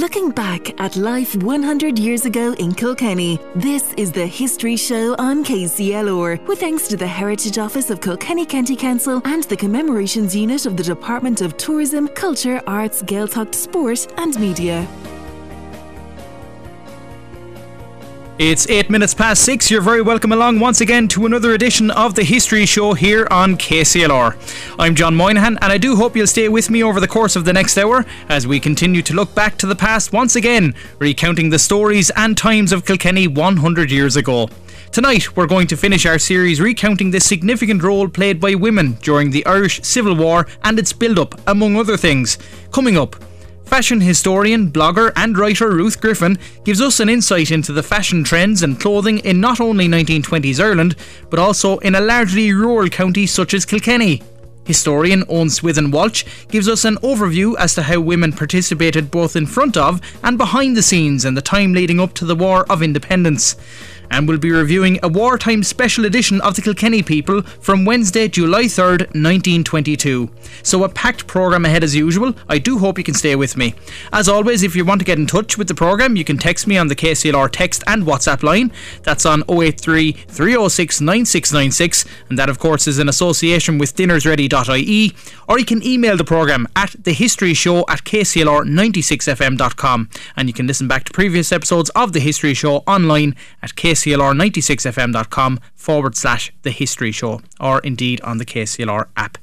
Looking 0.00 0.30
back 0.30 0.80
at 0.80 0.96
life 0.96 1.36
100 1.36 1.98
years 1.98 2.24
ago 2.24 2.54
in 2.54 2.72
Kilkenny, 2.72 3.38
this 3.54 3.92
is 3.98 4.10
the 4.10 4.26
History 4.26 4.74
Show 4.74 5.14
on 5.18 5.44
KCLR, 5.44 6.42
with 6.46 6.60
thanks 6.60 6.88
to 6.88 6.96
the 6.96 7.06
Heritage 7.06 7.58
Office 7.58 7.90
of 7.90 8.00
Kilkenny 8.00 8.46
County 8.46 8.76
Council 8.76 9.20
and 9.26 9.42
the 9.44 9.58
Commemorations 9.58 10.34
Unit 10.34 10.64
of 10.64 10.78
the 10.78 10.82
Department 10.82 11.42
of 11.42 11.54
Tourism, 11.58 12.08
Culture, 12.08 12.62
Arts, 12.66 13.02
Gaeltacht, 13.02 13.54
Sport 13.54 14.06
and 14.16 14.40
Media. 14.40 14.88
It's 18.42 18.66
eight 18.70 18.88
minutes 18.88 19.12
past 19.12 19.44
six. 19.44 19.70
You're 19.70 19.82
very 19.82 20.00
welcome 20.00 20.32
along 20.32 20.60
once 20.60 20.80
again 20.80 21.08
to 21.08 21.26
another 21.26 21.52
edition 21.52 21.90
of 21.90 22.14
the 22.14 22.24
History 22.24 22.64
Show 22.64 22.94
here 22.94 23.28
on 23.30 23.58
KCLR. 23.58 24.34
I'm 24.78 24.94
John 24.94 25.14
Moynihan, 25.14 25.58
and 25.60 25.70
I 25.70 25.76
do 25.76 25.94
hope 25.94 26.16
you'll 26.16 26.26
stay 26.26 26.48
with 26.48 26.70
me 26.70 26.82
over 26.82 27.00
the 27.00 27.06
course 27.06 27.36
of 27.36 27.44
the 27.44 27.52
next 27.52 27.76
hour 27.76 28.06
as 28.30 28.46
we 28.46 28.58
continue 28.58 29.02
to 29.02 29.12
look 29.12 29.34
back 29.34 29.58
to 29.58 29.66
the 29.66 29.76
past 29.76 30.14
once 30.14 30.36
again, 30.36 30.74
recounting 30.98 31.50
the 31.50 31.58
stories 31.58 32.10
and 32.16 32.34
times 32.34 32.72
of 32.72 32.86
Kilkenny 32.86 33.28
100 33.28 33.90
years 33.90 34.16
ago. 34.16 34.48
Tonight, 34.90 35.36
we're 35.36 35.46
going 35.46 35.66
to 35.66 35.76
finish 35.76 36.06
our 36.06 36.18
series 36.18 36.62
recounting 36.62 37.10
the 37.10 37.20
significant 37.20 37.82
role 37.82 38.08
played 38.08 38.40
by 38.40 38.54
women 38.54 38.92
during 39.02 39.32
the 39.32 39.44
Irish 39.44 39.82
Civil 39.82 40.16
War 40.16 40.46
and 40.64 40.78
its 40.78 40.94
build 40.94 41.18
up, 41.18 41.38
among 41.46 41.76
other 41.76 41.98
things. 41.98 42.38
Coming 42.72 42.96
up, 42.96 43.16
Fashion 43.70 44.00
historian, 44.00 44.68
blogger, 44.68 45.12
and 45.14 45.38
writer 45.38 45.70
Ruth 45.70 46.00
Griffin 46.00 46.40
gives 46.64 46.80
us 46.80 46.98
an 46.98 47.08
insight 47.08 47.52
into 47.52 47.72
the 47.72 47.84
fashion 47.84 48.24
trends 48.24 48.64
and 48.64 48.80
clothing 48.80 49.20
in 49.20 49.40
not 49.40 49.60
only 49.60 49.86
1920s 49.86 50.58
Ireland, 50.58 50.96
but 51.30 51.38
also 51.38 51.78
in 51.78 51.94
a 51.94 52.00
largely 52.00 52.52
rural 52.52 52.88
county 52.88 53.26
such 53.26 53.54
as 53.54 53.64
Kilkenny. 53.64 54.24
Historian 54.64 55.22
Eoin 55.26 55.48
Swithin 55.52 55.92
Walsh 55.92 56.24
gives 56.48 56.68
us 56.68 56.84
an 56.84 56.96
overview 56.96 57.54
as 57.60 57.76
to 57.76 57.82
how 57.82 58.00
women 58.00 58.32
participated 58.32 59.08
both 59.08 59.36
in 59.36 59.46
front 59.46 59.76
of 59.76 60.00
and 60.24 60.36
behind 60.36 60.76
the 60.76 60.82
scenes 60.82 61.24
in 61.24 61.34
the 61.34 61.40
time 61.40 61.72
leading 61.72 62.00
up 62.00 62.12
to 62.14 62.24
the 62.24 62.34
War 62.34 62.66
of 62.68 62.82
Independence 62.82 63.54
and 64.10 64.26
we'll 64.26 64.38
be 64.38 64.50
reviewing 64.50 64.98
a 65.02 65.08
wartime 65.08 65.62
special 65.62 66.04
edition 66.04 66.40
of 66.40 66.56
the 66.56 66.62
Kilkenny 66.62 67.02
People 67.02 67.42
from 67.42 67.84
Wednesday, 67.84 68.28
July 68.28 68.64
3rd, 68.64 69.00
1922. 69.14 70.30
So, 70.62 70.84
a 70.84 70.88
packed 70.88 71.26
programme 71.26 71.64
ahead 71.64 71.84
as 71.84 71.94
usual. 71.94 72.34
I 72.48 72.58
do 72.58 72.78
hope 72.78 72.98
you 72.98 73.04
can 73.04 73.14
stay 73.14 73.36
with 73.36 73.56
me. 73.56 73.74
As 74.12 74.28
always, 74.28 74.62
if 74.62 74.74
you 74.74 74.84
want 74.84 75.00
to 75.00 75.04
get 75.04 75.18
in 75.18 75.26
touch 75.26 75.56
with 75.56 75.68
the 75.68 75.74
programme, 75.74 76.16
you 76.16 76.24
can 76.24 76.38
text 76.38 76.66
me 76.66 76.76
on 76.76 76.88
the 76.88 76.96
KCLR 76.96 77.50
text 77.50 77.84
and 77.86 78.04
WhatsApp 78.04 78.42
line. 78.42 78.72
That's 79.04 79.24
on 79.24 79.44
083 79.48 80.12
306 80.12 81.00
9696, 81.00 82.04
and 82.28 82.38
that, 82.38 82.50
of 82.50 82.58
course, 82.58 82.86
is 82.86 82.98
in 82.98 83.08
association 83.08 83.78
with 83.78 83.94
dinnersready.ie. 83.94 85.14
Or 85.48 85.58
you 85.58 85.64
can 85.64 85.84
email 85.84 86.16
the 86.16 86.24
programme 86.24 86.66
at 86.76 86.90
thehistoryshow 86.90 87.84
at 87.88 88.04
kclr96fm.com, 88.04 90.10
and 90.36 90.48
you 90.48 90.54
can 90.54 90.66
listen 90.66 90.88
back 90.88 91.04
to 91.04 91.12
previous 91.12 91.52
episodes 91.52 91.90
of 91.90 92.12
The 92.12 92.20
History 92.20 92.54
Show 92.54 92.76
online 92.86 93.36
at 93.62 93.74
KCLR 93.74 93.99
kclr96fm.com 94.04 95.60
forward 95.74 96.16
slash 96.16 96.52
the 96.62 96.70
history 96.70 97.12
show, 97.12 97.40
or 97.58 97.80
indeed 97.80 98.20
on 98.22 98.38
the 98.38 98.46
KCLR 98.46 99.06
app. 99.16 99.38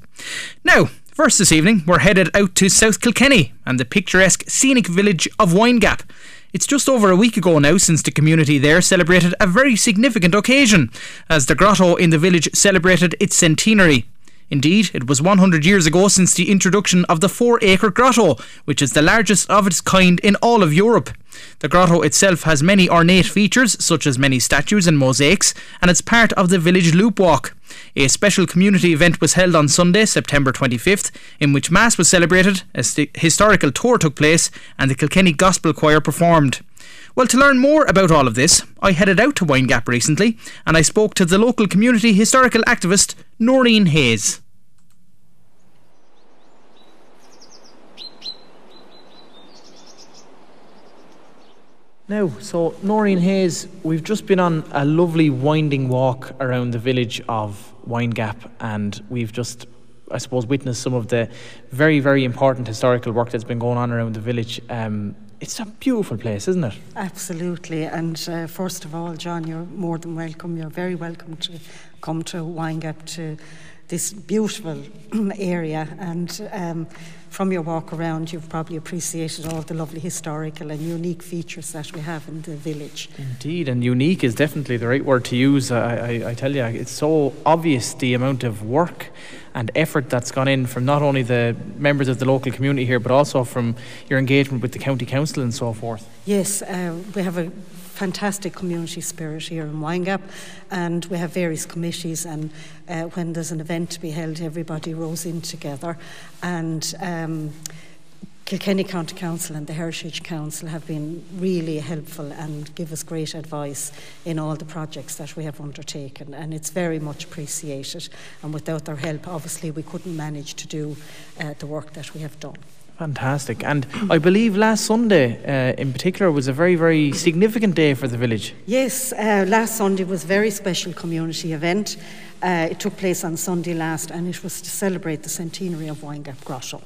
Now, 0.64 0.86
first 1.12 1.38
this 1.38 1.52
evening, 1.52 1.82
we're 1.86 2.00
headed 2.00 2.34
out 2.34 2.54
to 2.56 2.68
South 2.68 3.00
Kilkenny 3.00 3.52
and 3.64 3.78
the 3.78 3.84
picturesque 3.84 4.44
scenic 4.48 4.86
village 4.86 5.28
of 5.38 5.52
Windgap. 5.52 6.00
It's 6.52 6.66
just 6.66 6.88
over 6.88 7.10
a 7.10 7.16
week 7.16 7.36
ago 7.36 7.58
now 7.58 7.76
since 7.76 8.02
the 8.02 8.10
community 8.10 8.58
there 8.58 8.80
celebrated 8.80 9.34
a 9.38 9.46
very 9.46 9.76
significant 9.76 10.34
occasion, 10.34 10.90
as 11.28 11.46
the 11.46 11.54
grotto 11.54 11.94
in 11.96 12.10
the 12.10 12.18
village 12.18 12.48
celebrated 12.54 13.14
its 13.20 13.36
centenary. 13.36 14.06
Indeed, 14.50 14.90
it 14.94 15.06
was 15.06 15.20
100 15.20 15.64
years 15.64 15.86
ago 15.86 16.08
since 16.08 16.32
the 16.34 16.50
introduction 16.50 17.04
of 17.04 17.20
the 17.20 17.28
four 17.28 17.58
acre 17.62 17.90
grotto, 17.90 18.36
which 18.64 18.80
is 18.80 18.92
the 18.92 19.02
largest 19.02 19.48
of 19.50 19.66
its 19.66 19.80
kind 19.80 20.18
in 20.20 20.36
all 20.36 20.62
of 20.62 20.72
Europe. 20.72 21.10
The 21.58 21.68
grotto 21.68 22.00
itself 22.02 22.44
has 22.44 22.62
many 22.62 22.88
ornate 22.88 23.26
features, 23.26 23.82
such 23.84 24.06
as 24.06 24.18
many 24.18 24.38
statues 24.38 24.86
and 24.86 24.98
mosaics, 24.98 25.52
and 25.82 25.90
it's 25.90 26.00
part 26.00 26.32
of 26.32 26.48
the 26.48 26.58
village 26.58 26.94
loop 26.94 27.20
walk. 27.20 27.54
A 27.94 28.08
special 28.08 28.46
community 28.46 28.92
event 28.92 29.20
was 29.20 29.34
held 29.34 29.54
on 29.54 29.68
Sunday, 29.68 30.06
September 30.06 30.52
25th, 30.52 31.10
in 31.38 31.52
which 31.52 31.70
Mass 31.70 31.98
was 31.98 32.08
celebrated, 32.08 32.62
a 32.74 32.82
st- 32.82 33.14
historical 33.16 33.70
tour 33.70 33.98
took 33.98 34.14
place, 34.14 34.50
and 34.78 34.90
the 34.90 34.94
Kilkenny 34.94 35.32
Gospel 35.32 35.74
Choir 35.74 36.00
performed. 36.00 36.60
Well, 37.18 37.26
to 37.26 37.36
learn 37.36 37.58
more 37.58 37.84
about 37.86 38.12
all 38.12 38.28
of 38.28 38.36
this, 38.36 38.62
I 38.80 38.92
headed 38.92 39.18
out 39.18 39.34
to 39.36 39.44
Windgap 39.44 39.88
recently 39.88 40.38
and 40.64 40.76
I 40.76 40.82
spoke 40.82 41.14
to 41.14 41.24
the 41.24 41.36
local 41.36 41.66
community 41.66 42.12
historical 42.12 42.62
activist 42.62 43.16
Noreen 43.40 43.86
Hayes. 43.86 44.40
Now, 52.06 52.28
so 52.38 52.76
Noreen 52.84 53.18
Hayes, 53.18 53.66
we've 53.82 54.04
just 54.04 54.24
been 54.24 54.38
on 54.38 54.62
a 54.70 54.84
lovely 54.84 55.28
winding 55.28 55.88
walk 55.88 56.36
around 56.38 56.70
the 56.70 56.78
village 56.78 57.20
of 57.28 57.74
Windgap, 57.84 58.48
and 58.60 59.04
we've 59.10 59.32
just, 59.32 59.66
I 60.12 60.18
suppose, 60.18 60.46
witnessed 60.46 60.82
some 60.82 60.94
of 60.94 61.08
the 61.08 61.28
very, 61.72 61.98
very 61.98 62.24
important 62.24 62.68
historical 62.68 63.10
work 63.10 63.30
that's 63.30 63.42
been 63.42 63.58
going 63.58 63.76
on 63.76 63.90
around 63.90 64.14
the 64.14 64.20
village. 64.20 64.60
Um, 64.70 65.16
it's 65.40 65.60
a 65.60 65.66
beautiful 65.66 66.16
place, 66.16 66.48
isn't 66.48 66.64
it? 66.64 66.74
Absolutely. 66.96 67.84
And 67.84 68.28
uh, 68.28 68.46
first 68.46 68.84
of 68.84 68.94
all, 68.94 69.14
John, 69.14 69.46
you're 69.46 69.66
more 69.66 69.98
than 69.98 70.16
welcome. 70.16 70.56
You're 70.56 70.70
very 70.70 70.94
welcome 70.94 71.36
to 71.36 71.52
come 72.00 72.22
to 72.24 72.38
Windgap 72.38 73.04
to 73.16 73.36
this 73.88 74.12
beautiful 74.12 74.82
area. 75.38 75.88
And 75.98 76.48
um, 76.52 76.86
from 77.30 77.52
your 77.52 77.62
walk 77.62 77.92
around, 77.92 78.32
you've 78.32 78.48
probably 78.48 78.76
appreciated 78.76 79.46
all 79.46 79.62
the 79.62 79.74
lovely 79.74 80.00
historical 80.00 80.70
and 80.70 80.80
unique 80.80 81.22
features 81.22 81.72
that 81.72 81.92
we 81.92 82.00
have 82.00 82.26
in 82.28 82.42
the 82.42 82.56
village. 82.56 83.10
Indeed, 83.18 83.68
and 83.68 83.84
unique 83.84 84.24
is 84.24 84.34
definitely 84.34 84.76
the 84.76 84.88
right 84.88 85.04
word 85.04 85.24
to 85.26 85.36
use. 85.36 85.70
I, 85.70 85.96
I, 85.96 86.30
I 86.30 86.34
tell 86.34 86.54
you, 86.54 86.64
it's 86.64 86.90
so 86.90 87.34
obvious 87.44 87.94
the 87.94 88.14
amount 88.14 88.44
of 88.44 88.62
work 88.62 89.10
and 89.54 89.70
effort 89.74 90.08
that's 90.08 90.30
gone 90.30 90.48
in 90.48 90.66
from 90.66 90.84
not 90.84 91.02
only 91.02 91.22
the 91.22 91.56
members 91.76 92.08
of 92.08 92.18
the 92.18 92.24
local 92.24 92.52
community 92.52 92.86
here, 92.86 93.00
but 93.00 93.12
also 93.12 93.44
from 93.44 93.76
your 94.08 94.18
engagement 94.18 94.62
with 94.62 94.72
the 94.72 94.78
county 94.78 95.04
council 95.06 95.42
and 95.42 95.54
so 95.54 95.72
forth. 95.72 96.08
Yes, 96.26 96.62
uh, 96.62 96.96
we 97.14 97.22
have 97.22 97.38
a 97.38 97.50
fantastic 97.98 98.52
community 98.52 99.00
spirit 99.00 99.42
here 99.42 99.64
in 99.64 99.80
Windgap, 99.80 100.20
and 100.70 101.04
we 101.06 101.18
have 101.18 101.32
various 101.32 101.66
committees. 101.66 102.24
And 102.24 102.50
uh, 102.88 103.02
when 103.14 103.32
there's 103.32 103.50
an 103.50 103.60
event 103.60 103.90
to 103.90 104.00
be 104.00 104.10
held, 104.10 104.40
everybody 104.40 104.94
rows 104.94 105.26
in 105.26 105.40
together. 105.40 105.98
And 106.40 106.94
um, 107.00 107.52
Kilkenny 108.44 108.84
County 108.84 109.16
Council 109.16 109.56
and 109.56 109.66
the 109.66 109.72
Heritage 109.72 110.22
Council 110.22 110.68
have 110.68 110.86
been 110.86 111.24
really 111.34 111.80
helpful 111.80 112.32
and 112.32 112.72
give 112.76 112.92
us 112.92 113.02
great 113.02 113.34
advice 113.34 113.90
in 114.24 114.38
all 114.38 114.54
the 114.54 114.64
projects 114.64 115.16
that 115.16 115.36
we 115.36 115.42
have 115.42 115.60
undertaken, 115.60 116.34
and 116.34 116.54
it's 116.54 116.70
very 116.70 117.00
much 117.00 117.24
appreciated. 117.24 118.08
And 118.44 118.54
without 118.54 118.84
their 118.84 118.96
help, 118.96 119.26
obviously, 119.26 119.72
we 119.72 119.82
couldn't 119.82 120.16
manage 120.16 120.54
to 120.54 120.68
do 120.68 120.96
uh, 121.40 121.54
the 121.58 121.66
work 121.66 121.94
that 121.94 122.14
we 122.14 122.20
have 122.20 122.38
done. 122.38 122.58
Fantastic. 122.98 123.62
And 123.62 123.86
I 124.10 124.18
believe 124.18 124.56
last 124.56 124.84
Sunday, 124.84 125.38
uh, 125.46 125.80
in 125.80 125.92
particular, 125.92 126.32
was 126.32 126.48
a 126.48 126.52
very, 126.52 126.74
very 126.74 127.12
significant 127.12 127.76
day 127.76 127.94
for 127.94 128.08
the 128.08 128.18
village. 128.18 128.54
Yes, 128.66 129.12
uh, 129.12 129.44
last 129.46 129.76
Sunday 129.76 130.02
was 130.02 130.24
a 130.24 130.26
very 130.26 130.50
special 130.50 130.92
community 130.92 131.52
event. 131.52 131.96
Uh, 132.42 132.68
it 132.70 132.80
took 132.80 132.96
place 132.96 133.22
on 133.22 133.36
Sunday 133.36 133.74
last, 133.74 134.10
and 134.10 134.26
it 134.26 134.42
was 134.42 134.60
to 134.60 134.70
celebrate 134.70 135.22
the 135.22 135.28
centenary 135.28 135.86
of 135.86 135.98
Windgap 135.98 136.44
Grotto. 136.44 136.82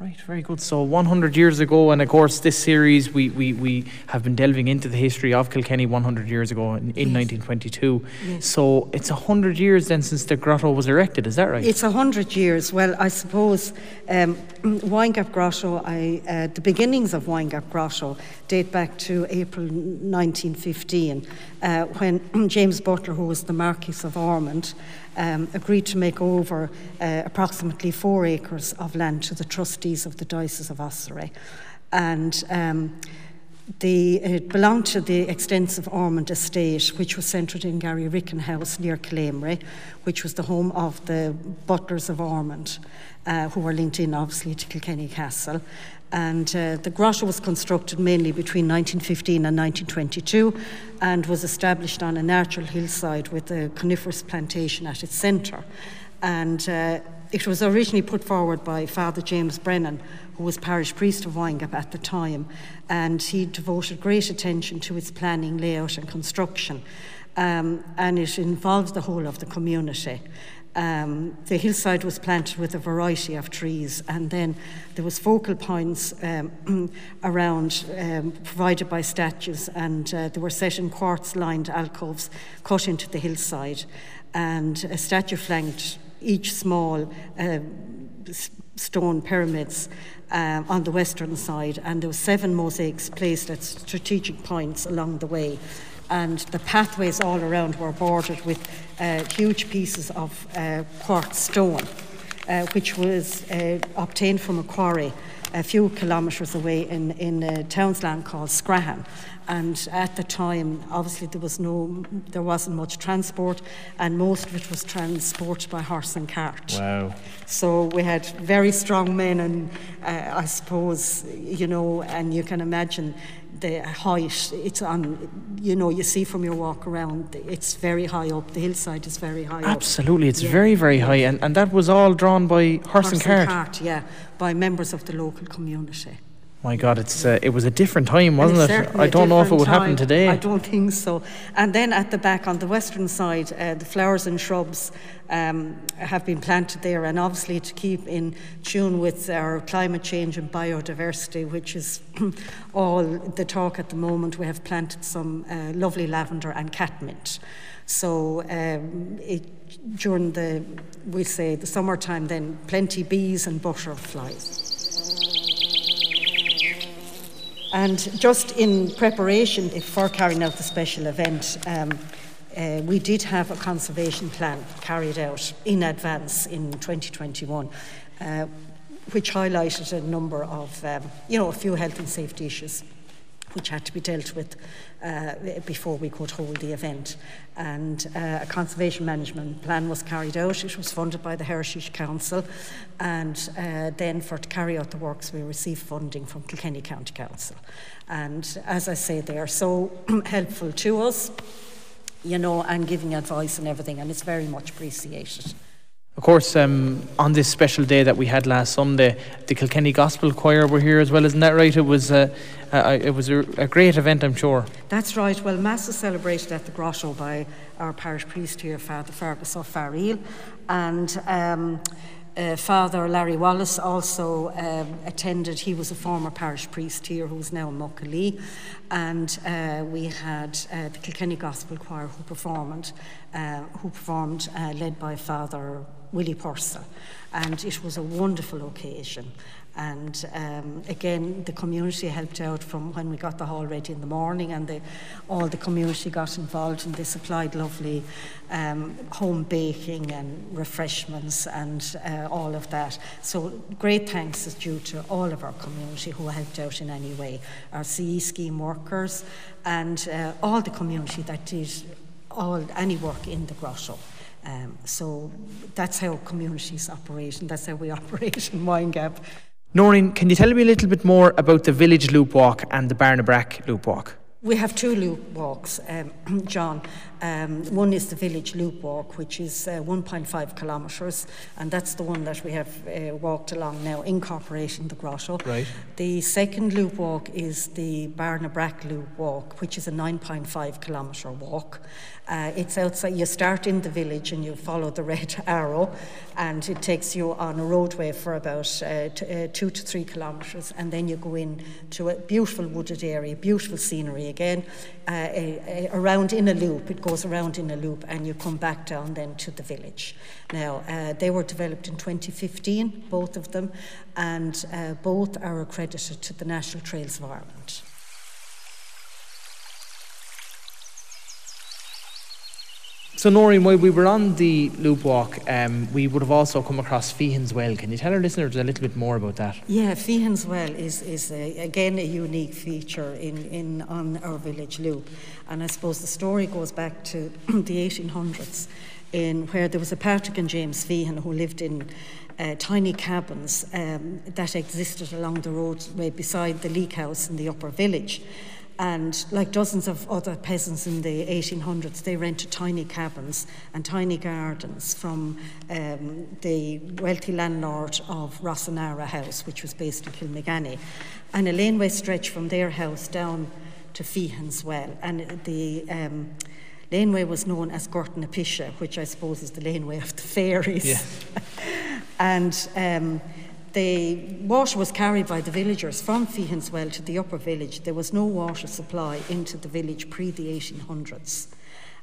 Right, 0.00 0.20
very 0.22 0.42
good. 0.42 0.60
So 0.60 0.82
100 0.82 1.36
years 1.36 1.60
ago, 1.60 1.92
and 1.92 2.02
of 2.02 2.08
course, 2.08 2.40
this 2.40 2.58
series 2.58 3.12
we, 3.12 3.30
we, 3.30 3.52
we 3.52 3.84
have 4.08 4.24
been 4.24 4.34
delving 4.34 4.66
into 4.66 4.88
the 4.88 4.96
history 4.96 5.32
of 5.32 5.50
Kilkenny 5.50 5.86
100 5.86 6.28
years 6.28 6.50
ago 6.50 6.74
in, 6.74 6.90
in 6.90 7.10
yes. 7.10 7.30
1922. 7.38 8.04
Yes. 8.26 8.44
So 8.44 8.90
it's 8.92 9.08
100 9.08 9.56
years 9.56 9.86
then 9.86 10.02
since 10.02 10.24
the 10.24 10.34
grotto 10.34 10.72
was 10.72 10.88
erected, 10.88 11.28
is 11.28 11.36
that 11.36 11.44
right? 11.44 11.64
It's 11.64 11.84
100 11.84 12.34
years. 12.34 12.72
Well, 12.72 12.96
I 12.98 13.06
suppose 13.06 13.72
um, 14.08 14.34
Windgap 14.62 15.30
Grotto, 15.30 15.80
I, 15.84 16.20
uh, 16.28 16.48
the 16.48 16.60
beginnings 16.60 17.14
of 17.14 17.26
Windgap 17.26 17.70
Grotto 17.70 18.16
date 18.48 18.72
back 18.72 18.98
to 18.98 19.26
April 19.30 19.66
1915 19.66 21.24
uh, 21.62 21.84
when 21.84 22.48
James 22.48 22.80
Butler, 22.80 23.14
who 23.14 23.26
was 23.26 23.44
the 23.44 23.52
Marquis 23.52 24.04
of 24.04 24.16
Ormond, 24.16 24.74
um, 25.16 25.48
agreed 25.54 25.86
to 25.86 25.98
make 25.98 26.20
over 26.20 26.70
uh, 27.00 27.22
approximately 27.24 27.90
four 27.90 28.26
acres 28.26 28.72
of 28.74 28.94
land 28.94 29.22
to 29.24 29.34
the 29.34 29.44
trustees 29.44 30.06
of 30.06 30.16
the 30.16 30.24
Diocese 30.24 30.70
of 30.70 30.78
Ossory. 30.78 31.30
And 31.92 32.44
um, 32.50 33.00
the, 33.80 34.16
it 34.16 34.48
belonged 34.48 34.86
to 34.86 35.00
the 35.00 35.22
extensive 35.22 35.88
Ormond 35.88 36.30
estate, 36.30 36.88
which 36.98 37.16
was 37.16 37.24
centred 37.24 37.64
in 37.64 37.80
Garryricken 37.80 38.40
House 38.40 38.78
near 38.78 38.96
Claymore, 38.96 39.58
which 40.02 40.22
was 40.22 40.34
the 40.34 40.42
home 40.42 40.70
of 40.72 41.04
the 41.06 41.34
Butlers 41.66 42.10
of 42.10 42.20
Ormond, 42.20 42.78
uh, 43.26 43.48
who 43.48 43.60
were 43.60 43.72
linked 43.72 44.00
in 44.00 44.12
obviously 44.12 44.54
to 44.54 44.66
Kilkenny 44.66 45.08
Castle. 45.08 45.62
And 46.12 46.48
uh, 46.54 46.76
the 46.76 46.90
grotto 46.90 47.26
was 47.26 47.40
constructed 47.40 47.98
mainly 47.98 48.30
between 48.30 48.68
1915 48.68 49.46
and 49.46 49.56
1922 49.56 50.54
and 51.00 51.26
was 51.26 51.42
established 51.42 52.02
on 52.02 52.16
a 52.16 52.22
natural 52.22 52.66
hillside 52.66 53.28
with 53.28 53.50
a 53.50 53.68
coniferous 53.74 54.22
plantation 54.22 54.86
at 54.86 55.02
its 55.02 55.14
centre. 55.14 55.64
And 56.22 56.66
uh, 56.68 57.00
it 57.32 57.46
was 57.46 57.62
originally 57.62 58.00
put 58.00 58.22
forward 58.22 58.62
by 58.62 58.86
Father 58.86 59.20
James 59.20 59.58
Brennan, 59.58 60.00
who 60.36 60.44
was 60.44 60.56
parish 60.56 60.94
priest 60.94 61.26
of 61.26 61.32
Windgap 61.32 61.74
at 61.74 61.90
the 61.90 61.98
time, 61.98 62.46
and 62.88 63.20
he 63.20 63.44
devoted 63.44 64.00
great 64.00 64.30
attention 64.30 64.80
to 64.80 64.96
its 64.96 65.10
planning, 65.10 65.58
layout, 65.58 65.98
and 65.98 66.08
construction. 66.08 66.82
Um, 67.36 67.84
and 67.96 68.18
it 68.18 68.38
involved 68.38 68.94
the 68.94 69.00
whole 69.00 69.26
of 69.26 69.40
the 69.40 69.46
community. 69.46 70.22
Um, 70.76 71.36
the 71.46 71.56
hillside 71.56 72.02
was 72.02 72.18
planted 72.18 72.58
with 72.58 72.74
a 72.74 72.78
variety 72.78 73.36
of 73.36 73.48
trees, 73.48 74.02
and 74.08 74.30
then 74.30 74.56
there 74.96 75.04
was 75.04 75.18
focal 75.18 75.54
points 75.54 76.14
um, 76.22 76.90
around 77.22 77.84
um, 77.96 78.32
provided 78.32 78.88
by 78.88 79.00
statues, 79.00 79.68
and 79.68 80.12
uh, 80.12 80.28
they 80.28 80.40
were 80.40 80.50
set 80.50 80.78
in 80.78 80.90
quartz-lined 80.90 81.68
alcoves 81.68 82.28
cut 82.64 82.88
into 82.88 83.08
the 83.08 83.18
hillside, 83.18 83.84
and 84.32 84.84
a 84.90 84.98
statue 84.98 85.36
flanked 85.36 85.98
each 86.20 86.52
small 86.52 87.12
uh, 87.38 87.58
stone 88.76 89.22
pyramids 89.22 89.88
um, 90.32 90.66
on 90.68 90.82
the 90.82 90.90
western 90.90 91.36
side, 91.36 91.80
and 91.84 92.02
there 92.02 92.08
were 92.08 92.14
seven 92.14 92.52
mosaics 92.52 93.08
placed 93.10 93.48
at 93.48 93.62
strategic 93.62 94.42
points 94.42 94.86
along 94.86 95.18
the 95.18 95.26
way 95.26 95.58
and 96.10 96.38
the 96.50 96.58
pathways 96.60 97.20
all 97.20 97.40
around 97.40 97.76
were 97.76 97.92
bordered 97.92 98.40
with 98.44 98.60
uh, 99.00 99.24
huge 99.34 99.70
pieces 99.70 100.10
of 100.10 100.46
uh, 100.56 100.84
quartz 101.00 101.38
stone, 101.38 101.82
uh, 102.48 102.66
which 102.72 102.96
was 102.96 103.48
uh, 103.50 103.78
obtained 103.96 104.40
from 104.40 104.58
a 104.58 104.64
quarry 104.64 105.12
a 105.54 105.62
few 105.62 105.88
kilometres 105.90 106.54
away 106.54 106.88
in, 106.88 107.12
in 107.12 107.42
a 107.42 107.62
townsland 107.64 108.24
called 108.24 108.48
Scrahan. 108.50 109.04
And 109.46 109.88
at 109.92 110.16
the 110.16 110.24
time, 110.24 110.82
obviously, 110.90 111.26
there 111.26 111.40
was 111.40 111.60
no, 111.60 112.02
there 112.30 112.42
wasn't 112.42 112.76
much 112.76 112.98
transport, 112.98 113.60
and 113.98 114.16
most 114.16 114.46
of 114.46 114.56
it 114.56 114.70
was 114.70 114.82
transported 114.82 115.70
by 115.70 115.82
horse 115.82 116.16
and 116.16 116.26
cart. 116.26 116.76
Wow! 116.78 117.14
So 117.46 117.84
we 117.84 118.02
had 118.02 118.24
very 118.40 118.72
strong 118.72 119.14
men, 119.14 119.40
and 119.40 119.70
uh, 120.02 120.30
I 120.34 120.46
suppose 120.46 121.26
you 121.34 121.66
know, 121.66 122.02
and 122.02 122.32
you 122.32 122.42
can 122.42 122.62
imagine 122.62 123.14
the 123.60 123.82
height, 123.82 124.52
it's 124.52 124.82
on, 124.82 125.28
you 125.60 125.76
know, 125.76 125.90
you 125.90 126.02
see 126.02 126.24
from 126.24 126.44
your 126.44 126.54
walk 126.54 126.86
around, 126.86 127.34
it's 127.34 127.74
very 127.74 128.06
high 128.06 128.30
up. 128.30 128.52
The 128.52 128.60
hillside 128.60 129.06
is 129.06 129.16
very 129.16 129.44
high 129.44 129.62
up. 129.62 129.76
Absolutely, 129.76 130.28
up. 130.28 130.30
it's 130.30 130.42
yeah. 130.42 130.50
very, 130.50 130.74
very 130.74 130.98
high. 130.98 131.16
And, 131.16 131.42
and 131.42 131.54
that 131.54 131.72
was 131.72 131.88
all 131.88 132.14
drawn 132.14 132.46
by 132.46 132.80
horse, 132.84 132.92
horse 132.92 133.12
and 133.12 133.22
cart? 133.22 133.38
And 133.40 133.48
cart, 133.48 133.80
yeah, 133.80 134.02
by 134.38 134.54
members 134.54 134.92
of 134.92 135.04
the 135.04 135.14
local 135.14 135.46
community. 135.46 136.18
My 136.64 136.76
God, 136.76 136.98
it's 136.98 137.26
uh, 137.26 137.38
it 137.42 137.50
was 137.50 137.64
a 137.64 137.70
different 137.70 138.08
time, 138.08 138.38
wasn't 138.38 138.70
it? 138.70 138.96
I 138.96 139.06
don't 139.06 139.28
know 139.28 139.42
if 139.42 139.52
it 139.52 139.54
would 139.54 139.66
time. 139.66 139.82
happen 139.82 139.96
today. 139.96 140.28
I 140.28 140.36
don't 140.36 140.64
think 140.64 140.92
so. 140.92 141.22
And 141.56 141.74
then 141.74 141.92
at 141.92 142.10
the 142.10 142.16
back 142.16 142.48
on 142.48 142.58
the 142.58 142.66
western 142.66 143.06
side, 143.06 143.52
uh, 143.52 143.74
the 143.74 143.84
flowers 143.84 144.26
and 144.26 144.40
shrubs 144.40 144.90
um, 145.28 145.76
have 145.98 146.24
been 146.24 146.40
planted 146.40 146.80
there, 146.80 147.04
and 147.04 147.18
obviously 147.18 147.60
to 147.60 147.74
keep 147.74 148.08
in 148.08 148.34
tune 148.62 148.98
with 148.98 149.28
our 149.28 149.60
climate 149.60 150.02
change 150.02 150.38
and 150.38 150.50
biodiversity, 150.50 151.46
which 151.46 151.76
is 151.76 152.00
all 152.72 153.02
the 153.02 153.44
talk 153.44 153.78
at 153.78 153.90
the 153.90 153.96
moment. 153.96 154.38
We 154.38 154.46
have 154.46 154.64
planted 154.64 155.04
some 155.04 155.44
uh, 155.50 155.72
lovely 155.74 156.06
lavender 156.06 156.50
and 156.50 156.72
catmint. 156.72 157.40
So 157.84 158.40
um, 158.48 159.18
it, 159.20 159.98
during 159.98 160.32
the, 160.32 160.64
we 161.10 161.24
say 161.24 161.56
the 161.56 161.66
summertime, 161.66 162.28
then 162.28 162.58
plenty 162.68 163.02
bees 163.02 163.46
and 163.46 163.60
butterflies. 163.60 165.33
And 167.74 167.98
just 168.20 168.52
in 168.52 168.92
preparation 168.92 169.68
for 169.68 170.08
carrying 170.08 170.44
out 170.44 170.52
the 170.52 170.62
special 170.62 171.06
event, 171.06 171.58
um, 171.66 171.98
uh, 172.56 172.80
we 172.84 173.00
did 173.00 173.20
have 173.24 173.50
a 173.50 173.56
conservation 173.56 174.30
plan 174.30 174.64
carried 174.80 175.18
out 175.18 175.52
in 175.64 175.82
advance 175.82 176.46
in 176.46 176.70
2021, 176.74 177.68
uh, 178.20 178.46
which 179.10 179.32
highlighted 179.32 179.92
a 179.92 180.00
number 180.02 180.44
of, 180.44 180.84
um, 180.84 181.02
you 181.28 181.36
know, 181.36 181.48
a 181.48 181.52
few 181.52 181.74
health 181.74 181.98
and 181.98 182.08
safety 182.08 182.46
issues 182.46 182.84
which 183.54 183.68
had 183.68 183.84
to 183.84 183.92
be 183.92 184.00
dealt 184.00 184.34
with 184.34 184.56
uh, 185.02 185.34
before 185.66 185.96
we 185.96 186.10
could 186.10 186.30
hold 186.30 186.56
the 186.58 186.72
event. 186.72 187.16
And 187.56 188.06
uh, 188.16 188.40
a 188.42 188.46
conservation 188.46 189.06
management 189.06 189.62
plan 189.62 189.88
was 189.88 190.02
carried 190.02 190.36
out. 190.36 190.64
It 190.64 190.76
was 190.76 190.92
funded 190.92 191.22
by 191.22 191.36
the 191.36 191.44
Heritage 191.44 191.92
Council. 191.92 192.44
And 193.00 193.50
uh, 193.56 193.90
then 193.96 194.20
for 194.20 194.38
to 194.38 194.48
carry 194.48 194.78
out 194.78 194.90
the 194.90 194.96
works, 194.96 195.32
we 195.32 195.42
received 195.42 195.82
funding 195.82 196.26
from 196.26 196.42
Kilkenny 196.42 196.82
County 196.82 197.12
Council. 197.12 197.56
And 198.08 198.62
as 198.66 198.88
I 198.88 198.94
say, 198.94 199.20
they 199.20 199.38
are 199.38 199.46
so 199.46 199.90
helpful 200.26 200.72
to 200.72 201.02
us, 201.02 201.30
you 202.24 202.38
know, 202.38 202.62
and 202.62 202.86
giving 202.86 203.14
advice 203.14 203.58
and 203.58 203.68
everything. 203.68 204.00
And 204.00 204.10
it's 204.10 204.22
very 204.22 204.46
much 204.46 204.70
appreciated. 204.70 205.54
Of 206.16 206.22
course, 206.22 206.54
um, 206.54 207.02
on 207.18 207.32
this 207.32 207.48
special 207.48 207.84
day 207.84 208.04
that 208.04 208.16
we 208.16 208.26
had 208.26 208.46
last 208.46 208.72
Sunday, 208.72 209.18
the 209.48 209.54
Kilkenny 209.56 209.90
Gospel 209.90 210.32
Choir 210.32 210.64
were 210.68 210.78
here 210.78 211.00
as 211.00 211.10
well, 211.10 211.24
isn't 211.24 211.40
that 211.40 211.56
right? 211.56 211.76
It 211.76 211.80
was, 211.80 212.12
uh, 212.12 212.28
uh, 212.72 212.98
it 213.02 213.10
was 213.10 213.28
a, 213.28 213.40
a, 213.58 213.66
great 213.66 213.96
event, 213.96 214.22
I'm 214.22 214.36
sure. 214.36 214.64
That's 214.88 215.16
right. 215.16 215.38
Well, 215.42 215.56
Mass 215.56 215.88
was 215.88 215.98
celebrated 215.98 216.52
at 216.52 216.66
the 216.66 216.70
Grotto 216.70 217.14
by 217.14 217.46
our 217.80 217.92
parish 217.92 218.28
priest 218.28 218.60
here, 218.60 218.78
Father 218.78 219.10
Fergus 219.10 219.56
O'Farrell, 219.56 220.20
and 220.68 221.20
um, 221.26 221.80
uh, 222.36 222.54
Father 222.54 223.08
Larry 223.08 223.36
Wallace 223.36 223.80
also 223.80 224.50
um, 224.50 224.98
attended. 225.06 225.58
He 225.58 225.74
was 225.74 225.90
a 225.90 225.96
former 225.96 226.30
parish 226.30 226.70
priest 226.70 227.08
here 227.08 227.26
who's 227.26 227.52
now 227.52 227.70
in 227.70 227.78
Muckalee. 227.78 228.40
And 228.90 229.36
uh, 229.44 229.84
we 229.84 230.06
had 230.06 230.58
uh, 230.72 230.88
the 230.90 230.98
Kilkenny 230.98 231.36
Gospel 231.36 231.76
Choir 231.76 232.06
who 232.06 232.22
performed, 232.22 232.92
uh, 233.34 233.62
who 233.78 233.90
performed 233.90 234.48
uh, 234.56 234.72
led 234.72 234.98
by 234.98 235.16
Father 235.16 235.84
Willie 236.14 236.34
Purcell. 236.34 236.84
And 237.32 237.62
it 237.64 237.82
was 237.82 237.96
a 237.96 238.02
wonderful 238.02 238.66
occasion. 238.68 239.32
And 239.76 240.24
um, 240.32 240.82
again, 240.88 241.42
the 241.42 241.52
community 241.52 242.06
helped 242.06 242.40
out 242.40 242.62
from 242.62 242.92
when 242.92 243.10
we 243.10 243.16
got 243.16 243.38
the 243.38 243.46
hall 243.46 243.66
ready 243.66 243.92
in 243.92 244.00
the 244.00 244.06
morning, 244.06 244.52
and 244.52 244.68
the, 244.68 244.80
all 245.28 245.48
the 245.48 245.56
community 245.56 246.10
got 246.10 246.38
involved, 246.38 246.86
and 246.86 246.94
they 246.94 247.02
supplied 247.02 247.56
lovely 247.56 248.04
um, 248.50 248.96
home 249.10 249.42
baking 249.42 250.12
and 250.12 250.56
refreshments 250.56 251.48
and 251.48 251.96
uh, 252.06 252.28
all 252.30 252.54
of 252.54 252.70
that. 252.70 252.96
So, 253.20 253.50
great 253.80 254.08
thanks 254.08 254.46
is 254.46 254.54
due 254.54 254.78
to 254.78 255.00
all 255.10 255.32
of 255.32 255.42
our 255.42 255.54
community 255.54 256.12
who 256.12 256.28
helped 256.28 256.60
out 256.60 256.80
in 256.80 256.88
any 256.88 257.12
way 257.14 257.40
our 257.72 257.82
CE 257.82 258.24
scheme 258.24 258.60
workers 258.60 259.24
and 259.64 260.08
uh, 260.12 260.34
all 260.40 260.62
the 260.62 260.70
community 260.70 261.22
that 261.22 261.46
did 261.46 261.68
all 262.30 262.64
any 262.76 262.96
work 262.96 263.26
in 263.26 263.46
the 263.46 263.54
grotto. 263.54 263.98
Um, 264.46 264.78
so 264.84 265.30
that's 265.74 265.98
how 265.98 266.16
communities 266.24 266.88
operate, 266.88 267.40
and 267.40 267.48
that's 267.48 267.66
how 267.66 267.74
we 267.74 267.90
operate 268.00 268.52
in 268.52 268.60
Windgap. 268.64 269.16
Noreen, 269.72 270.12
can 270.12 270.30
you 270.30 270.36
tell 270.36 270.52
me 270.54 270.62
a 270.62 270.64
little 270.64 270.88
bit 270.88 271.04
more 271.04 271.34
about 271.36 271.64
the 271.64 271.72
Village 271.72 272.12
Loop 272.12 272.34
Walk 272.34 272.62
and 272.70 272.88
the 272.88 272.94
Barnabrack 272.94 273.66
Loop 273.66 273.86
Walk? 273.86 274.16
We 274.42 274.56
have 274.56 274.74
two 274.76 274.94
loop 274.94 275.30
walks, 275.30 275.80
um, 275.88 276.12
John. 276.46 276.82
Um, 277.24 277.64
one 277.74 277.94
is 277.94 278.08
the 278.08 278.16
village 278.16 278.54
loop 278.54 278.82
walk, 278.82 279.16
which 279.16 279.40
is 279.40 279.66
uh, 279.66 279.80
1.5 279.80 280.56
kilometres, 280.56 281.26
and 281.56 281.70
that's 281.70 281.94
the 281.94 282.02
one 282.02 282.22
that 282.24 282.44
we 282.44 282.52
have 282.52 282.68
uh, 282.86 283.16
walked 283.16 283.52
along 283.52 283.82
now, 283.82 284.02
incorporating 284.02 284.88
the 284.88 284.94
grotto. 284.94 285.38
Right. 285.46 285.66
The 285.96 286.20
second 286.20 286.74
loop 286.74 286.96
walk 286.96 287.30
is 287.30 287.68
the 287.68 288.08
Barnabrack 288.08 288.84
loop 288.84 289.08
walk, 289.16 289.58
which 289.62 289.78
is 289.78 289.88
a 289.88 289.90
9.5 289.90 290.82
kilometre 290.82 291.32
walk. 291.32 291.80
Uh, 292.28 292.52
it's 292.56 292.76
outside, 292.76 293.14
you 293.14 293.26
start 293.26 293.66
in 293.66 293.80
the 293.82 293.90
village 293.90 294.32
and 294.32 294.44
you 294.44 294.54
follow 294.54 294.90
the 294.90 295.02
red 295.02 295.34
arrow, 295.46 295.90
and 296.36 296.68
it 296.68 296.82
takes 296.82 297.16
you 297.16 297.32
on 297.34 297.58
a 297.58 297.64
roadway 297.64 298.12
for 298.12 298.34
about 298.34 298.82
uh, 298.82 299.08
t- 299.10 299.26
uh, 299.26 299.48
two 299.52 299.70
to 299.70 299.82
three 299.82 300.04
kilometres, 300.04 300.74
and 300.76 300.92
then 300.92 301.08
you 301.08 301.16
go 301.16 301.34
in 301.34 301.62
to 301.88 302.10
a 302.10 302.16
beautiful 302.16 302.66
wooded 302.66 303.02
area, 303.02 303.34
beautiful 303.34 303.78
scenery 303.78 304.28
again, 304.28 304.64
uh, 305.08 305.88
around 305.92 306.32
in 306.32 306.48
a 306.48 306.54
loop. 306.54 306.90
It 306.90 307.00
goes 307.00 307.24
around 307.24 307.58
in 307.58 307.70
a 307.70 307.76
loop 307.76 308.04
and 308.08 308.26
you 308.26 308.34
come 308.34 308.56
back 308.56 308.86
down 308.86 309.14
then 309.14 309.34
to 309.36 309.50
the 309.50 309.62
village. 309.62 310.16
Now, 310.52 310.82
uh, 310.88 311.12
they 311.14 311.30
were 311.30 311.42
developed 311.42 311.88
in 311.88 311.96
2015, 311.96 313.04
both 313.10 313.36
of 313.36 313.52
them, 313.52 313.72
and 314.16 314.64
uh, 314.72 314.94
both 314.94 315.42
are 315.42 315.60
accredited 315.60 316.22
to 316.22 316.32
the 316.32 316.44
National 316.44 316.82
Trails 316.82 317.18
of 317.18 317.24
Ireland. 317.24 317.82
So, 323.24 323.30
Noreen, 323.30 323.64
while 323.64 323.78
we 323.78 323.88
were 323.88 324.06
on 324.06 324.34
the 324.34 324.68
loop 324.76 325.02
walk, 325.02 325.38
um, 325.48 325.90
we 325.94 326.06
would 326.06 326.20
have 326.20 326.30
also 326.30 326.60
come 326.60 326.78
across 326.78 327.10
Feehan's 327.10 327.54
Well. 327.54 327.74
Can 327.74 327.90
you 327.90 327.96
tell 327.96 328.12
our 328.12 328.20
listeners 328.20 328.54
a 328.54 328.62
little 328.62 328.82
bit 328.82 328.96
more 328.96 329.16
about 329.16 329.36
that? 329.36 329.56
Yeah, 329.66 329.92
Feehan's 329.92 330.44
Well 330.44 330.68
is, 330.68 331.00
is 331.00 331.32
a, 331.32 331.56
again 331.56 331.98
a 331.98 332.04
unique 332.04 332.52
feature 332.52 333.14
in, 333.14 333.46
in 333.46 333.80
on 333.88 334.18
our 334.18 334.36
village 334.36 334.78
loop. 334.78 335.08
And 335.48 335.62
I 335.62 335.68
suppose 335.68 336.02
the 336.02 336.06
story 336.06 336.46
goes 336.46 336.70
back 336.70 337.02
to 337.04 337.32
the 337.48 337.88
1800s, 337.88 338.66
in 339.14 339.46
where 339.46 339.68
there 339.68 339.80
was 339.80 339.90
a 339.90 339.96
Patrick 339.96 340.36
and 340.36 340.46
James 340.46 340.84
Feehan 340.84 341.22
who 341.22 341.32
lived 341.32 341.62
in 341.62 341.88
uh, 342.38 342.56
tiny 342.58 342.92
cabins 342.92 343.64
um, 343.72 344.20
that 344.26 344.54
existed 344.54 345.14
along 345.14 345.40
the 345.40 345.50
roadway 345.50 346.10
beside 346.10 346.60
the 346.60 346.68
League 346.68 346.92
House 346.92 347.30
in 347.30 347.36
the 347.36 347.48
upper 347.48 347.70
village. 347.70 348.20
And 348.78 349.24
like 349.30 349.52
dozens 349.52 349.86
of 349.86 350.10
other 350.10 350.34
peasants 350.34 350.86
in 350.86 351.02
the 351.02 351.26
1800s, 351.26 352.02
they 352.02 352.16
rented 352.16 352.50
tiny 352.50 352.84
cabins 352.84 353.46
and 353.72 353.84
tiny 353.84 354.16
gardens 354.16 354.94
from 354.94 355.38
um, 355.70 356.26
the 356.40 356.78
wealthy 357.00 357.32
landlord 357.32 358.00
of 358.08 358.40
Rossenarra 358.40 359.06
House, 359.06 359.46
which 359.46 359.62
was 359.62 359.74
based 359.74 360.06
in 360.06 360.12
Kilmoganny. 360.12 360.78
And 361.32 361.46
a 361.46 361.52
laneway 361.52 361.88
stretched 361.88 362.30
from 362.30 362.48
their 362.48 362.70
house 362.70 363.06
down 363.06 363.48
to 363.94 364.02
Feehan's 364.02 364.64
Well. 364.64 364.96
And 365.02 365.40
the 365.44 365.84
um, 365.88 366.34
laneway 366.90 367.24
was 367.24 367.46
known 367.46 367.70
as 367.70 367.86
Gortna 367.86 368.26
Pisha, 368.26 368.72
which 368.80 368.98
I 368.98 369.04
suppose 369.04 369.42
is 369.42 369.52
the 369.52 369.60
laneway 369.60 369.98
of 369.98 370.14
the 370.16 370.22
fairies. 370.22 370.84
Yeah. 370.84 372.00
and 372.18 372.68
um, 372.76 373.20
the 373.74 374.16
water 374.40 374.78
was 374.78 374.90
carried 374.92 375.26
by 375.26 375.40
the 375.40 375.50
villagers 375.50 376.00
from 376.00 376.26
Feehanswell 376.26 376.92
to 376.92 377.02
the 377.02 377.18
upper 377.18 377.36
village. 377.36 377.82
There 377.82 377.94
was 377.94 378.12
no 378.12 378.24
water 378.24 378.66
supply 378.66 379.20
into 379.28 379.56
the 379.56 379.68
village 379.68 380.08
pre 380.10 380.30
the 380.30 380.46
1800s. 380.46 381.48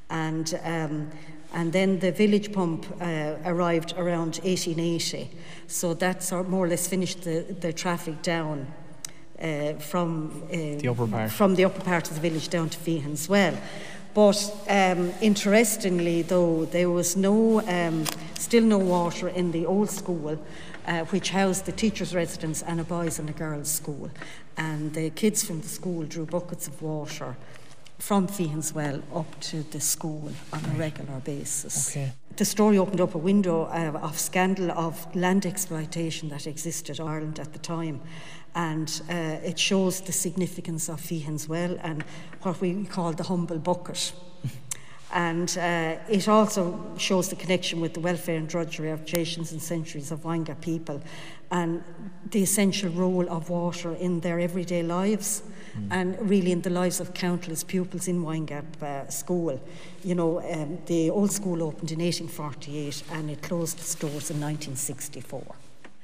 And, 0.09 0.59
um, 0.63 1.09
and 1.53 1.71
then 1.71 1.99
the 1.99 2.11
village 2.11 2.51
pump 2.51 2.85
uh, 2.99 3.35
arrived 3.45 3.93
around 3.97 4.39
1880. 4.43 5.31
So 5.67 5.93
that 5.95 6.21
sort 6.21 6.49
more 6.49 6.65
or 6.65 6.67
less 6.67 6.87
finished 6.87 7.23
the, 7.23 7.55
the 7.59 7.71
traffic 7.71 8.21
down 8.21 8.67
uh, 9.41 9.73
from, 9.73 10.43
uh, 10.49 10.51
the 10.51 10.89
upper 10.89 11.07
part. 11.07 11.31
from 11.31 11.55
the 11.55 11.63
upper 11.63 11.81
part 11.81 12.09
of 12.09 12.15
the 12.15 12.21
village 12.21 12.49
down 12.49 12.69
to 12.69 12.77
Feehanswell. 12.77 13.57
But 14.13 14.53
um, 14.67 15.13
interestingly, 15.21 16.23
though, 16.23 16.65
there 16.65 16.89
was 16.89 17.15
no, 17.15 17.61
um, 17.61 18.03
still 18.37 18.63
no 18.63 18.77
water 18.77 19.29
in 19.29 19.53
the 19.53 19.65
old 19.65 19.89
school 19.89 20.37
uh, 20.87 21.05
which 21.05 21.29
housed 21.31 21.65
the 21.65 21.71
teachers' 21.71 22.13
residence 22.15 22.61
and 22.61 22.79
a 22.79 22.83
boys' 22.83 23.19
and 23.19 23.29
a 23.29 23.33
girls' 23.33 23.71
school. 23.71 24.09
And 24.57 24.93
the 24.93 25.09
kids 25.09 25.43
from 25.43 25.61
the 25.61 25.67
school 25.67 26.03
drew 26.03 26.25
buckets 26.25 26.67
of 26.67 26.81
water 26.81 27.35
from 28.01 28.27
Feehanswell 28.27 29.03
up 29.13 29.39
to 29.39 29.61
the 29.63 29.79
school 29.79 30.31
on 30.51 30.65
a 30.65 30.69
regular 30.69 31.19
basis. 31.19 31.91
Okay. 31.91 32.11
The 32.35 32.45
story 32.45 32.77
opened 32.77 32.99
up 32.99 33.13
a 33.13 33.19
window 33.19 33.65
uh, 33.65 33.99
of 34.01 34.17
scandal 34.17 34.71
of 34.71 35.15
land 35.15 35.45
exploitation 35.45 36.29
that 36.29 36.47
existed 36.47 36.99
in 36.99 37.07
Ireland 37.07 37.39
at 37.39 37.53
the 37.53 37.59
time. 37.59 38.01
And 38.55 39.01
uh, 39.09 39.13
it 39.43 39.59
shows 39.59 40.01
the 40.01 40.11
significance 40.11 40.89
of 40.89 40.99
Feehanswell 40.99 41.79
and 41.83 42.03
what 42.41 42.59
we 42.59 42.85
call 42.85 43.13
the 43.13 43.23
humble 43.23 43.59
bucket. 43.59 44.13
And 45.13 45.57
uh, 45.57 45.97
it 46.09 46.27
also 46.29 46.79
shows 46.97 47.29
the 47.29 47.35
connection 47.35 47.81
with 47.81 47.93
the 47.93 47.99
welfare 47.99 48.37
and 48.37 48.47
drudgery 48.47 48.91
of 48.91 49.03
generations 49.05 49.51
and 49.51 49.61
centuries 49.61 50.11
of 50.11 50.21
Wanga 50.21 50.59
people 50.61 51.01
and 51.51 51.83
the 52.29 52.41
essential 52.41 52.89
role 52.91 53.29
of 53.29 53.49
water 53.49 53.93
in 53.95 54.21
their 54.21 54.39
everyday 54.39 54.83
lives 54.83 55.43
mm. 55.77 55.87
and 55.91 56.17
really 56.29 56.53
in 56.53 56.61
the 56.61 56.69
lives 56.69 57.01
of 57.01 57.13
countless 57.13 57.61
pupils 57.63 58.07
in 58.07 58.23
Windgap 58.23 58.81
uh, 58.81 59.09
School. 59.09 59.61
You 60.03 60.15
know, 60.15 60.41
um, 60.49 60.77
the 60.85 61.09
old 61.09 61.31
school 61.31 61.61
opened 61.61 61.91
in 61.91 61.99
1848 61.99 63.03
and 63.11 63.29
it 63.29 63.41
closed 63.41 63.79
its 63.79 63.95
doors 63.95 64.31
in 64.31 64.39
1964. 64.39 65.43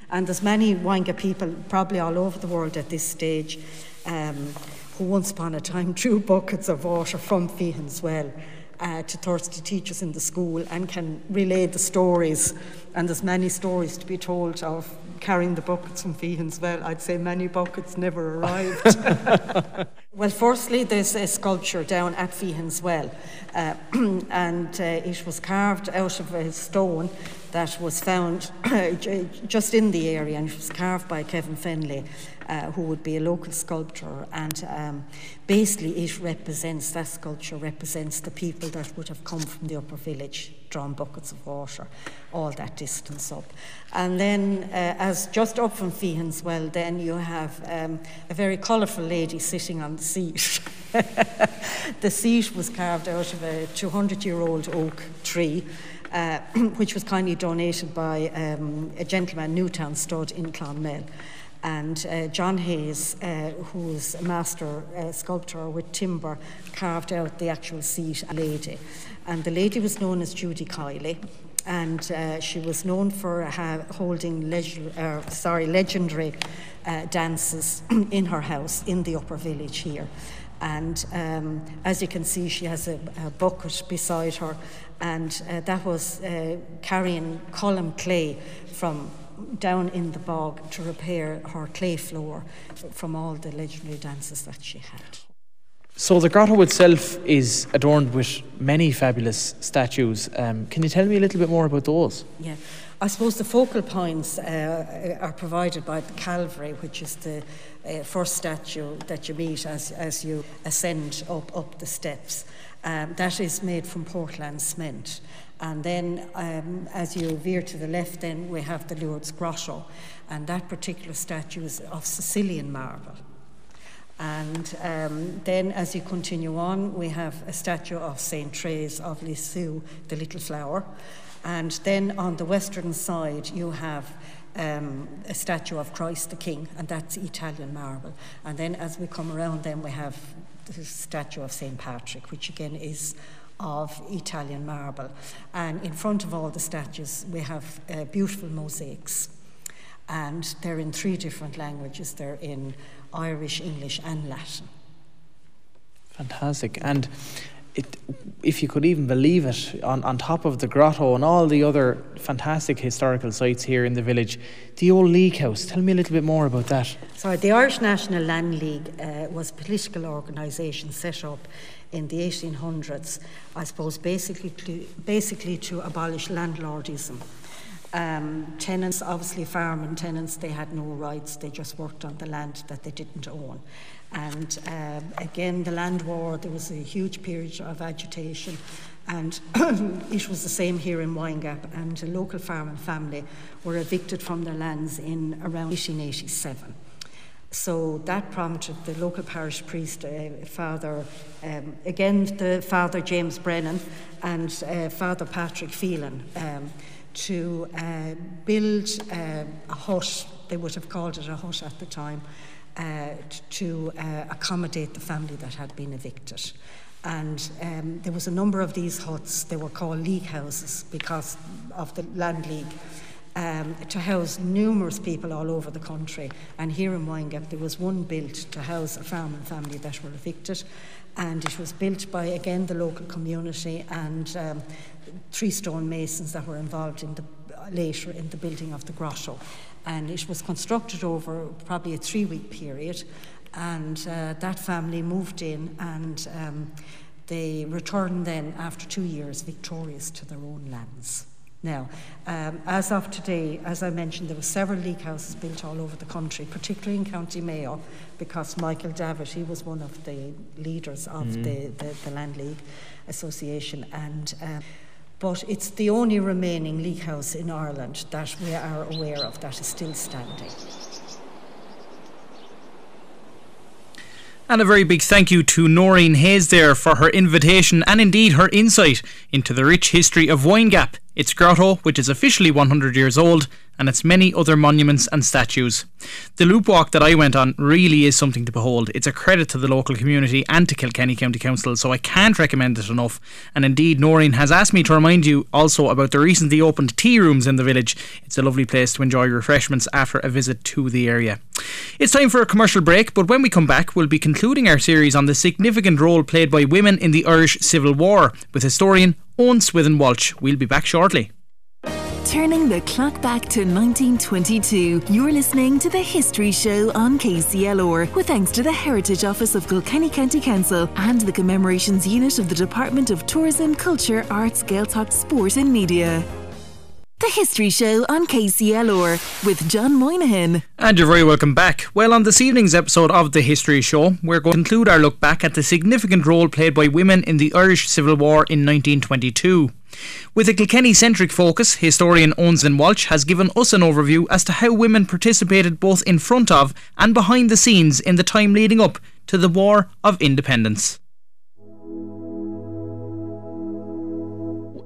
And 0.09 0.27
there's 0.27 0.43
many 0.43 0.75
Wanga 0.75 1.15
people, 1.15 1.53
probably 1.69 1.99
all 1.99 2.17
over 2.17 2.37
the 2.39 2.47
world 2.47 2.75
at 2.75 2.89
this 2.89 3.03
stage, 3.03 3.57
um, 4.05 4.53
who 4.97 5.05
once 5.05 5.31
upon 5.31 5.55
a 5.55 5.61
time 5.61 5.93
drew 6.01 6.19
buckets 6.19 6.67
of 6.67 6.83
water 6.83 7.17
from 7.17 7.47
Feehan's 7.47 8.03
well 8.03 8.31
uh, 8.79 9.01
to 9.03 9.17
thirsty 9.17 9.62
teachers 9.62 10.01
in 10.01 10.12
the 10.12 10.19
school 10.19 10.63
and 10.69 10.88
can 10.88 11.22
relay 11.29 11.65
the 11.65 11.79
stories. 11.79 12.53
And 12.93 13.07
there's 13.07 13.24
many 13.24 13.50
stories 13.50 13.98
to 13.98 14.05
be 14.05 14.17
told 14.17 14.63
of 14.63 14.91
carrying 15.19 15.55
the 15.55 15.62
buckets 15.62 16.01
from 16.01 16.13
Feehan's 16.13 16.60
well. 16.60 16.84
I'd 16.84 17.01
say 17.01 17.17
many 17.17 17.48
buckets 17.48 17.98
never 17.98 18.36
arrived. 18.36 18.96
well, 20.13 20.29
firstly, 20.29 20.84
there's 20.84 21.15
a 21.15 21.27
sculpture 21.27 21.84
down 21.84 22.15
at 22.15 22.31
Feehan's 22.31 22.81
well, 22.81 23.13
uh, 23.53 23.75
and 24.29 24.79
uh, 24.79 24.84
it 24.84 25.24
was 25.25 25.39
carved 25.39 25.89
out 25.89 26.19
of 26.19 26.34
a 26.34 26.51
stone 26.51 27.10
that 27.51 27.77
was 27.81 28.00
found 28.00 28.51
just 29.48 29.74
in 29.74 29.91
the 29.91 30.10
area, 30.10 30.38
and 30.38 30.50
it 30.50 30.55
was 30.55 30.69
carved 30.69 31.07
by 31.07 31.24
Kevin 31.24 31.55
Fenley 31.55 32.05
uh, 32.48 32.72
who 32.72 32.82
would 32.84 33.04
be 33.04 33.18
a 33.18 33.20
local 33.20 33.51
sculptor. 33.51 34.27
And 34.32 34.66
um, 34.70 35.06
basically, 35.48 36.04
it 36.04 36.20
represents, 36.20 36.92
that 36.92 37.08
sculpture 37.08 37.58
represents 37.58 38.20
the 38.20 38.32
people 38.32 38.70
that 38.70 38.96
would 38.98 39.08
have 39.10 39.24
come 39.24 39.39
from 39.39 39.68
the 39.68 39.75
upper 39.75 39.96
village, 39.96 40.54
drawn 40.70 40.94
buckets 40.94 41.32
of 41.32 41.46
water, 41.46 41.88
all 42.34 42.51
that 42.51 42.77
distance 42.77 43.32
up. 43.32 43.46
And 43.94 44.20
then, 44.20 44.70
uh, 44.72 44.96
as 45.00 45.27
just 45.27 45.60
up 45.60 45.75
from 45.75 45.92
Feehan's 45.92 46.44
well, 46.44 46.68
then 46.68 47.00
you 47.00 47.13
have 47.13 47.62
um, 47.70 48.00
a 48.30 48.34
very 48.34 48.58
colourful 48.58 49.04
lady 49.04 49.39
sitting 49.39 49.82
on 49.82 49.98
the 49.98 50.04
seat. 50.04 50.60
the 52.01 52.10
seat 52.10 52.56
was 52.56 52.70
carved 52.70 53.08
out 53.08 53.34
of 53.34 53.44
a 53.44 53.68
200 53.68 54.24
year 54.24 54.39
old 54.39 54.74
oak 54.74 55.04
tree. 55.24 55.66
Uh, 56.13 56.39
which 56.77 56.94
was 56.94 57.04
kindly 57.04 57.36
donated 57.36 57.94
by 57.94 58.30
um, 58.30 58.89
a 58.98 59.04
gentleman, 59.04 59.54
Newtown 59.54 59.94
Stud 59.94 60.32
in 60.32 60.54
Clonmel 60.54 61.04
and 61.63 62.05
uh, 62.09 62.27
John 62.27 62.57
Hayes, 62.57 63.15
uh, 63.21 63.51
who's 63.71 64.15
a 64.15 64.21
master 64.23 64.83
uh, 64.95 65.11
sculptor 65.11 65.69
with 65.69 65.91
timber, 65.91 66.37
carved 66.73 67.11
out 67.11 67.39
the 67.39 67.49
actual 67.49 67.81
seat 67.81 68.23
a 68.29 68.33
lady. 68.33 68.77
And 69.25 69.43
the 69.43 69.51
lady 69.51 69.79
was 69.79 69.99
known 69.99 70.21
as 70.21 70.33
Judy 70.33 70.65
Kiley, 70.65 71.17
and 71.65 72.11
uh, 72.11 72.39
she 72.39 72.59
was 72.59 72.85
known 72.85 73.11
for 73.11 73.43
holding 73.91 74.49
leg- 74.49 74.93
sorry, 75.29 75.65
legendary 75.65 76.33
uh, 76.85 77.05
dances 77.05 77.81
in 78.11 78.25
her 78.25 78.41
house 78.41 78.83
in 78.87 79.03
the 79.03 79.15
upper 79.15 79.35
village 79.35 79.79
here. 79.79 80.07
And 80.61 81.05
um, 81.11 81.65
as 81.83 82.01
you 82.01 82.07
can 82.07 82.23
see, 82.23 82.49
she 82.49 82.65
has 82.65 82.87
a, 82.87 82.99
a 83.25 83.29
bucket 83.31 83.83
beside 83.89 84.35
her, 84.35 84.55
and 85.01 85.41
uh, 85.49 85.59
that 85.61 85.85
was 85.85 86.21
carrying 86.81 87.41
column 87.51 87.91
clay 87.93 88.39
from 88.71 89.11
down 89.60 89.89
in 89.89 90.12
the 90.12 90.20
bog 90.20 90.70
to 90.72 90.84
repair 90.84 91.41
her 91.53 91.67
clay 91.74 91.98
floor 91.98 92.44
from 92.91 93.15
all 93.15 93.36
the 93.36 93.51
legendary 93.51 93.98
dances 93.98 94.44
that 94.44 94.63
she 94.63 94.79
had. 94.79 95.20
So 95.96 96.20
the 96.20 96.29
grotto 96.29 96.62
itself 96.62 97.17
is 97.25 97.65
adorned 97.74 98.13
with 98.13 98.44
many 98.60 98.91
fabulous 98.91 99.56
statues. 99.62 100.29
Um, 100.36 100.67
can 100.67 100.84
you 100.84 100.89
tell 100.89 101.06
me 101.06 101.17
a 101.17 101.20
little 101.20 101.39
bit 101.39 101.50
more 101.50 101.65
about 101.65 101.86
those? 101.86 102.24
Yeah, 102.39 102.56
I 103.01 103.08
suppose 103.08 103.38
the 103.38 103.44
focal 103.44 103.82
points 103.82 104.38
uh, 104.38 105.17
are 105.20 105.34
provided 105.34 105.86
by 105.86 106.01
the 106.01 106.13
Calvary, 106.13 106.74
which 106.82 107.01
is 107.01 107.15
the 107.15 107.41
uh, 107.84 108.03
first 108.03 108.38
statue 108.38 108.96
that 109.08 109.27
you 109.27 109.34
meet 109.34 109.65
as, 109.65 109.91
as 109.91 110.24
you 110.24 110.44
ascend 110.65 111.24
up, 111.29 111.56
up 111.58 111.79
the 111.79 111.88
steps. 111.88 112.46
Um, 112.84 113.15
that 113.17 113.39
is 113.39 113.63
made 113.63 113.88
from 113.88 114.06
Portland 114.06 114.62
cement. 114.62 115.22
And 115.59 115.83
then 115.83 116.29
um, 116.35 116.87
as 116.93 117.15
you 117.15 117.35
veer 117.35 117.61
to 117.63 117.77
the 117.77 117.87
left, 117.87 118.21
then 118.21 118.49
we 118.49 118.61
have 118.61 118.87
the 118.87 118.95
Lourdes 118.95 119.31
Grotto. 119.31 119.85
And 120.29 120.45
that 120.47 120.69
particular 120.69 121.13
statue 121.13 121.63
is 121.63 121.79
of 121.79 122.05
Sicilian 122.05 122.71
marble. 122.71 123.15
And 124.19 124.75
um, 124.81 125.41
then 125.43 125.71
as 125.71 125.95
you 125.95 126.01
continue 126.01 126.57
on, 126.57 126.93
we 126.93 127.09
have 127.09 127.47
a 127.47 127.53
statue 127.53 127.97
of 127.97 128.19
St. 128.19 128.55
Therese 128.55 128.99
of 128.99 129.21
Lisieux, 129.21 129.81
the 130.07 130.15
little 130.15 130.39
flower. 130.39 130.83
And 131.43 131.71
then 131.83 132.17
on 132.17 132.35
the 132.37 132.45
western 132.45 132.93
side, 132.93 133.49
you 133.51 133.71
have 133.71 134.11
um, 134.55 135.07
a 135.27 135.33
statue 135.33 135.77
of 135.77 135.93
Christ 135.93 136.31
the 136.31 136.35
King, 136.35 136.67
and 136.77 136.87
that's 136.87 137.15
Italian 137.15 137.73
marble. 137.73 138.13
And 138.43 138.57
then 138.57 138.75
as 138.75 138.97
we 138.97 139.07
come 139.07 139.31
around, 139.31 139.63
then 139.63 139.81
we 139.81 139.91
have 139.91 140.17
the 140.65 140.83
statue 140.83 141.41
of 141.41 141.51
St. 141.51 141.77
Patrick, 141.77 142.31
which 142.31 142.49
again 142.49 142.75
is 142.75 143.15
of 143.59 144.01
Italian 144.09 144.65
marble. 144.65 145.09
And 145.53 145.83
in 145.83 145.93
front 145.93 146.23
of 146.23 146.33
all 146.33 146.49
the 146.49 146.59
statues, 146.59 147.25
we 147.31 147.41
have 147.41 147.79
uh, 147.89 148.05
beautiful 148.05 148.49
mosaics. 148.49 149.29
And 150.09 150.43
they're 150.61 150.79
in 150.79 150.91
three 150.91 151.17
different 151.17 151.57
languages 151.57 152.13
they're 152.13 152.39
in 152.41 152.75
Irish, 153.13 153.61
English, 153.61 153.99
and 154.05 154.29
Latin. 154.29 154.69
Fantastic. 156.11 156.77
And 156.81 157.07
it, 157.75 157.97
if 158.41 158.63
you 158.63 158.67
could 158.67 158.85
even 158.85 159.05
believe 159.05 159.45
it, 159.45 159.83
on, 159.83 160.03
on 160.03 160.17
top 160.17 160.45
of 160.45 160.59
the 160.59 160.67
grotto 160.67 161.13
and 161.13 161.23
all 161.23 161.45
the 161.45 161.63
other 161.63 162.03
fantastic 162.17 162.79
historical 162.79 163.31
sites 163.31 163.63
here 163.63 163.85
in 163.85 163.93
the 163.93 164.01
village, 164.01 164.39
the 164.77 164.89
old 164.89 165.09
League 165.09 165.37
House. 165.37 165.65
Tell 165.65 165.81
me 165.81 165.91
a 165.91 165.95
little 165.95 166.13
bit 166.13 166.23
more 166.23 166.47
about 166.47 166.65
that. 166.67 166.97
Sorry, 167.15 167.37
the 167.37 167.51
Irish 167.51 167.79
National 167.79 168.23
Land 168.23 168.59
League 168.59 168.89
uh, 168.99 169.27
was 169.29 169.51
a 169.51 169.53
political 169.53 170.05
organisation 170.05 170.91
set 170.91 171.23
up 171.23 171.47
in 171.91 172.08
the 172.08 172.20
1800s, 172.20 173.20
I 173.56 173.63
suppose, 173.63 173.98
basically 173.98 174.50
to, 174.51 174.86
basically 175.06 175.58
to 175.58 175.82
abolish 175.82 176.27
landlordism. 176.27 177.22
Um, 177.94 178.53
tenants, 178.60 179.01
obviously 179.01 179.46
farming 179.46 179.96
tenants, 179.96 180.36
they 180.36 180.50
had 180.50 180.74
no 180.74 180.84
rights, 180.84 181.38
they 181.38 181.50
just 181.50 181.79
worked 181.79 182.03
on 182.03 182.17
the 182.17 182.25
land 182.25 182.63
that 182.67 182.84
they 182.84 182.91
didn't 182.91 183.27
own. 183.27 183.62
And 184.12 184.60
uh, 184.67 185.01
again, 185.17 185.63
the 185.63 185.72
land 185.72 186.01
war, 186.01 186.38
there 186.38 186.51
was 186.51 186.70
a 186.72 186.75
huge 186.75 187.24
period 187.24 187.62
of 187.62 187.82
agitation, 187.82 188.58
and 189.08 189.39
it 190.12 190.27
was 190.27 190.44
the 190.44 190.50
same 190.50 190.77
here 190.77 191.01
in 191.01 191.15
Windgap. 191.15 191.74
And 191.74 192.01
a 192.03 192.08
local 192.08 192.39
farming 192.39 192.77
family 192.77 193.24
were 193.63 193.77
evicted 193.77 194.22
from 194.22 194.44
their 194.44 194.53
lands 194.53 195.00
in 195.00 195.36
around 195.41 195.70
1887. 195.70 196.74
So 197.51 198.00
that 198.00 198.30
prompted 198.32 198.75
the 198.86 198.94
local 199.00 199.24
parish 199.24 199.66
priest, 199.66 200.04
uh, 200.04 200.30
Father, 200.46 201.06
um, 201.44 201.75
again, 201.86 202.25
the 202.38 202.62
Father 202.62 203.00
James 203.00 203.39
Brennan 203.39 203.80
and 204.22 204.63
uh, 204.68 204.89
Father 204.89 205.25
Patrick 205.25 205.72
Phelan, 205.72 206.24
um, 206.36 206.70
to 207.13 207.68
uh, 207.77 208.13
build 208.46 208.89
uh, 209.12 209.44
a 209.70 209.74
hut, 209.74 210.27
they 210.50 210.58
would 210.58 210.75
have 210.75 210.89
called 210.89 211.18
it 211.18 211.27
a 211.30 211.36
hut 211.36 211.63
at 211.63 211.80
the 211.80 211.86
time, 211.86 212.22
uh, 212.75 213.10
to 213.50 213.92
uh, 213.98 214.25
accommodate 214.30 214.94
the 214.94 215.00
family 215.00 215.36
that 215.38 215.56
had 215.56 215.75
been 215.75 215.94
evicted. 215.94 216.51
And 217.04 217.50
um, 217.62 218.01
there 218.04 218.12
was 218.12 218.27
a 218.27 218.32
number 218.32 218.60
of 218.60 218.74
these 218.74 219.01
huts, 219.01 219.46
they 219.46 219.56
were 219.56 219.70
called 219.70 220.00
league 220.00 220.25
houses 220.25 220.84
because 220.92 221.38
of 221.75 221.94
the 221.96 222.04
land 222.13 222.46
league 222.48 222.66
um, 223.38 223.75
to 223.89 224.00
house 224.00 224.39
numerous 224.39 224.98
people 224.98 225.32
all 225.32 225.51
over 225.51 225.70
the 225.70 225.79
country. 225.79 226.32
And 226.58 226.72
here 226.72 226.96
in 226.96 227.06
Windgap, 227.06 227.50
there 227.50 227.60
was 227.60 227.79
one 227.79 228.01
built 228.01 228.34
to 228.51 228.62
house 228.62 228.98
a 228.98 229.03
farming 229.03 229.44
family 229.44 229.77
that 229.77 230.03
were 230.03 230.10
evicted. 230.10 230.63
And 231.17 231.46
it 231.46 231.60
was 231.60 231.72
built 231.72 232.12
by, 232.12 232.25
again, 232.25 232.65
the 232.65 232.74
local 232.74 233.06
community 233.06 233.86
and 233.89 234.36
um, 234.38 234.63
three 235.32 235.51
stone 235.51 235.88
masons 235.88 236.34
that 236.34 236.48
were 236.48 236.58
involved 236.58 237.03
in 237.03 237.13
the, 237.13 237.24
later 237.72 238.10
in 238.10 238.27
the 238.29 238.38
building 238.38 238.74
of 238.74 238.86
the 238.86 238.94
grotto. 238.94 239.39
And 239.86 240.10
it 240.10 240.27
was 240.27 240.41
constructed 240.41 241.03
over 241.03 241.46
probably 241.65 241.94
a 241.94 241.98
three 241.98 242.25
week 242.25 242.50
period. 242.50 243.03
And 243.53 244.00
uh, 244.00 244.34
that 244.39 244.58
family 244.60 245.03
moved 245.03 245.44
in 245.44 245.75
and 245.79 246.27
um, 246.36 246.72
they 247.27 247.65
returned 247.65 248.25
then, 248.25 248.56
after 248.58 248.88
two 248.88 249.03
years, 249.03 249.44
victorious 249.44 250.10
to 250.12 250.25
their 250.25 250.39
own 250.39 250.67
lands. 250.72 251.27
Now, 251.63 251.89
um, 252.27 252.61
as 252.67 252.91
of 252.91 253.09
today, 253.09 253.59
as 253.65 253.81
I 253.81 253.89
mentioned, 253.89 254.29
there 254.29 254.35
were 254.35 254.43
several 254.43 254.79
league 254.79 255.01
houses 255.01 255.35
built 255.35 255.65
all 255.65 255.81
over 255.81 255.95
the 255.95 256.05
country, 256.05 256.45
particularly 256.45 256.97
in 256.97 257.05
County 257.05 257.41
Mayo, 257.41 257.81
because 258.19 258.57
Michael 258.57 258.91
Davitt, 258.91 259.29
he 259.29 259.43
was 259.43 259.65
one 259.65 259.81
of 259.81 260.03
the 260.03 260.33
leaders 260.57 261.07
of 261.07 261.25
mm. 261.25 261.43
the, 261.43 261.67
the, 261.83 261.95
the, 262.05 262.11
Land 262.11 262.37
League 262.37 262.61
Association. 263.07 263.85
And 263.91 264.33
um, 264.41 264.61
but 265.19 265.43
it's 265.49 265.71
the 265.71 265.89
only 265.89 266.19
remaining 266.19 266.83
league 266.83 267.01
house 267.01 267.33
in 267.33 267.49
Ireland 267.49 268.05
that 268.11 268.35
we 268.39 268.53
are 268.53 268.83
aware 268.83 269.17
of 269.17 269.39
that 269.41 269.59
is 269.59 269.65
still 269.65 269.95
standing. 269.95 270.51
And 274.50 274.62
a 274.62 274.66
very 274.66 274.86
big 274.86 275.01
thank 275.01 275.30
you 275.30 275.44
to 275.44 275.68
Noreen 275.68 276.16
Hayes 276.16 276.48
there 276.48 276.74
for 276.74 276.96
her 276.96 277.10
invitation 277.10 277.84
and 277.86 278.00
indeed 278.00 278.34
her 278.34 278.48
insight 278.54 279.01
into 279.30 279.54
the 279.54 279.66
rich 279.66 279.92
history 279.92 280.30
of 280.30 280.46
Windgap, 280.46 280.94
its 281.18 281.34
grotto, 281.34 281.75
which 281.84 282.00
is 282.00 282.08
officially 282.08 282.50
100 282.50 282.96
years 282.96 283.18
old, 283.18 283.50
and 283.79 283.89
its 283.89 284.03
many 284.03 284.34
other 284.34 284.55
monuments 284.55 285.07
and 285.12 285.24
statues. 285.24 285.86
The 286.38 286.46
loop 286.46 286.67
walk 286.67 286.91
that 286.91 287.03
I 287.03 287.15
went 287.15 287.36
on 287.36 287.55
really 287.57 288.05
is 288.05 288.15
something 288.15 288.46
to 288.46 288.51
behold. 288.51 288.89
It's 288.96 289.07
a 289.07 289.12
credit 289.12 289.50
to 289.50 289.57
the 289.57 289.67
local 289.67 289.96
community 289.96 290.43
and 290.50 290.67
to 290.69 290.75
Kilkenny 290.75 291.15
County 291.15 291.39
Council, 291.39 291.75
so 291.75 291.91
I 291.91 291.98
can't 291.98 292.39
recommend 292.39 292.77
it 292.77 292.89
enough. 292.89 293.19
And 293.55 293.65
indeed, 293.65 294.00
Noreen 294.00 294.34
has 294.34 294.51
asked 294.51 294.74
me 294.74 294.84
to 294.84 294.93
remind 294.93 295.25
you 295.25 295.48
also 295.53 295.89
about 295.89 296.12
the 296.12 296.19
recently 296.19 296.62
opened 296.62 296.98
tea 296.98 297.19
rooms 297.19 297.48
in 297.48 297.55
the 297.55 297.63
village. 297.63 297.96
It's 298.24 298.38
a 298.38 298.41
lovely 298.41 298.65
place 298.65 298.93
to 298.93 299.03
enjoy 299.03 299.27
refreshments 299.27 299.88
after 299.93 300.19
a 300.19 300.29
visit 300.29 300.63
to 300.65 300.89
the 300.89 301.07
area. 301.07 301.39
It's 302.00 302.13
time 302.13 302.29
for 302.29 302.41
a 302.41 302.46
commercial 302.46 302.81
break, 302.81 303.13
but 303.13 303.27
when 303.27 303.41
we 303.41 303.50
come 303.50 303.67
back, 303.67 303.96
we'll 303.96 304.07
be 304.07 304.19
concluding 304.19 304.67
our 304.67 304.79
series 304.79 305.15
on 305.15 305.25
the 305.25 305.36
significant 305.36 306.00
role 306.00 306.24
played 306.24 306.51
by 306.51 306.65
women 306.65 306.98
in 307.00 307.12
the 307.12 307.25
Irish 307.25 307.60
Civil 307.60 307.93
War 307.93 308.34
with 308.53 308.63
historian 308.63 309.15
Eoin 309.39 309.62
Swithin 309.62 309.98
Walsh. 309.98 310.34
We'll 310.39 310.55
be 310.55 310.65
back 310.65 310.86
shortly. 310.86 311.31
Turning 312.27 312.67
the 312.67 312.81
clock 312.81 313.22
back 313.22 313.43
to 313.43 313.62
1922, 313.62 315.01
you're 315.10 315.31
listening 315.31 315.79
to 315.79 315.89
the 315.89 316.01
History 316.01 316.51
Show 316.51 316.91
on 316.91 317.17
KCLR 317.17 318.13
with 318.13 318.27
thanks 318.27 318.51
to 318.51 318.62
the 318.62 318.72
Heritage 318.72 319.24
Office 319.24 319.55
of 319.55 319.65
Kilkenny 319.65 320.10
County 320.10 320.41
Council 320.41 320.89
and 320.98 321.22
the 321.22 321.31
Commemorations 321.31 322.05
Unit 322.05 322.38
of 322.38 322.50
the 322.50 322.55
Department 322.55 323.12
of 323.12 323.25
Tourism, 323.27 323.74
Culture, 323.74 324.25
Arts, 324.29 324.62
Gaeltacht, 324.62 325.13
Sport 325.13 325.55
and 325.55 325.72
Media. 325.72 326.22
The 327.19 327.31
History 327.31 327.69
Show 327.69 328.05
on 328.10 328.27
KCLR 328.27 329.46
with 329.46 329.69
John 329.69 329.96
Moynihan. 329.96 330.63
And 330.77 331.00
you're 331.00 331.07
very 331.07 331.24
welcome 331.24 331.55
back. 331.55 331.86
Well, 331.93 332.13
on 332.13 332.24
this 332.24 332.41
evening's 332.41 332.75
episode 332.75 333.10
of 333.10 333.31
The 333.31 333.41
History 333.41 333.79
Show, 333.79 334.17
we're 334.22 334.41
going 334.41 334.51
to 334.51 334.57
conclude 334.57 334.89
our 334.89 335.00
look 335.00 335.22
back 335.22 335.46
at 335.46 335.53
the 335.53 335.63
significant 335.63 336.25
role 336.25 336.50
played 336.50 336.74
by 336.74 336.89
women 336.89 337.24
in 337.24 337.38
the 337.38 337.53
Irish 337.53 337.88
Civil 337.88 338.17
War 338.17 338.46
in 338.50 338.66
1922. 338.66 339.72
With 340.35 340.50
a 340.50 340.53
Kilkenny 340.53 340.93
centric 340.93 341.31
focus, 341.31 341.75
historian 341.75 342.33
Eoin 342.33 342.77
Walsh 342.77 343.05
has 343.05 343.23
given 343.23 343.50
us 343.55 343.73
an 343.73 343.81
overview 343.81 344.25
as 344.29 344.43
to 344.45 344.51
how 344.51 344.73
women 344.73 345.05
participated 345.05 345.79
both 345.79 346.03
in 346.03 346.19
front 346.19 346.51
of 346.51 346.73
and 346.97 347.13
behind 347.13 347.50
the 347.50 347.57
scenes 347.57 348.00
in 348.00 348.15
the 348.15 348.23
time 348.23 348.53
leading 348.53 348.81
up 348.81 349.00
to 349.27 349.37
the 349.37 349.50
War 349.50 349.89
of 350.03 350.21
Independence. 350.21 351.00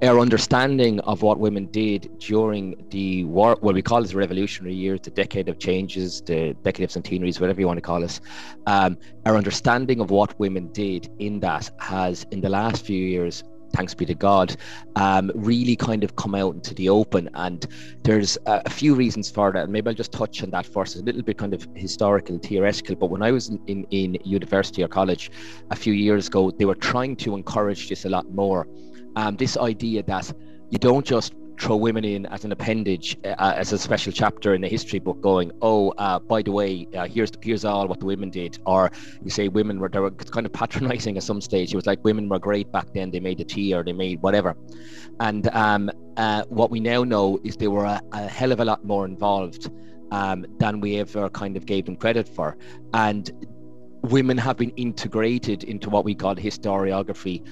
our 0.03 0.19
understanding 0.19 0.99
of 1.01 1.21
what 1.21 1.39
women 1.39 1.67
did 1.67 2.09
during 2.17 2.83
the 2.89 3.23
war, 3.25 3.55
what 3.61 3.75
we 3.75 3.83
call 3.83 4.03
it 4.03 4.07
the 4.07 4.17
revolutionary 4.17 4.73
years, 4.73 4.99
the 5.03 5.11
decade 5.11 5.47
of 5.47 5.59
changes, 5.59 6.21
the 6.21 6.55
decade 6.63 6.83
of 6.83 6.91
centenaries, 6.91 7.39
whatever 7.39 7.61
you 7.61 7.67
want 7.67 7.77
to 7.77 7.81
call 7.81 8.03
it, 8.03 8.19
um, 8.65 8.97
our 9.27 9.37
understanding 9.37 9.99
of 9.99 10.09
what 10.09 10.37
women 10.39 10.71
did 10.71 11.07
in 11.19 11.39
that 11.41 11.69
has, 11.79 12.25
in 12.31 12.41
the 12.41 12.49
last 12.49 12.83
few 12.83 12.97
years, 12.97 13.43
thanks 13.73 13.93
be 13.93 14.05
to 14.05 14.13
God, 14.13 14.55
um, 14.95 15.31
really 15.36 15.75
kind 15.75 16.03
of 16.03 16.15
come 16.15 16.36
out 16.36 16.55
into 16.55 16.73
the 16.75 16.89
open. 16.89 17.29
And 17.34 17.65
there's 18.03 18.38
a, 18.45 18.62
a, 18.65 18.69
few 18.69 18.95
reasons 18.95 19.29
for 19.29 19.51
that. 19.51 19.63
And 19.63 19.71
maybe 19.71 19.89
I'll 19.89 19.95
just 19.95 20.12
touch 20.12 20.43
on 20.43 20.51
that 20.51 20.65
first. 20.65 20.95
It's 20.95 21.01
a 21.01 21.05
little 21.05 21.21
bit 21.21 21.38
kind 21.38 21.53
of 21.53 21.67
historical, 21.75 22.38
theoretical. 22.39 22.95
But 22.95 23.07
when 23.07 23.23
I 23.23 23.31
was 23.31 23.49
in, 23.49 23.86
in, 23.91 24.17
university 24.23 24.84
or 24.84 24.88
college 24.88 25.31
a 25.71 25.75
few 25.75 25.93
years 25.93 26.27
ago, 26.27 26.51
they 26.51 26.65
were 26.65 26.75
trying 26.75 27.15
to 27.17 27.36
encourage 27.36 27.89
this 27.89 28.05
a 28.05 28.10
lot 28.10 28.29
more 28.31 28.67
um, 29.15 29.36
this 29.36 29.57
idea 29.57 30.03
that 30.03 30.31
you 30.69 30.77
don't 30.77 31.05
just 31.05 31.34
throw 31.62 31.76
women 31.76 32.04
in 32.04 32.26
as 32.28 32.43
an 32.43 32.52
appendage 32.52 33.17
uh, 33.24 33.54
as 33.56 33.71
a 33.71 33.78
special 33.78 34.12
chapter 34.12 34.56
in 34.56 34.62
the 34.62 34.67
history 34.67 34.97
book 34.97 35.21
going 35.21 35.52
oh 35.62 35.91
uh, 36.00 36.17
by 36.17 36.41
the 36.41 36.52
way 36.52 36.88
uh, 36.97 37.06
here's 37.06 37.32
here's 37.41 37.63
all 37.63 37.88
what 37.88 38.00
the 38.00 38.06
women 38.06 38.30
did. 38.30 38.58
Or 38.65 38.91
you 39.24 39.30
say 39.30 39.47
women 39.47 39.80
were 39.80 39.89
were 39.93 40.12
kind 40.12 40.45
of 40.45 40.54
patronizing 40.54 41.17
at 41.17 41.24
some 41.24 41.41
stage. 41.41 41.71
It 41.74 41.76
was 41.76 41.86
like 41.86 42.04
women 42.04 42.28
were 42.30 42.39
great 42.39 42.71
back 42.71 42.88
then. 42.93 43.12
They 43.12 43.19
made 43.19 43.38
the 43.38 43.45
tea 43.45 43.74
or 43.76 43.84
they 43.84 43.93
made 43.93 44.21
whatever. 44.21 44.56
And 45.19 45.47
um, 45.50 45.91
uh, 46.17 46.43
what 46.50 46.71
we 46.71 46.80
now 46.80 47.04
know 47.04 47.39
is 47.43 47.58
they 47.58 47.67
were 47.67 47.86
a, 47.86 48.02
a 48.12 48.28
hell 48.28 48.52
of 48.52 48.60
a 48.60 48.65
lot 48.65 48.84
more 48.84 49.06
involved 49.06 49.69
um, 50.12 50.45
than 50.58 50.82
we 50.82 50.97
ever 50.97 51.30
kind 51.30 51.56
of 51.58 51.65
gave 51.65 51.86
them 51.86 51.95
credit 51.95 52.28
for. 52.28 52.58
And 52.93 53.30
women 54.04 54.38
have 54.38 54.58
been 54.58 54.71
integrated 54.71 55.63
into 55.63 55.89
what 55.89 56.04
we 56.06 56.15
call 56.15 56.36
historiography 56.36 57.45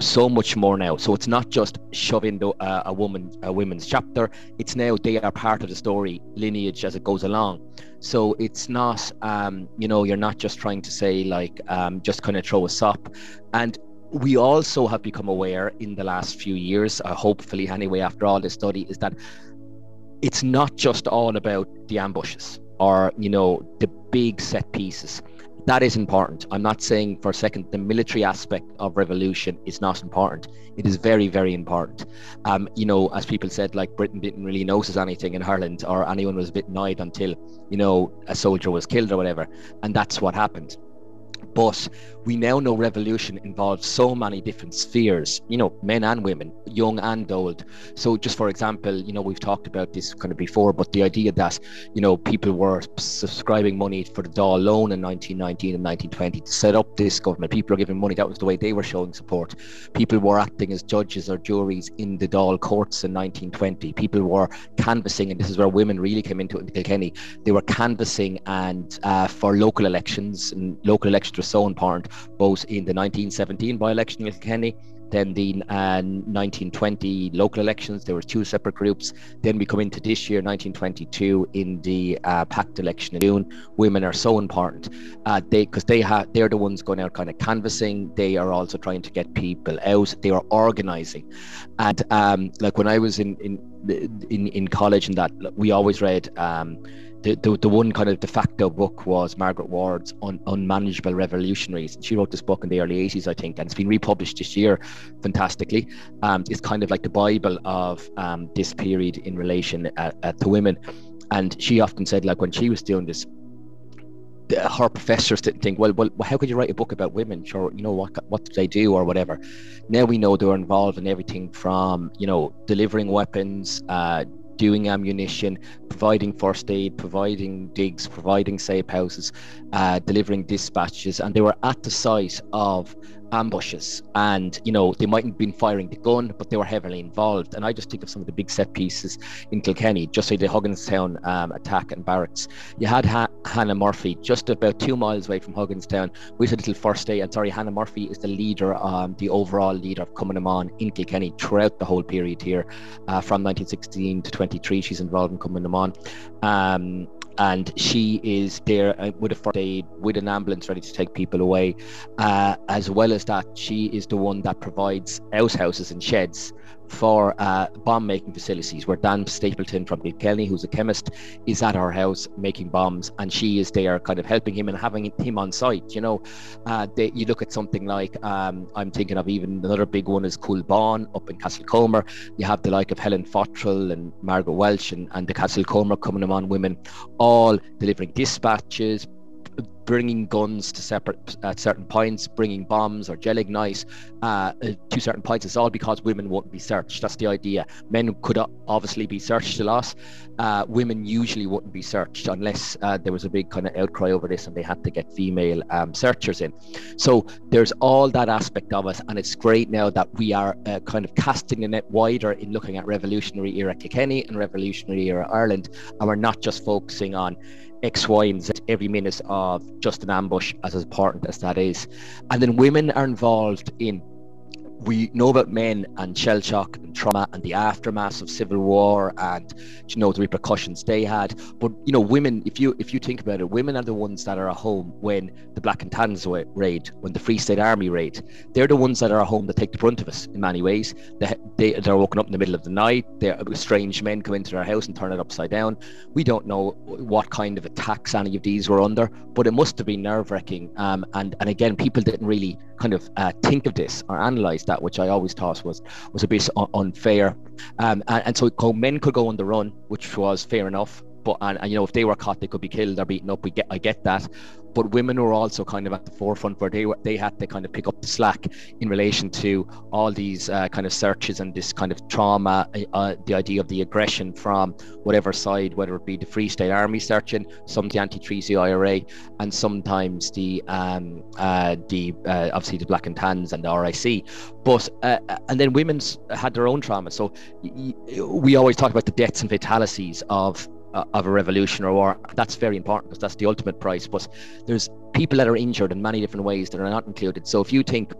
so 0.00 0.28
much 0.28 0.56
more 0.56 0.76
now. 0.76 0.96
So 0.96 1.14
it's 1.14 1.26
not 1.26 1.48
just 1.48 1.78
shoving 1.92 2.38
the, 2.38 2.48
uh, 2.60 2.82
a 2.86 2.92
woman 2.92 3.32
a 3.42 3.52
women's 3.52 3.86
chapter. 3.86 4.30
It's 4.58 4.76
now 4.76 4.96
they 4.96 5.18
are 5.20 5.32
part 5.32 5.62
of 5.62 5.68
the 5.68 5.74
story 5.74 6.20
lineage 6.34 6.84
as 6.84 6.96
it 6.96 7.04
goes 7.04 7.24
along. 7.24 7.60
So 8.00 8.34
it's 8.38 8.68
not 8.68 9.10
um, 9.22 9.68
you 9.78 9.88
know 9.88 10.04
you're 10.04 10.16
not 10.16 10.38
just 10.38 10.58
trying 10.58 10.82
to 10.82 10.90
say 10.90 11.24
like 11.24 11.60
um, 11.68 12.02
just 12.02 12.22
kind 12.22 12.36
of 12.36 12.44
throw 12.44 12.66
a 12.66 12.68
sop. 12.68 13.14
And 13.54 13.78
we 14.10 14.36
also 14.36 14.86
have 14.86 15.02
become 15.02 15.28
aware 15.28 15.72
in 15.80 15.94
the 15.94 16.04
last 16.04 16.40
few 16.40 16.54
years, 16.54 17.00
uh, 17.04 17.14
hopefully 17.14 17.68
anyway, 17.68 18.00
after 18.00 18.26
all 18.26 18.40
this 18.40 18.54
study, 18.54 18.86
is 18.88 18.98
that 18.98 19.14
it's 20.22 20.42
not 20.42 20.76
just 20.76 21.08
all 21.08 21.36
about 21.36 21.68
the 21.88 21.98
ambushes 21.98 22.60
or 22.78 23.12
you 23.18 23.28
know 23.30 23.66
the 23.80 23.86
big 24.10 24.40
set 24.40 24.70
pieces 24.72 25.22
that 25.66 25.82
is 25.82 25.96
important. 25.96 26.46
I'm 26.52 26.62
not 26.62 26.80
saying 26.80 27.20
for 27.20 27.30
a 27.30 27.34
second 27.34 27.66
the 27.72 27.78
military 27.78 28.22
aspect 28.22 28.70
of 28.78 28.96
revolution 28.96 29.58
is 29.66 29.80
not 29.80 30.00
important. 30.00 30.48
It 30.76 30.86
is 30.86 30.96
very, 30.96 31.26
very 31.26 31.54
important. 31.54 32.06
Um, 32.44 32.68
you 32.76 32.86
know, 32.86 33.08
as 33.08 33.26
people 33.26 33.50
said, 33.50 33.74
like 33.74 33.96
Britain 33.96 34.20
didn't 34.20 34.44
really 34.44 34.62
notice 34.62 34.96
anything 34.96 35.34
in 35.34 35.42
Ireland, 35.42 35.84
or 35.86 36.08
anyone 36.08 36.36
was 36.36 36.50
a 36.50 36.52
bit 36.52 36.68
annoyed 36.68 37.00
until 37.00 37.34
you 37.68 37.76
know 37.76 38.12
a 38.28 38.34
soldier 38.34 38.70
was 38.70 38.86
killed 38.86 39.10
or 39.10 39.16
whatever, 39.16 39.48
and 39.82 39.94
that's 39.94 40.20
what 40.20 40.34
happened. 40.34 40.76
But 41.56 41.88
we 42.26 42.36
now 42.36 42.58
know 42.58 42.76
revolution 42.76 43.38
involves 43.44 43.86
so 43.86 44.14
many 44.14 44.42
different 44.42 44.74
spheres, 44.74 45.40
you 45.48 45.56
know, 45.56 45.72
men 45.82 46.04
and 46.04 46.22
women, 46.22 46.52
young 46.66 46.98
and 46.98 47.30
old. 47.32 47.64
So, 47.94 48.18
just 48.18 48.36
for 48.36 48.48
example, 48.50 48.94
you 48.94 49.14
know, 49.14 49.22
we've 49.22 49.40
talked 49.40 49.66
about 49.66 49.94
this 49.94 50.12
kind 50.12 50.30
of 50.32 50.36
before, 50.36 50.74
but 50.74 50.92
the 50.92 51.02
idea 51.02 51.32
that, 51.32 51.58
you 51.94 52.02
know, 52.02 52.18
people 52.18 52.52
were 52.52 52.82
subscribing 52.98 53.78
money 53.78 54.04
for 54.04 54.20
the 54.22 54.28
Dáil 54.28 54.62
loan 54.62 54.92
in 54.92 55.00
1919 55.00 55.76
and 55.76 55.84
1920 55.84 56.40
to 56.40 56.52
set 56.52 56.74
up 56.74 56.94
this 56.96 57.18
government, 57.20 57.52
people 57.52 57.72
are 57.72 57.78
giving 57.78 57.98
money. 57.98 58.14
That 58.14 58.28
was 58.28 58.38
the 58.38 58.44
way 58.44 58.56
they 58.56 58.74
were 58.74 58.82
showing 58.82 59.14
support. 59.14 59.54
People 59.94 60.18
were 60.18 60.38
acting 60.38 60.72
as 60.72 60.82
judges 60.82 61.30
or 61.30 61.38
juries 61.38 61.90
in 61.96 62.18
the 62.18 62.28
Dáil 62.28 62.60
courts 62.60 63.04
in 63.04 63.14
1920. 63.14 63.94
People 63.94 64.22
were 64.22 64.48
canvassing, 64.76 65.30
and 65.30 65.40
this 65.40 65.48
is 65.48 65.56
where 65.56 65.68
women 65.68 65.98
really 65.98 66.20
came 66.20 66.40
into 66.40 66.58
it 66.58 66.62
in 66.62 66.70
Kilkenny. 66.70 67.14
They 67.44 67.52
were 67.52 67.62
canvassing 67.62 68.40
and 68.44 68.98
uh, 69.04 69.26
for 69.26 69.56
local 69.56 69.86
elections, 69.86 70.52
and 70.52 70.76
local 70.84 71.08
elections 71.08 71.38
were 71.38 71.45
so 71.46 71.66
important 71.66 72.08
both 72.38 72.64
in 72.64 72.84
the 72.84 72.94
1917 72.94 73.76
by 73.76 73.90
election 73.90 74.26
in 74.26 74.32
Kilkenny 74.32 74.76
then 75.10 75.34
the 75.34 75.62
uh, 75.68 76.02
1920 76.02 77.30
local 77.32 77.60
elections, 77.60 78.04
there 78.04 78.14
were 78.14 78.22
two 78.22 78.44
separate 78.44 78.74
groups. 78.74 79.12
Then 79.42 79.56
we 79.58 79.64
come 79.64 79.80
into 79.80 80.00
this 80.00 80.28
year, 80.28 80.38
1922, 80.38 81.48
in 81.52 81.80
the 81.82 82.18
uh, 82.24 82.44
pact 82.46 82.78
election 82.78 83.16
in 83.16 83.20
June. 83.20 83.66
Women 83.76 84.02
are 84.04 84.12
so 84.12 84.38
important. 84.38 84.88
Uh, 85.24 85.40
they 85.48 85.64
because 85.64 85.84
they 85.84 86.00
have 86.00 86.32
they're 86.32 86.48
the 86.48 86.56
ones 86.56 86.82
going 86.82 87.00
out 87.00 87.12
kind 87.12 87.30
of 87.30 87.38
canvassing. 87.38 88.12
They 88.16 88.36
are 88.36 88.52
also 88.52 88.78
trying 88.78 89.02
to 89.02 89.10
get 89.10 89.32
people 89.34 89.78
out. 89.84 90.14
They 90.22 90.30
are 90.30 90.44
organising, 90.50 91.32
and 91.78 92.02
um, 92.10 92.52
like 92.60 92.76
when 92.76 92.88
I 92.88 92.98
was 92.98 93.18
in 93.18 93.36
in 93.36 93.58
in, 94.30 94.48
in 94.48 94.68
college 94.68 95.06
and 95.06 95.16
that 95.16 95.30
we 95.54 95.70
always 95.70 96.02
read. 96.02 96.36
Um, 96.38 96.82
the, 97.22 97.34
the, 97.36 97.56
the, 97.58 97.68
one 97.68 97.92
kind 97.92 98.08
of 98.08 98.20
de 98.20 98.26
facto 98.26 98.70
book 98.70 99.06
was 99.06 99.36
Margaret 99.36 99.68
Ward's 99.68 100.14
Un, 100.22 100.40
Unmanageable 100.46 101.14
Revolutionaries. 101.14 101.98
She 102.00 102.16
wrote 102.16 102.30
this 102.30 102.42
book 102.42 102.62
in 102.62 102.70
the 102.70 102.80
early 102.80 103.08
80s, 103.08 103.26
I 103.26 103.34
think, 103.34 103.58
and 103.58 103.66
it's 103.66 103.74
been 103.74 103.88
republished 103.88 104.38
this 104.38 104.56
year 104.56 104.78
fantastically. 105.22 105.88
Um, 106.22 106.44
it's 106.48 106.60
kind 106.60 106.82
of 106.82 106.90
like 106.90 107.02
the 107.02 107.10
Bible 107.10 107.58
of 107.64 108.08
um, 108.16 108.50
this 108.54 108.72
period 108.74 109.18
in 109.18 109.36
relation 109.36 109.90
uh, 109.96 110.12
uh, 110.22 110.32
to 110.32 110.48
women. 110.48 110.78
And 111.30 111.60
she 111.60 111.80
often 111.80 112.06
said, 112.06 112.24
like, 112.24 112.40
when 112.40 112.52
she 112.52 112.70
was 112.70 112.82
doing 112.82 113.06
this, 113.06 113.26
her 114.54 114.88
professors 114.88 115.40
didn't 115.40 115.60
think, 115.60 115.78
well, 115.78 115.92
well, 115.92 116.10
how 116.22 116.36
could 116.36 116.48
you 116.48 116.56
write 116.56 116.70
a 116.70 116.74
book 116.74 116.92
about 116.92 117.12
women? 117.12 117.44
Sure, 117.44 117.72
you 117.74 117.82
know 117.82 117.92
what 117.92 118.12
what 118.28 118.44
do 118.44 118.52
they 118.54 118.66
do 118.66 118.94
or 118.94 119.04
whatever. 119.04 119.40
Now 119.88 120.04
we 120.04 120.18
know 120.18 120.36
they 120.36 120.46
were 120.46 120.54
involved 120.54 120.98
in 120.98 121.06
everything 121.06 121.50
from 121.50 122.12
you 122.18 122.26
know 122.26 122.54
delivering 122.66 123.08
weapons, 123.08 123.82
uh, 123.88 124.24
doing 124.56 124.88
ammunition, 124.88 125.58
providing 125.88 126.32
first 126.32 126.70
aid, 126.70 126.96
providing 126.96 127.68
digs, 127.68 128.06
providing 128.06 128.58
safe 128.58 128.88
houses, 128.88 129.32
uh, 129.72 129.98
delivering 130.00 130.44
dispatches, 130.44 131.20
and 131.20 131.34
they 131.34 131.40
were 131.40 131.56
at 131.62 131.82
the 131.82 131.90
site 131.90 132.40
of 132.52 132.94
ambushes. 133.32 134.02
And 134.14 134.58
you 134.64 134.72
know 134.72 134.94
they 134.98 135.06
mightn't 135.06 135.34
have 135.34 135.38
been 135.38 135.52
firing 135.52 135.88
the 135.88 135.96
gun 135.96 136.34
but 136.38 136.50
they 136.50 136.56
were 136.56 136.64
heavily 136.64 137.00
involved. 137.00 137.54
And 137.54 137.64
i 137.64 137.72
just 137.72 137.90
think 137.90 138.02
of 138.02 138.10
some 138.10 138.22
of 138.22 138.26
the 138.26 138.32
big 138.32 138.50
set 138.50 138.72
pieces 138.72 139.18
in 139.50 139.60
kilkenny 139.60 140.06
just 140.06 140.28
say 140.28 140.36
the 140.36 140.46
hugginstown 140.46 141.24
um, 141.26 141.52
attack 141.52 141.92
and 141.92 142.04
barracks. 142.04 142.48
You 142.78 142.86
had 142.86 143.04
ha- 143.04 143.28
hannah 143.44 143.74
murphy 143.74 144.16
just 144.22 144.50
about 144.50 144.78
two 144.78 144.96
miles 144.96 145.28
away 145.28 145.38
from 145.38 145.54
hugginstown 145.54 146.10
with 146.38 146.52
a 146.52 146.56
little 146.56 146.74
first 146.74 147.08
aid. 147.10 147.22
And 147.22 147.32
sorry 147.32 147.50
hannah 147.50 147.70
murphy 147.70 148.04
is 148.04 148.18
the 148.18 148.28
leader 148.28 148.74
um, 148.76 149.14
the 149.18 149.28
overall 149.28 149.74
leader 149.74 150.02
of 150.02 150.14
Cumann 150.14 150.70
in 150.78 150.90
kilkenny 150.90 151.32
throughout 151.38 151.78
the 151.78 151.84
whole 151.84 152.02
period 152.02 152.42
here 152.42 152.66
uh, 153.08 153.20
from 153.20 153.42
1916 153.42 154.22
to 154.22 154.30
23 154.30 154.80
she's 154.80 155.00
involved 155.00 155.32
in 155.32 155.38
Cumann 155.38 155.92
um, 156.42 157.08
and 157.38 157.72
she 157.76 158.20
is 158.22 158.60
there 158.66 158.98
uh, 159.00 159.10
with 159.18 159.32
a 159.32 159.34
first 159.34 159.56
aid, 159.56 159.86
with 159.98 160.16
an 160.16 160.28
ambulance 160.28 160.68
ready 160.68 160.80
to 160.80 160.92
take 160.92 161.14
people 161.14 161.40
away. 161.40 161.76
Uh, 162.18 162.56
as 162.68 162.90
well 162.90 163.12
as 163.12 163.24
that, 163.26 163.46
she 163.54 163.86
is 163.86 164.06
the 164.06 164.16
one 164.16 164.42
that 164.42 164.60
provides 164.60 165.20
outhouses 165.32 165.90
and 165.90 166.02
sheds 166.02 166.52
for 166.88 167.34
uh, 167.38 167.68
bomb 167.84 168.06
making 168.06 168.32
facilities 168.32 168.86
where 168.86 168.96
Dan 168.96 169.26
Stapleton 169.26 169.84
from 169.84 170.00
Kilkenny, 170.00 170.46
who's 170.46 170.64
a 170.64 170.68
chemist, 170.68 171.10
is 171.46 171.62
at 171.62 171.76
our 171.76 171.90
house 171.90 172.28
making 172.36 172.68
bombs 172.68 173.12
and 173.18 173.32
she 173.32 173.58
is 173.58 173.70
there 173.70 173.98
kind 173.98 174.18
of 174.18 174.26
helping 174.26 174.54
him 174.54 174.68
and 174.68 174.76
having 174.76 175.12
him 175.18 175.38
on 175.38 175.52
site. 175.52 175.94
You 175.94 176.00
know, 176.00 176.22
uh, 176.66 176.86
they, 176.94 177.10
you 177.14 177.26
look 177.26 177.42
at 177.42 177.52
something 177.52 177.86
like 177.86 178.22
um, 178.24 178.68
I'm 178.74 178.90
thinking 178.90 179.16
of 179.16 179.28
even 179.28 179.64
another 179.64 179.86
big 179.86 180.08
one 180.08 180.24
is 180.24 180.36
Coolbawn 180.36 181.06
up 181.14 181.30
in 181.30 181.38
Castlecomer. 181.38 182.06
You 182.36 182.46
have 182.46 182.62
the 182.62 182.70
like 182.70 182.90
of 182.90 182.98
Helen 182.98 183.24
Fottrell 183.24 183.92
and 183.92 184.12
Margaret 184.22 184.52
Welsh 184.52 184.92
and, 184.92 185.08
and 185.12 185.26
the 185.26 185.34
Castlecomer 185.34 186.00
Cumann 186.00 186.48
women 186.48 186.76
all 187.18 187.58
delivering 187.78 188.12
dispatches, 188.12 189.06
bringing 189.86 190.26
guns 190.26 190.72
to 190.72 190.82
separate 190.82 191.36
at 191.42 191.58
certain 191.58 191.84
points, 191.84 192.26
bringing 192.26 192.64
bombs 192.64 193.08
or 193.08 193.16
gelignite 193.16 193.84
uh, 194.22 194.52
to 194.90 195.00
certain 195.00 195.22
points. 195.22 195.46
It's 195.46 195.56
all 195.56 195.70
because 195.70 196.02
women 196.02 196.28
won't 196.28 196.50
be 196.50 196.58
searched. 196.58 197.00
That's 197.00 197.16
the 197.16 197.28
idea. 197.28 197.64
Men 197.88 198.14
could 198.22 198.38
obviously 198.68 199.06
be 199.06 199.18
searched 199.18 199.60
a 199.60 199.64
lot. 199.64 199.94
Uh, 200.38 200.66
women 200.68 201.06
usually 201.06 201.46
wouldn't 201.46 201.72
be 201.72 201.80
searched 201.80 202.28
unless 202.28 202.76
uh, 202.82 202.98
there 202.98 203.12
was 203.12 203.24
a 203.24 203.30
big 203.30 203.48
kind 203.48 203.66
of 203.66 203.74
outcry 203.76 204.10
over 204.10 204.28
this 204.28 204.46
and 204.46 204.54
they 204.54 204.62
had 204.62 204.84
to 204.84 204.90
get 204.90 205.10
female 205.12 205.62
um, 205.70 205.94
searchers 205.94 206.40
in. 206.40 206.52
So 206.98 207.26
there's 207.48 207.72
all 207.80 208.10
that 208.10 208.28
aspect 208.28 208.72
of 208.72 208.86
it, 208.88 209.00
and 209.08 209.18
it's 209.18 209.34
great 209.34 209.70
now 209.70 209.88
that 209.90 210.12
we 210.14 210.32
are 210.32 210.56
uh, 210.66 210.80
kind 210.80 211.04
of 211.04 211.14
casting 211.14 211.60
the 211.60 211.68
net 211.68 211.90
wider 211.90 212.32
in 212.32 212.52
looking 212.52 212.76
at 212.76 212.84
revolutionary 212.86 213.56
era 213.58 213.74
Kilkenny 213.74 214.26
and 214.26 214.36
revolutionary 214.36 215.08
era 215.08 215.28
Ireland, 215.32 215.70
and 215.98 216.08
we're 216.08 216.16
not 216.16 216.42
just 216.42 216.64
focusing 216.64 217.14
on 217.14 217.36
X, 217.82 218.08
Y, 218.08 218.24
and 218.26 218.42
Z 218.42 218.54
every 218.68 218.88
minute 218.88 219.20
of 219.26 219.62
just 219.80 220.02
an 220.02 220.10
ambush, 220.10 220.54
as 220.64 220.74
important 220.74 221.26
as 221.26 221.38
that 221.38 221.58
is. 221.58 221.86
And 222.30 222.42
then 222.42 222.56
women 222.56 222.90
are 222.92 223.04
involved 223.04 223.72
in 223.78 224.02
we 224.80 225.10
know 225.14 225.28
about 225.28 225.50
men 225.50 225.86
and 225.96 226.16
shell 226.16 226.40
shock 226.40 226.76
and 226.76 226.94
trauma 226.94 227.26
and 227.32 227.42
the 227.42 227.54
aftermath 227.54 228.22
of 228.22 228.30
civil 228.30 228.58
war 228.58 229.12
and 229.18 229.54
you 229.88 229.96
know 229.96 230.12
the 230.12 230.20
repercussions 230.20 230.84
they 230.84 231.04
had. 231.04 231.40
But 231.58 231.72
you 231.84 231.92
know 231.92 232.00
women 232.00 232.42
if 232.46 232.60
you 232.60 232.76
if 232.78 232.92
you 232.92 233.00
think 233.00 233.20
about 233.20 233.40
it 233.40 233.50
women 233.50 233.76
are 233.76 233.82
the 233.82 233.94
ones 233.94 234.24
that 234.24 234.38
are 234.38 234.48
at 234.50 234.56
home 234.56 234.92
when 235.00 235.30
the 235.54 235.60
black 235.60 235.82
and 235.82 235.90
tans 235.90 236.26
raid 236.26 236.90
when 237.00 237.12
the 237.12 237.18
free 237.18 237.38
state 237.38 237.58
army 237.58 237.88
raid. 237.88 238.22
They're 238.52 238.66
the 238.66 238.76
ones 238.76 239.00
that 239.00 239.10
are 239.10 239.20
at 239.20 239.26
home 239.26 239.46
that 239.46 239.56
take 239.56 239.72
the 239.72 239.78
brunt 239.78 240.00
of 240.00 240.08
us 240.08 240.26
in 240.26 240.40
many 240.40 240.62
ways. 240.62 240.94
They, 241.18 241.34
they, 241.56 241.72
they're 241.74 241.96
woken 241.96 242.18
up 242.18 242.26
in 242.26 242.32
the 242.32 242.38
middle 242.38 242.54
of 242.54 242.62
the 242.62 242.70
night. 242.70 243.06
They're 243.20 243.38
strange 243.54 244.02
men 244.02 244.22
come 244.22 244.34
into 244.34 244.52
their 244.52 244.64
house 244.64 244.86
and 244.86 244.96
turn 244.96 245.12
it 245.12 245.20
upside 245.20 245.50
down. 245.50 245.76
We 246.14 246.24
don't 246.24 246.46
know 246.46 246.70
what 246.84 247.30
kind 247.30 247.58
of 247.58 247.64
attacks 247.64 248.14
any 248.14 248.36
of 248.36 248.42
these 248.42 248.68
were 248.68 248.82
under 248.82 249.10
but 249.36 249.46
it 249.46 249.52
must 249.52 249.76
have 249.78 249.86
been 249.86 250.02
nerve-wracking. 250.02 250.72
Um, 250.76 251.04
and 251.12 251.36
and 251.40 251.48
again 251.48 251.76
people 251.76 252.02
didn't 252.02 252.26
really 252.26 252.58
kind 252.78 252.94
of 252.94 253.08
uh, 253.16 253.32
think 253.42 253.66
of 253.66 253.74
this 253.74 254.02
or 254.08 254.20
analyze 254.20 254.64
that, 254.66 254.82
which 254.82 254.98
I 254.98 255.08
always 255.08 255.32
thought 255.32 255.64
was 255.64 255.82
was 256.12 256.22
a 256.22 256.28
bit 256.28 256.48
unfair. 256.74 257.36
Um, 257.78 258.02
and, 258.08 258.22
and 258.26 258.36
so 258.36 258.50
men 258.72 258.98
could 259.00 259.14
go 259.14 259.28
on 259.28 259.36
the 259.36 259.44
run, 259.44 259.72
which 259.88 260.16
was 260.16 260.44
fair 260.44 260.68
enough. 260.68 261.02
But 261.26 261.38
and, 261.40 261.58
and, 261.60 261.70
you 261.72 261.76
know 261.76 261.84
if 261.84 261.92
they 261.92 262.04
were 262.04 262.14
caught, 262.14 262.40
they 262.40 262.46
could 262.46 262.60
be 262.60 262.68
killed 262.68 263.00
or 263.00 263.04
beaten 263.04 263.30
up. 263.30 263.42
We 263.42 263.50
get 263.50 263.66
I 263.68 263.78
get 263.78 264.04
that, 264.04 264.28
but 264.76 264.92
women 264.92 265.20
were 265.20 265.32
also 265.32 265.64
kind 265.64 265.86
of 265.88 265.92
at 265.92 266.04
the 266.04 266.12
forefront 266.12 266.60
where 266.60 266.70
they 266.70 266.86
were 266.86 266.98
they 267.02 267.16
had 267.16 267.36
to 267.40 267.46
kind 267.48 267.64
of 267.64 267.72
pick 267.72 267.88
up 267.88 268.00
the 268.00 268.06
slack 268.06 268.46
in 268.80 268.88
relation 268.88 269.28
to 269.30 269.66
all 269.90 270.12
these 270.12 270.48
uh, 270.48 270.68
kind 270.68 270.86
of 270.86 270.92
searches 270.92 271.40
and 271.40 271.52
this 271.52 271.72
kind 271.72 271.90
of 271.90 272.06
trauma 272.06 272.68
uh, 272.74 272.80
uh, 272.92 273.16
the 273.24 273.34
idea 273.34 273.60
of 273.60 273.66
the 273.66 273.80
aggression 273.80 274.32
from 274.32 274.72
whatever 275.02 275.32
side 275.32 275.74
whether 275.74 275.96
it 275.96 276.06
be 276.06 276.16
the 276.16 276.26
Free 276.26 276.48
State 276.48 276.70
Army 276.70 277.00
searching 277.00 277.44
some 277.64 277.88
the 277.88 277.98
anti-treaty 277.98 278.54
IRA 278.54 279.00
and 279.40 279.52
sometimes 279.52 280.30
the 280.30 280.62
um, 280.68 281.24
uh, 281.38 281.74
the 281.88 282.14
uh, 282.26 282.50
obviously 282.52 282.78
the 282.78 282.86
black 282.86 283.06
and 283.06 283.16
tans 283.16 283.52
and 283.52 283.64
the 283.64 283.76
RIC 283.76 284.24
but 284.66 284.88
uh, 285.02 285.18
and 285.48 285.58
then 285.58 285.72
women's 285.72 286.18
had 286.30 286.52
their 286.52 286.66
own 286.66 286.80
trauma. 286.80 287.10
So 287.10 287.32
we 287.62 288.56
always 288.56 288.74
talk 288.74 288.90
about 288.90 289.06
the 289.06 289.12
deaths 289.12 289.40
and 289.40 289.48
fatalities 289.48 290.24
of 290.28 290.68
uh, 290.96 291.04
of 291.14 291.26
a 291.26 291.30
revolution 291.30 291.84
or 291.84 291.92
war. 291.92 292.18
That's 292.34 292.56
very 292.56 292.76
important 292.76 293.10
because 293.10 293.20
that's 293.20 293.36
the 293.36 293.46
ultimate 293.46 293.78
price. 293.80 294.06
But 294.06 294.26
there's 294.66 294.88
people 295.12 295.36
that 295.38 295.46
are 295.46 295.56
injured 295.56 295.92
in 295.92 296.00
many 296.00 296.20
different 296.20 296.44
ways 296.44 296.70
that 296.70 296.80
are 296.80 296.90
not 296.90 297.06
included. 297.06 297.46
So 297.46 297.60
if 297.60 297.72
you 297.72 297.82
think 297.82 298.12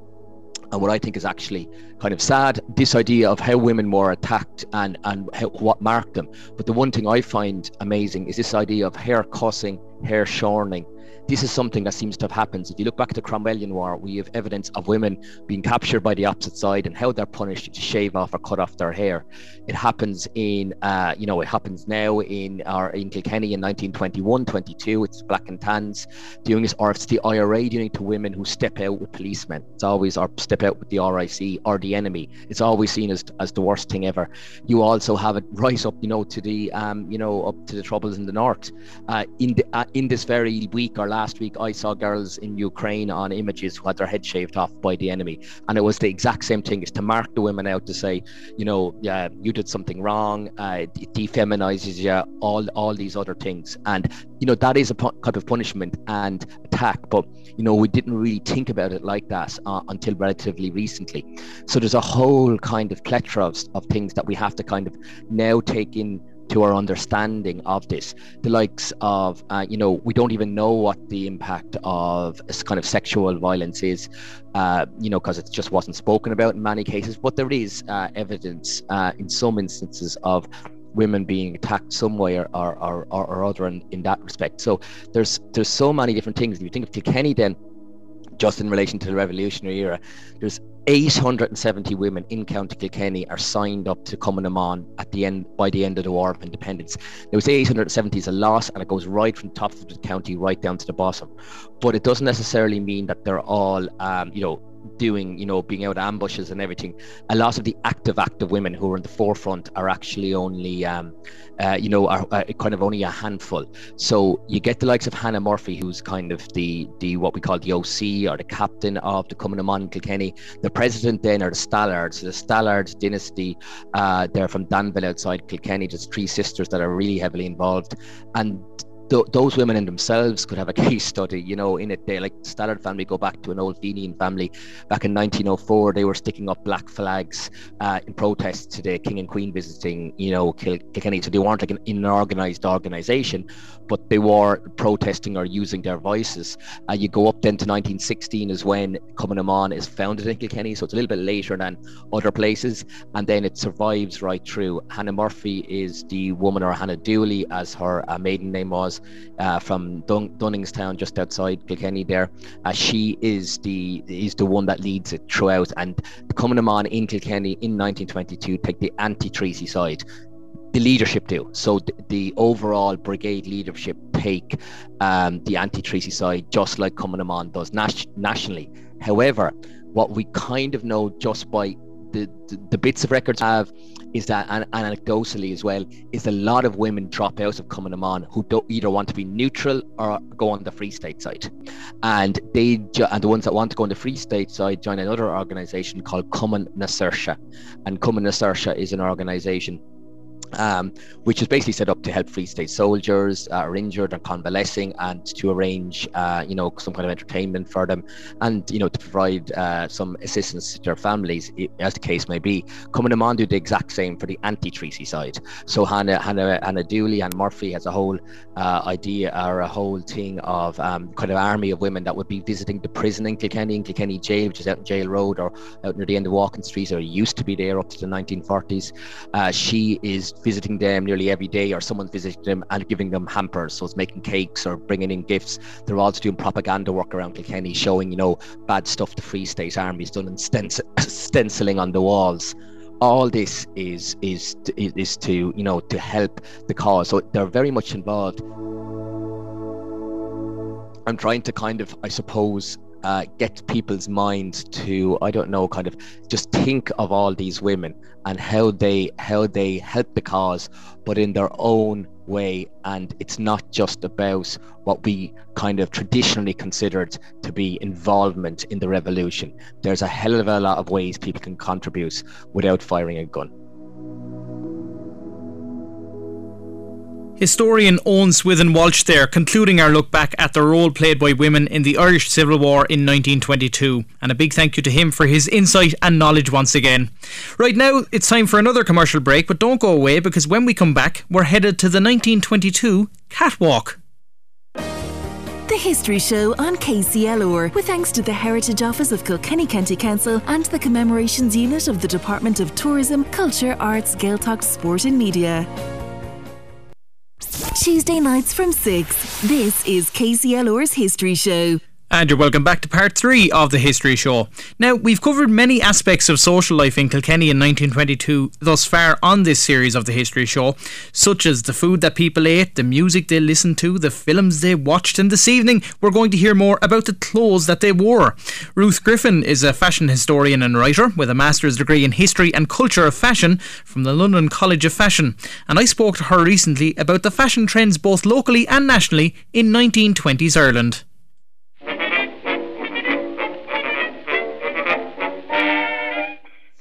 and 0.73 0.81
what 0.83 0.91
I 0.91 0.99
think 0.99 1.17
is 1.17 1.25
actually 1.25 1.69
kind 2.01 2.13
of 2.13 2.21
sad, 2.21 2.61
this 2.75 2.95
idea 2.95 3.31
of 3.31 3.39
how 3.39 3.57
women 3.57 3.91
were 3.91 4.11
attacked 4.11 4.65
and 4.73 4.99
and 5.05 5.31
how, 5.33 5.49
what 5.49 5.81
marked 5.81 6.15
them. 6.15 6.29
But 6.57 6.67
the 6.67 6.73
one 6.73 6.91
thing 6.91 7.07
I 7.07 7.21
find 7.21 7.71
amazing 7.81 8.29
is 8.29 8.37
this 8.37 8.53
idea 8.53 8.87
of 8.87 8.97
hair 8.97 9.23
cussing, 9.23 9.79
hair 10.05 10.27
shorning, 10.27 10.85
this 11.29 11.43
is 11.43 11.51
something 11.51 11.83
that 11.85 11.93
seems 11.93 12.17
to 12.19 12.25
have 12.25 12.31
happened. 12.31 12.71
If 12.71 12.79
you 12.79 12.85
look 12.85 12.97
back 12.97 13.09
at 13.09 13.17
the 13.17 13.23
Cromwellian 13.23 13.73
War, 13.73 13.97
we 13.97 14.17
have 14.17 14.31
evidence 14.35 14.71
of 14.77 14.87
women 14.87 15.21
being 15.47 15.61
captured 15.61 16.01
by 16.01 16.15
the 16.15 16.25
opposite 16.25 16.57
side 16.57 16.87
and 16.87 16.97
how 16.97 17.11
they're 17.11 17.27
punished 17.27 17.73
to 17.73 17.81
shave 17.81 18.15
off 18.15 18.33
or 18.33 18.39
cut 18.39 18.61
off 18.61 18.77
their 18.77 18.93
hair. 18.93 19.25
It 19.67 19.75
happens 19.75 20.29
in, 20.37 20.73
uh, 20.83 21.17
you 21.19 21.27
know, 21.27 21.41
it 21.41 21.49
happens 21.49 21.89
now 21.89 22.21
in 22.21 22.63
our 22.67 22.91
in 22.91 23.11
Kilkenny 23.11 23.55
in 23.55 23.61
1921, 23.61 24.45
22. 24.45 25.05
It's 25.05 25.23
black 25.23 25.49
and 25.49 25.61
tans 25.61 26.07
doing 26.45 26.63
this, 26.63 26.75
or 26.79 26.93
it's 26.93 27.07
the 27.07 27.21
IRA 27.25 27.69
doing 27.69 27.87
it 27.87 27.95
to 27.95 28.05
women 28.05 28.33
who 28.33 28.45
step 28.45 28.79
out 28.81 29.01
with 29.01 29.11
policemen. 29.11 29.65
It's 29.75 29.83
always 29.83 30.17
or 30.17 30.31
step 30.37 30.63
out 30.63 30.79
with 30.79 30.91
the 30.91 31.01
RIC 31.01 31.61
or 31.65 31.79
the 31.79 31.97
enemy. 31.97 32.29
It's 32.49 32.61
always 32.61 32.93
seen 32.93 33.11
as 33.11 33.25
as 33.41 33.51
the 33.51 33.63
worst 33.63 33.89
thing 33.89 34.07
ever. 34.07 34.31
You 34.67 34.83
also 34.83 35.17
have 35.17 35.37
it 35.37 35.45
right 35.53 35.85
up, 35.85 35.95
you 36.01 36.09
know, 36.09 36.23
to 36.23 36.41
the 36.41 36.73
um, 36.73 37.11
you 37.11 37.19
know, 37.19 37.43
up 37.43 37.67
to 37.67 37.75
the 37.75 37.83
troubles 37.83 38.17
in 38.17 38.27
the 38.27 38.33
north. 38.33 38.71
Uh, 39.09 39.25
in 39.41 39.55
the 39.55 39.65
uh, 39.73 39.85
in 39.95 40.07
this 40.07 40.23
very 40.23 40.69
week 40.73 40.99
or 40.99 41.09
last 41.21 41.41
week, 41.41 41.55
I 41.69 41.73
saw 41.73 41.91
girls 42.07 42.31
in 42.47 42.51
Ukraine 42.71 43.11
on 43.23 43.29
images 43.43 43.71
who 43.77 43.85
had 43.89 43.97
their 44.01 44.11
head 44.15 44.23
shaved 44.33 44.57
off 44.63 44.73
by 44.87 44.95
the 45.03 45.09
enemy, 45.17 45.37
and 45.67 45.73
it 45.81 45.85
was 45.91 45.97
the 46.05 46.11
exact 46.17 46.43
same 46.51 46.63
thing. 46.69 46.79
Is 46.87 46.93
to 46.99 47.03
mark 47.15 47.29
the 47.37 47.43
women 47.49 47.65
out 47.73 47.83
to 47.91 47.95
say, 48.05 48.15
you 48.59 48.67
know, 48.69 48.83
yeah, 49.09 49.23
you 49.45 49.51
did 49.59 49.69
something 49.77 49.99
wrong. 50.07 50.39
Uh, 50.65 50.85
it 51.05 51.11
defeminizes 51.23 51.97
you. 52.07 52.17
All 52.49 52.63
all 52.81 52.95
these 53.05 53.15
other 53.23 53.37
things, 53.47 53.67
and 53.93 54.03
you 54.41 54.47
know 54.49 54.57
that 54.67 54.77
is 54.83 54.89
a 54.95 54.97
kind 55.27 55.37
of 55.41 55.45
punishment 55.55 55.93
and 56.25 56.39
attack. 56.67 56.99
But 57.15 57.25
you 57.57 57.65
know, 57.67 57.77
we 57.85 57.89
didn't 57.97 58.17
really 58.25 58.43
think 58.53 58.69
about 58.75 58.91
it 58.97 59.03
like 59.13 59.27
that 59.37 59.51
uh, 59.71 59.81
until 59.95 60.15
relatively 60.27 60.71
recently. 60.83 61.23
So 61.71 61.75
there's 61.81 61.99
a 62.05 62.07
whole 62.17 62.55
kind 62.75 62.93
of 62.95 62.99
plethora 63.11 63.47
of, 63.51 63.57
of 63.77 63.83
things 63.95 64.11
that 64.17 64.27
we 64.31 64.35
have 64.45 64.55
to 64.61 64.65
kind 64.75 64.87
of 64.91 64.95
now 65.31 65.55
take 65.61 65.97
in 66.03 66.21
to 66.49 66.63
our 66.63 66.75
understanding 66.75 67.61
of 67.67 67.87
this. 67.89 68.15
The 68.43 68.51
likes 68.51 68.93
of, 69.01 69.43
uh, 69.51 69.67
you 69.69 69.77
know, 69.77 69.93
we 70.05 70.15
don't 70.15 70.33
even 70.33 70.55
know 70.55 70.73
what 70.73 71.09
the 71.09 71.27
impact 71.27 71.77
of 71.85 72.41
this 72.47 72.63
kind 72.63 72.79
of 72.79 72.85
sexual 72.85 73.39
violence 73.39 73.83
is, 73.83 74.09
uh, 74.55 74.87
you 75.01 75.11
know, 75.11 75.21
because 75.21 75.39
it 75.39 75.49
just 75.51 75.71
wasn't 75.71 75.97
spoken 75.97 76.33
about 76.33 76.55
in 76.55 76.63
many 76.63 76.85
cases. 76.85 77.17
But 77.17 77.37
there 77.37 77.51
is 77.51 77.83
uh, 77.89 78.09
evidence 78.15 78.83
uh, 78.89 79.13
in 79.19 79.29
some 79.29 79.59
instances 79.59 80.17
of 80.23 80.49
women 80.95 81.25
being 81.25 81.55
attacked 81.55 81.93
some 81.93 82.17
way 82.17 82.39
or, 82.39 82.49
or, 82.55 83.07
or, 83.11 83.27
or 83.27 83.45
other 83.45 83.67
in, 83.67 83.85
in 83.91 84.03
that 84.03 84.21
respect. 84.23 84.61
So 84.61 84.81
there's 85.13 85.41
there's 85.53 85.69
so 85.69 85.93
many 85.93 86.15
different 86.15 86.39
things. 86.39 86.57
If 86.57 86.63
you 86.63 86.71
think 86.71 86.87
of 86.87 86.93
Kilkenny, 86.93 87.35
then 87.35 87.55
just 88.39 88.61
in 88.61 88.71
relation 88.71 88.99
to 89.01 89.07
the 89.07 89.15
revolutionary 89.15 89.79
era, 89.79 90.01
there's 90.41 90.61
870 90.89 91.97
women 91.97 92.25
in 92.31 92.45
County 92.45 92.77
Kilkenny 92.77 93.29
are 93.29 93.39
signed 93.39 93.89
up 93.89 94.05
to 94.05 94.17
Cumann 94.17 94.87
at 94.99 95.11
the 95.11 95.27
end 95.27 95.47
by 95.57 95.69
the 95.69 95.85
end 95.85 95.99
of 95.99 96.05
the 96.05 96.13
War 96.13 96.31
of 96.31 96.43
Independence. 96.43 96.97
Now, 97.33 97.41
say 97.41 97.55
870 97.55 98.19
is 98.19 98.29
a 98.29 98.33
lot, 98.33 98.71
and 98.71 98.81
it 98.81 98.87
goes 98.87 99.07
right 99.07 99.37
from 99.37 99.51
top 99.51 99.73
of 99.73 99.89
the 99.89 99.99
county 99.99 100.37
right 100.37 100.61
down 100.61 100.79
to 100.79 100.87
the 100.87 100.93
bottom. 100.93 101.31
But 101.81 101.97
it 101.97 102.05
doesn't 102.05 102.25
necessarily 102.25 102.79
mean 102.79 103.07
that 103.07 103.25
they're 103.25 103.41
all, 103.41 103.89
um, 104.01 104.31
you 104.33 104.43
know, 104.43 104.63
doing, 104.99 105.39
you 105.39 105.47
know, 105.47 105.63
being 105.63 105.85
out 105.85 105.99
ambushes 105.99 106.51
and 106.51 106.61
everything. 106.61 106.95
A 107.31 107.37
lot 107.37 107.59
of 107.59 107.65
the 107.65 107.77
active, 107.85 108.19
active 108.19 108.51
women 108.51 108.75
who 108.75 108.93
are 108.93 108.97
in 108.97 109.03
the 109.03 109.09
forefront 109.09 109.71
are 109.77 109.89
actually 109.89 110.35
only, 110.35 110.85
um, 110.85 111.15
uh, 111.61 111.79
you 111.81 111.89
know, 111.89 112.09
are, 112.09 112.27
kind 112.59 112.75
of 112.75 112.83
only 112.83 113.03
a 113.03 113.11
handful. 113.11 113.65
So 113.97 114.45
you 114.49 114.61
get 114.61 114.81
the 114.81 114.87
likes 114.87 115.07
of 115.07 115.15
Hannah 115.15 115.41
Murphy, 115.41 115.77
who's 115.77 116.01
kind 116.01 116.33
of 116.33 116.47
the 116.53 116.89
the 117.01 117.17
what 117.17 117.35
we 117.35 117.41
call 117.41 117.59
the 117.59 117.73
OC 117.73 118.31
or 118.31 118.37
the 118.37 118.47
captain 118.49 118.97
of 118.99 119.29
the 119.29 119.35
Cumann 119.35 119.83
in 119.83 119.89
Kilkenny. 119.89 120.35
The 120.63 120.71
president 120.71 121.23
then 121.23 121.43
are 121.43 121.51
the 121.51 121.57
Stallards, 121.57 122.21
the 122.21 122.33
Stallards 122.33 122.99
dynasty. 122.99 123.57
Uh, 123.95 124.27
they're 124.33 124.49
from 124.49 124.67
Danville 124.67 125.07
outside 125.07 125.49
Kilkenny. 125.49 125.87
There's 125.87 126.07
three 126.07 126.27
sisters 126.27 126.69
that 126.69 126.81
are 126.81 126.95
really 126.95 127.19
heavily 127.19 127.47
involved, 127.47 127.95
and 128.35 128.61
th- 129.11 129.27
those 129.33 129.57
women 129.57 129.77
in 129.77 129.85
themselves 129.85 130.45
could 130.47 130.59
have 130.59 130.69
a 130.69 130.73
case 130.85 131.05
study, 131.05 131.41
you 131.41 131.57
know, 131.57 131.77
in 131.77 131.91
it. 131.91 132.07
They 132.07 132.21
like 132.21 132.33
the 132.43 132.51
Stallard 132.51 132.83
family 132.83 133.05
go 133.05 133.19
back 133.19 133.43
to 133.43 133.51
an 133.51 133.59
old 133.59 133.79
Fenian 133.81 134.15
family. 134.15 134.51
Back 134.89 135.05
in 135.05 135.15
1904, 135.15 135.93
they 135.93 136.05
were 136.05 136.15
sticking 136.15 136.49
up 136.49 136.63
black 136.65 136.89
flags 136.89 137.51
uh, 137.81 138.01
in 138.07 138.15
protest 138.15 138.71
to 138.73 138.83
the 138.83 138.99
king 138.99 139.19
and 139.19 139.29
queen 139.29 139.53
visiting, 139.53 140.13
you 140.17 140.31
know, 140.31 140.53
Kil- 140.53 140.79
Kilkenny. 140.93 141.23
So 141.23 141.31
they 141.31 141.39
weren't 141.39 141.63
like 141.63 141.71
an, 141.71 141.79
an 141.87 142.05
organized 142.05 142.65
organization, 142.65 143.45
but 143.89 144.09
they 144.11 144.19
were 144.19 144.61
protesting 144.77 145.37
or 145.37 145.45
using 145.45 145.83
their 145.83 145.99
voices. 145.99 146.57
Uh, 146.89 146.95
you 146.95 147.09
go 147.09 147.29
up 147.29 147.43
then 147.43 147.57
to 147.57 147.65
1916 147.65 148.51
is 148.51 148.65
when 148.65 148.99
Cumann 149.19 149.73
is 149.73 149.87
founded 149.87 150.27
in 150.27 150.37
Kilkenny, 150.37 150.75
so 150.75 150.85
it's 150.85 150.93
a 150.93 150.97
little 150.97 151.09
bit 151.09 151.19
later 151.19 151.57
than 151.57 151.77
other 152.13 152.33
places, 152.33 152.85
and 153.15 153.27
then 153.27 153.45
it 153.45 153.57
survives 153.57 154.23
right 154.23 154.47
through. 154.47 154.81
Hannah 154.91 155.13
Murphy 155.13 155.65
is 155.69 156.05
the 156.09 156.33
woman, 156.33 156.63
or 156.63 156.73
Hannah 156.73 156.97
Dooley, 156.97 157.47
as 157.51 157.75
her 157.75 158.09
uh, 158.11 158.19
maiden 158.19 158.51
name 158.53 158.71
was, 158.71 158.96
uh, 159.39 159.59
from 159.59 160.01
Dun- 160.03 160.31
Dunningstown, 160.39 160.97
just 160.97 161.19
outside 161.19 161.67
Kilkenny. 161.67 162.05
There, 162.05 162.31
uh, 162.65 162.73
she 162.73 163.19
is 163.21 163.59
the 163.59 164.03
is 164.07 164.35
the 164.35 164.47
one 164.47 164.67
that 164.67 164.81
leads 164.81 165.13
it 165.13 165.23
throughout, 165.31 165.73
and 165.77 166.01
Cumann 166.37 166.87
in 166.87 167.07
Kilkenny 167.07 167.53
in 167.61 167.77
1922 167.77 168.59
take 168.59 168.79
the 168.81 168.93
anti-treaty 168.99 169.67
side 169.67 170.05
the 170.73 170.81
leadership 170.81 171.27
do. 171.27 171.49
So 171.53 171.79
the, 171.79 171.95
the 172.09 172.35
overall 172.37 172.97
brigade 172.97 173.47
leadership 173.47 173.97
take 174.13 174.61
um, 175.01 175.43
the 175.45 175.57
anti-treaty 175.57 176.11
side, 176.11 176.51
just 176.51 176.79
like 176.79 176.97
Cumann 176.97 177.51
does 177.51 177.73
nas- 177.73 178.07
nationally. 178.17 178.71
However, 179.01 179.53
what 179.95 180.11
we 180.11 180.25
kind 180.35 180.75
of 180.75 180.85
know 180.85 181.09
just 181.19 181.51
by 181.51 181.77
the, 182.13 182.29
the, 182.71 182.79
bits 182.79 183.05
of 183.05 183.11
records 183.11 183.41
have 183.41 183.73
is 184.15 184.27
that, 184.27 184.47
and, 184.49 184.65
anecdotally 184.73 185.53
as 185.53 185.65
well, 185.65 185.85
is 186.13 186.27
a 186.27 186.31
lot 186.31 186.65
of 186.65 186.77
women 186.77 187.09
drop 187.09 187.41
out 187.41 187.59
of 187.59 187.69
Cumann 187.69 188.27
who 188.31 188.45
don't 188.49 188.65
either 188.71 188.91
want 188.91 189.09
to 189.09 189.15
be 189.15 189.25
neutral 189.25 189.83
or 189.99 190.19
go 190.37 190.51
on 190.51 190.63
the 190.63 190.71
Free 190.71 190.91
State 190.91 191.21
side, 191.21 191.51
and 192.03 192.41
they 192.55 192.75
and 193.11 193.23
the 193.23 193.29
ones 193.29 193.45
that 193.45 193.53
want 193.53 193.71
to 193.71 193.77
go 193.77 193.83
on 193.83 193.89
the 193.89 193.95
Free 193.95 194.17
State 194.17 194.51
side 194.51 194.83
join 194.83 194.99
another 194.99 195.37
organisation 195.37 196.03
called 196.03 196.31
Cumann 196.31 196.69
na 196.75 196.87
and 197.87 198.01
Cumann 198.01 198.23
na 198.23 198.73
is 198.73 198.93
an 198.93 199.01
organisation 199.01 199.81
um, 200.55 200.93
which 201.25 201.43
is 201.43 201.49
basically 201.49 201.73
set 201.73 201.89
up 201.89 202.03
to 202.03 202.13
help 202.13 202.29
Free 202.29 202.47
State 202.47 202.71
soldiers 202.71 203.49
uh, 203.51 203.57
are 203.57 203.77
injured 203.77 204.13
and 204.13 204.23
convalescing, 204.23 204.95
and 204.99 205.25
to 205.27 205.51
arrange, 205.51 206.09
uh, 206.15 206.45
you 206.47 206.55
know, 206.55 206.73
some 206.79 206.95
kind 206.95 207.05
of 207.05 207.11
entertainment 207.11 207.71
for 207.71 207.87
them, 207.87 208.05
and 208.41 208.71
you 208.71 208.79
know, 208.79 208.89
to 208.89 208.99
provide 208.99 209.53
uh, 209.53 209.89
some 209.89 210.17
assistance 210.23 210.75
to 210.75 210.83
their 210.83 210.97
families, 210.97 211.53
as 211.79 211.95
the 211.95 212.01
case 212.01 212.29
may 212.29 212.39
be. 212.39 212.65
Cumann 212.93 213.37
do 213.37 213.47
the 213.47 213.57
exact 213.57 213.93
same 213.93 214.17
for 214.17 214.27
the 214.27 214.39
anti-treaty 214.43 215.05
side. 215.05 215.39
So 215.67 215.85
Hannah, 215.85 216.21
Hannah, 216.21 216.59
Hannah 216.63 216.85
Dooley 216.85 217.21
and 217.23 217.35
Murphy 217.37 217.73
has 217.73 217.87
a 217.87 217.91
whole 217.91 218.19
uh, 218.57 218.83
idea 218.87 219.33
or 219.47 219.61
a 219.61 219.69
whole 219.69 220.01
thing 220.01 220.41
of 220.41 220.79
um, 220.81 221.13
kind 221.15 221.31
of 221.31 221.37
army 221.37 221.71
of 221.71 221.81
women 221.81 222.05
that 222.05 222.15
would 222.15 222.29
be 222.29 222.41
visiting 222.41 222.81
the 222.81 222.89
prison 222.89 223.27
in 223.27 223.37
Kilkenny, 223.37 223.77
in 223.77 223.83
Kilkenny 223.83 224.19
Jail, 224.19 224.49
which 224.49 224.61
is 224.61 224.69
out 224.69 224.79
in 224.79 224.85
Jail 224.85 225.09
Road 225.09 225.39
or 225.39 225.53
out 225.85 225.97
near 225.97 226.07
the 226.07 226.17
end 226.17 226.27
of 226.27 226.33
Walkin 226.33 226.65
Street, 226.65 226.93
or 226.93 227.01
used 227.01 227.37
to 227.37 227.45
be 227.45 227.55
there 227.55 227.79
up 227.79 227.89
to 227.91 227.99
the 227.99 228.07
1940s. 228.07 228.93
Uh, 229.35 229.51
she 229.51 229.99
is 230.03 230.35
visiting 230.43 230.79
them 230.79 231.07
nearly 231.07 231.31
every 231.31 231.49
day, 231.49 231.73
or 231.73 231.81
someone's 231.81 232.11
visiting 232.11 232.43
them 232.43 232.65
and 232.71 232.89
giving 232.89 233.11
them 233.11 233.27
hampers. 233.27 233.75
So 233.75 233.85
it's 233.85 233.97
making 233.97 234.23
cakes 234.23 234.67
or 234.67 234.77
bringing 234.77 235.11
in 235.11 235.23
gifts. 235.23 235.59
They're 235.87 235.99
also 235.99 236.21
doing 236.21 236.37
propaganda 236.37 236.93
work 236.93 237.15
around 237.15 237.35
Kilkenny, 237.35 237.75
showing 237.75 238.11
you 238.11 238.17
know 238.17 238.39
bad 238.67 238.87
stuff 238.87 239.15
the 239.15 239.23
Free 239.23 239.45
State 239.45 239.79
Army's 239.79 240.11
done 240.11 240.29
and 240.29 240.41
stenciling 240.99 241.79
on 241.79 241.93
the 241.93 242.01
walls. 242.01 242.55
All 243.01 243.29
this 243.29 243.67
is 243.77 244.17
is 244.23 244.57
is 244.77 245.17
to 245.19 245.53
you 245.57 245.63
know 245.63 245.81
to 245.81 245.99
help 245.99 246.41
the 246.67 246.75
cause. 246.75 247.09
So 247.09 247.21
they're 247.21 247.47
very 247.47 247.71
much 247.71 247.95
involved. 247.95 248.41
I'm 251.09 251.17
trying 251.17 251.43
to 251.43 251.53
kind 251.53 251.81
of, 251.81 251.95
I 252.03 252.09
suppose, 252.09 252.79
uh, 253.07 253.25
get 253.39 253.65
people's 253.69 254.09
minds 254.09 254.65
to 254.65 255.17
I 255.23 255.31
don't 255.31 255.49
know 255.49 255.69
kind 255.69 255.87
of 255.87 255.97
just 256.27 256.51
think 256.51 256.91
of 256.99 257.13
all 257.13 257.33
these 257.35 257.63
women 257.63 257.95
and 258.25 258.41
how 258.41 258.73
they 258.73 259.11
how 259.21 259.47
they 259.47 259.79
help 259.79 260.13
the 260.17 260.21
cause 260.21 260.69
but 261.05 261.17
in 261.17 261.33
their 261.33 261.51
own 261.57 262.09
way. 262.27 262.67
And 262.85 263.15
it's 263.21 263.39
not 263.39 263.71
just 263.71 264.03
about 264.03 264.59
what 264.83 265.05
we 265.05 265.33
kind 265.55 265.79
of 265.79 265.93
traditionally 265.93 266.53
considered 266.53 267.17
to 267.43 267.53
be 267.53 267.79
involvement 267.81 268.65
in 268.65 268.81
the 268.81 268.89
revolution. 268.89 269.57
There's 269.83 270.03
a 270.03 270.09
hell 270.09 270.35
of 270.35 270.49
a 270.49 270.59
lot 270.59 270.79
of 270.79 270.91
ways 270.91 271.17
people 271.17 271.41
can 271.41 271.57
contribute 271.57 272.25
without 272.53 272.83
firing 272.83 273.19
a 273.19 273.27
gun 273.27 273.66
Historian 277.37 277.99
Eoin 277.99 278.33
Swithin 278.33 278.73
Walsh 278.73 279.03
there, 279.03 279.27
concluding 279.27 279.79
our 279.79 279.91
look 279.91 280.11
back 280.11 280.35
at 280.39 280.55
the 280.55 280.63
role 280.63 280.91
played 280.91 281.19
by 281.19 281.35
women 281.35 281.67
in 281.67 281.83
the 281.83 281.99
Irish 281.99 282.31
Civil 282.31 282.59
War 282.59 282.87
in 282.87 283.05
1922. 283.05 284.05
And 284.23 284.33
a 284.33 284.35
big 284.35 284.55
thank 284.55 284.79
you 284.79 284.83
to 284.83 284.91
him 284.91 285.11
for 285.11 285.27
his 285.27 285.47
insight 285.49 285.95
and 286.01 286.19
knowledge 286.19 286.51
once 286.51 286.75
again. 286.75 287.11
Right 287.59 287.77
now, 287.77 288.05
it's 288.11 288.29
time 288.29 288.47
for 288.47 288.59
another 288.59 288.85
commercial 288.85 289.21
break, 289.21 289.49
but 289.49 289.59
don't 289.59 289.81
go 289.81 289.93
away 289.93 290.19
because 290.19 290.49
when 290.49 290.65
we 290.65 290.73
come 290.73 290.95
back, 290.95 291.25
we're 291.29 291.43
headed 291.43 291.79
to 291.81 291.91
the 291.91 291.99
1922 291.99 293.11
Catwalk. 293.29 294.01
The 294.75 295.77
History 295.79 296.19
Show 296.19 296.55
on 296.59 296.77
KCLR, 296.77 297.75
with 297.75 297.87
thanks 297.87 298.11
to 298.13 298.23
the 298.23 298.33
Heritage 298.33 298.81
Office 298.81 299.13
of 299.13 299.25
Kilkenny 299.25 299.67
County 299.67 299.97
Council 299.97 300.41
and 300.47 300.65
the 300.67 300.79
Commemorations 300.79 301.55
Unit 301.55 301.87
of 301.89 302.01
the 302.01 302.09
Department 302.09 302.61
of 302.61 302.75
Tourism, 302.75 303.25
Culture, 303.27 303.77
Arts, 303.79 304.17
Gaeltacht, 304.17 304.63
Sport 304.63 305.05
and 305.05 305.19
Media. 305.19 305.67
Tuesday 307.41 308.21
nights 308.21 308.53
from 308.53 308.73
6. 308.73 309.43
This 309.43 309.87
is 309.87 310.11
KCLR's 310.11 310.95
History 310.95 311.35
Show. 311.35 311.81
And 312.09 312.31
you're 312.31 312.39
welcome 312.39 312.63
back 312.63 312.83
to 312.83 312.89
part 312.89 313.19
three 313.19 313.51
of 313.51 313.71
the 313.71 313.81
History 313.81 314.15
Show. 314.15 314.47
Now, 314.79 314.95
we've 314.95 315.21
covered 315.21 315.51
many 315.51 315.83
aspects 315.83 316.29
of 316.29 316.39
social 316.39 316.77
life 316.77 316.97
in 316.97 317.09
Kilkenny 317.09 317.51
in 317.51 317.59
1922 317.59 318.53
thus 318.61 318.85
far 318.85 319.19
on 319.25 319.43
this 319.43 319.61
series 319.61 319.97
of 319.97 320.05
the 320.05 320.13
History 320.13 320.47
Show, 320.47 320.77
such 321.11 321.45
as 321.47 321.63
the 321.63 321.73
food 321.73 322.03
that 322.03 322.15
people 322.15 322.47
ate, 322.47 322.77
the 322.77 322.85
music 322.85 323.27
they 323.27 323.41
listened 323.41 323.77
to, 323.79 323.99
the 323.99 324.13
films 324.13 324.61
they 324.61 324.77
watched, 324.77 325.19
and 325.19 325.33
this 325.33 325.49
evening 325.49 325.83
we're 326.01 326.13
going 326.13 326.31
to 326.31 326.37
hear 326.37 326.55
more 326.55 326.79
about 326.81 327.07
the 327.07 327.13
clothes 327.13 327.67
that 327.67 327.81
they 327.81 327.91
wore. 327.91 328.37
Ruth 328.77 329.03
Griffin 329.03 329.43
is 329.43 329.65
a 329.65 329.73
fashion 329.73 330.09
historian 330.09 330.63
and 330.63 330.79
writer 330.79 331.09
with 331.17 331.29
a 331.29 331.35
master's 331.35 331.77
degree 331.77 332.05
in 332.05 332.13
history 332.13 332.55
and 332.55 332.69
culture 332.69 333.05
of 333.05 333.17
fashion 333.17 333.59
from 333.85 334.05
the 334.05 334.15
London 334.15 334.49
College 334.49 334.85
of 334.85 334.93
Fashion, 334.93 335.37
and 335.67 335.77
I 335.77 335.85
spoke 335.85 336.17
to 336.19 336.25
her 336.25 336.45
recently 336.45 336.95
about 336.97 337.25
the 337.25 337.33
fashion 337.33 337.67
trends 337.67 337.99
both 337.99 338.25
locally 338.25 338.67
and 338.69 338.87
nationally 338.87 339.35
in 339.53 339.73
1920s 339.73 340.57
Ireland. 340.57 341.03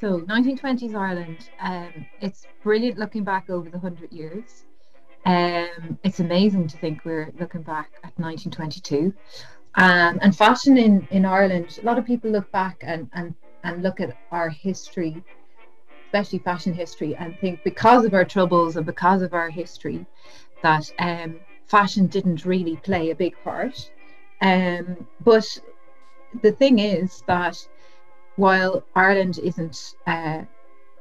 So 0.06 0.20
1920s 0.20 0.94
Ireland, 0.94 1.50
um, 1.60 2.06
it's 2.22 2.46
brilliant 2.62 3.00
looking 3.00 3.24
back 3.24 3.50
over 3.50 3.72
the 3.72 3.80
hundred 3.80 4.14
years. 4.14 4.66
Um, 5.26 5.98
it's 6.04 6.20
amazing 6.20 6.68
to 6.68 6.78
think 6.78 7.04
we're 7.06 7.34
looking 7.40 7.64
back 7.64 7.90
at 8.04 8.14
1922. 8.20 9.12
Um, 9.74 10.20
and 10.22 10.38
fashion 10.38 10.78
in, 10.78 11.08
in 11.10 11.26
Ireland, 11.26 11.80
a 11.82 11.86
lot 11.88 11.98
of 11.98 12.06
people 12.06 12.30
look 12.30 12.52
back 12.52 12.78
and, 12.82 13.10
and, 13.14 13.34
and 13.64 13.82
look 13.82 14.00
at 14.00 14.16
our 14.30 14.48
history 14.48 15.24
especially 16.06 16.38
fashion 16.38 16.76
history, 16.76 17.16
and 17.16 17.36
think 17.40 17.64
because 17.64 18.06
of 18.06 18.14
our 18.14 18.26
troubles 18.26 18.76
and 18.76 18.86
because 18.86 19.24
of 19.24 19.34
our 19.34 19.50
history, 19.50 20.06
that 20.62 20.88
um, 21.00 21.40
fashion 21.66 22.06
didn't 22.06 22.46
really 22.46 22.76
play 22.76 23.10
a 23.10 23.16
big 23.16 23.34
part. 23.44 23.92
Um, 24.42 25.08
but 25.22 25.48
the 26.44 26.52
thing 26.52 26.78
is 26.78 27.24
that 27.26 27.68
while 28.36 28.84
Ireland 28.96 29.40
isn't 29.40 29.96
uh, 30.08 30.42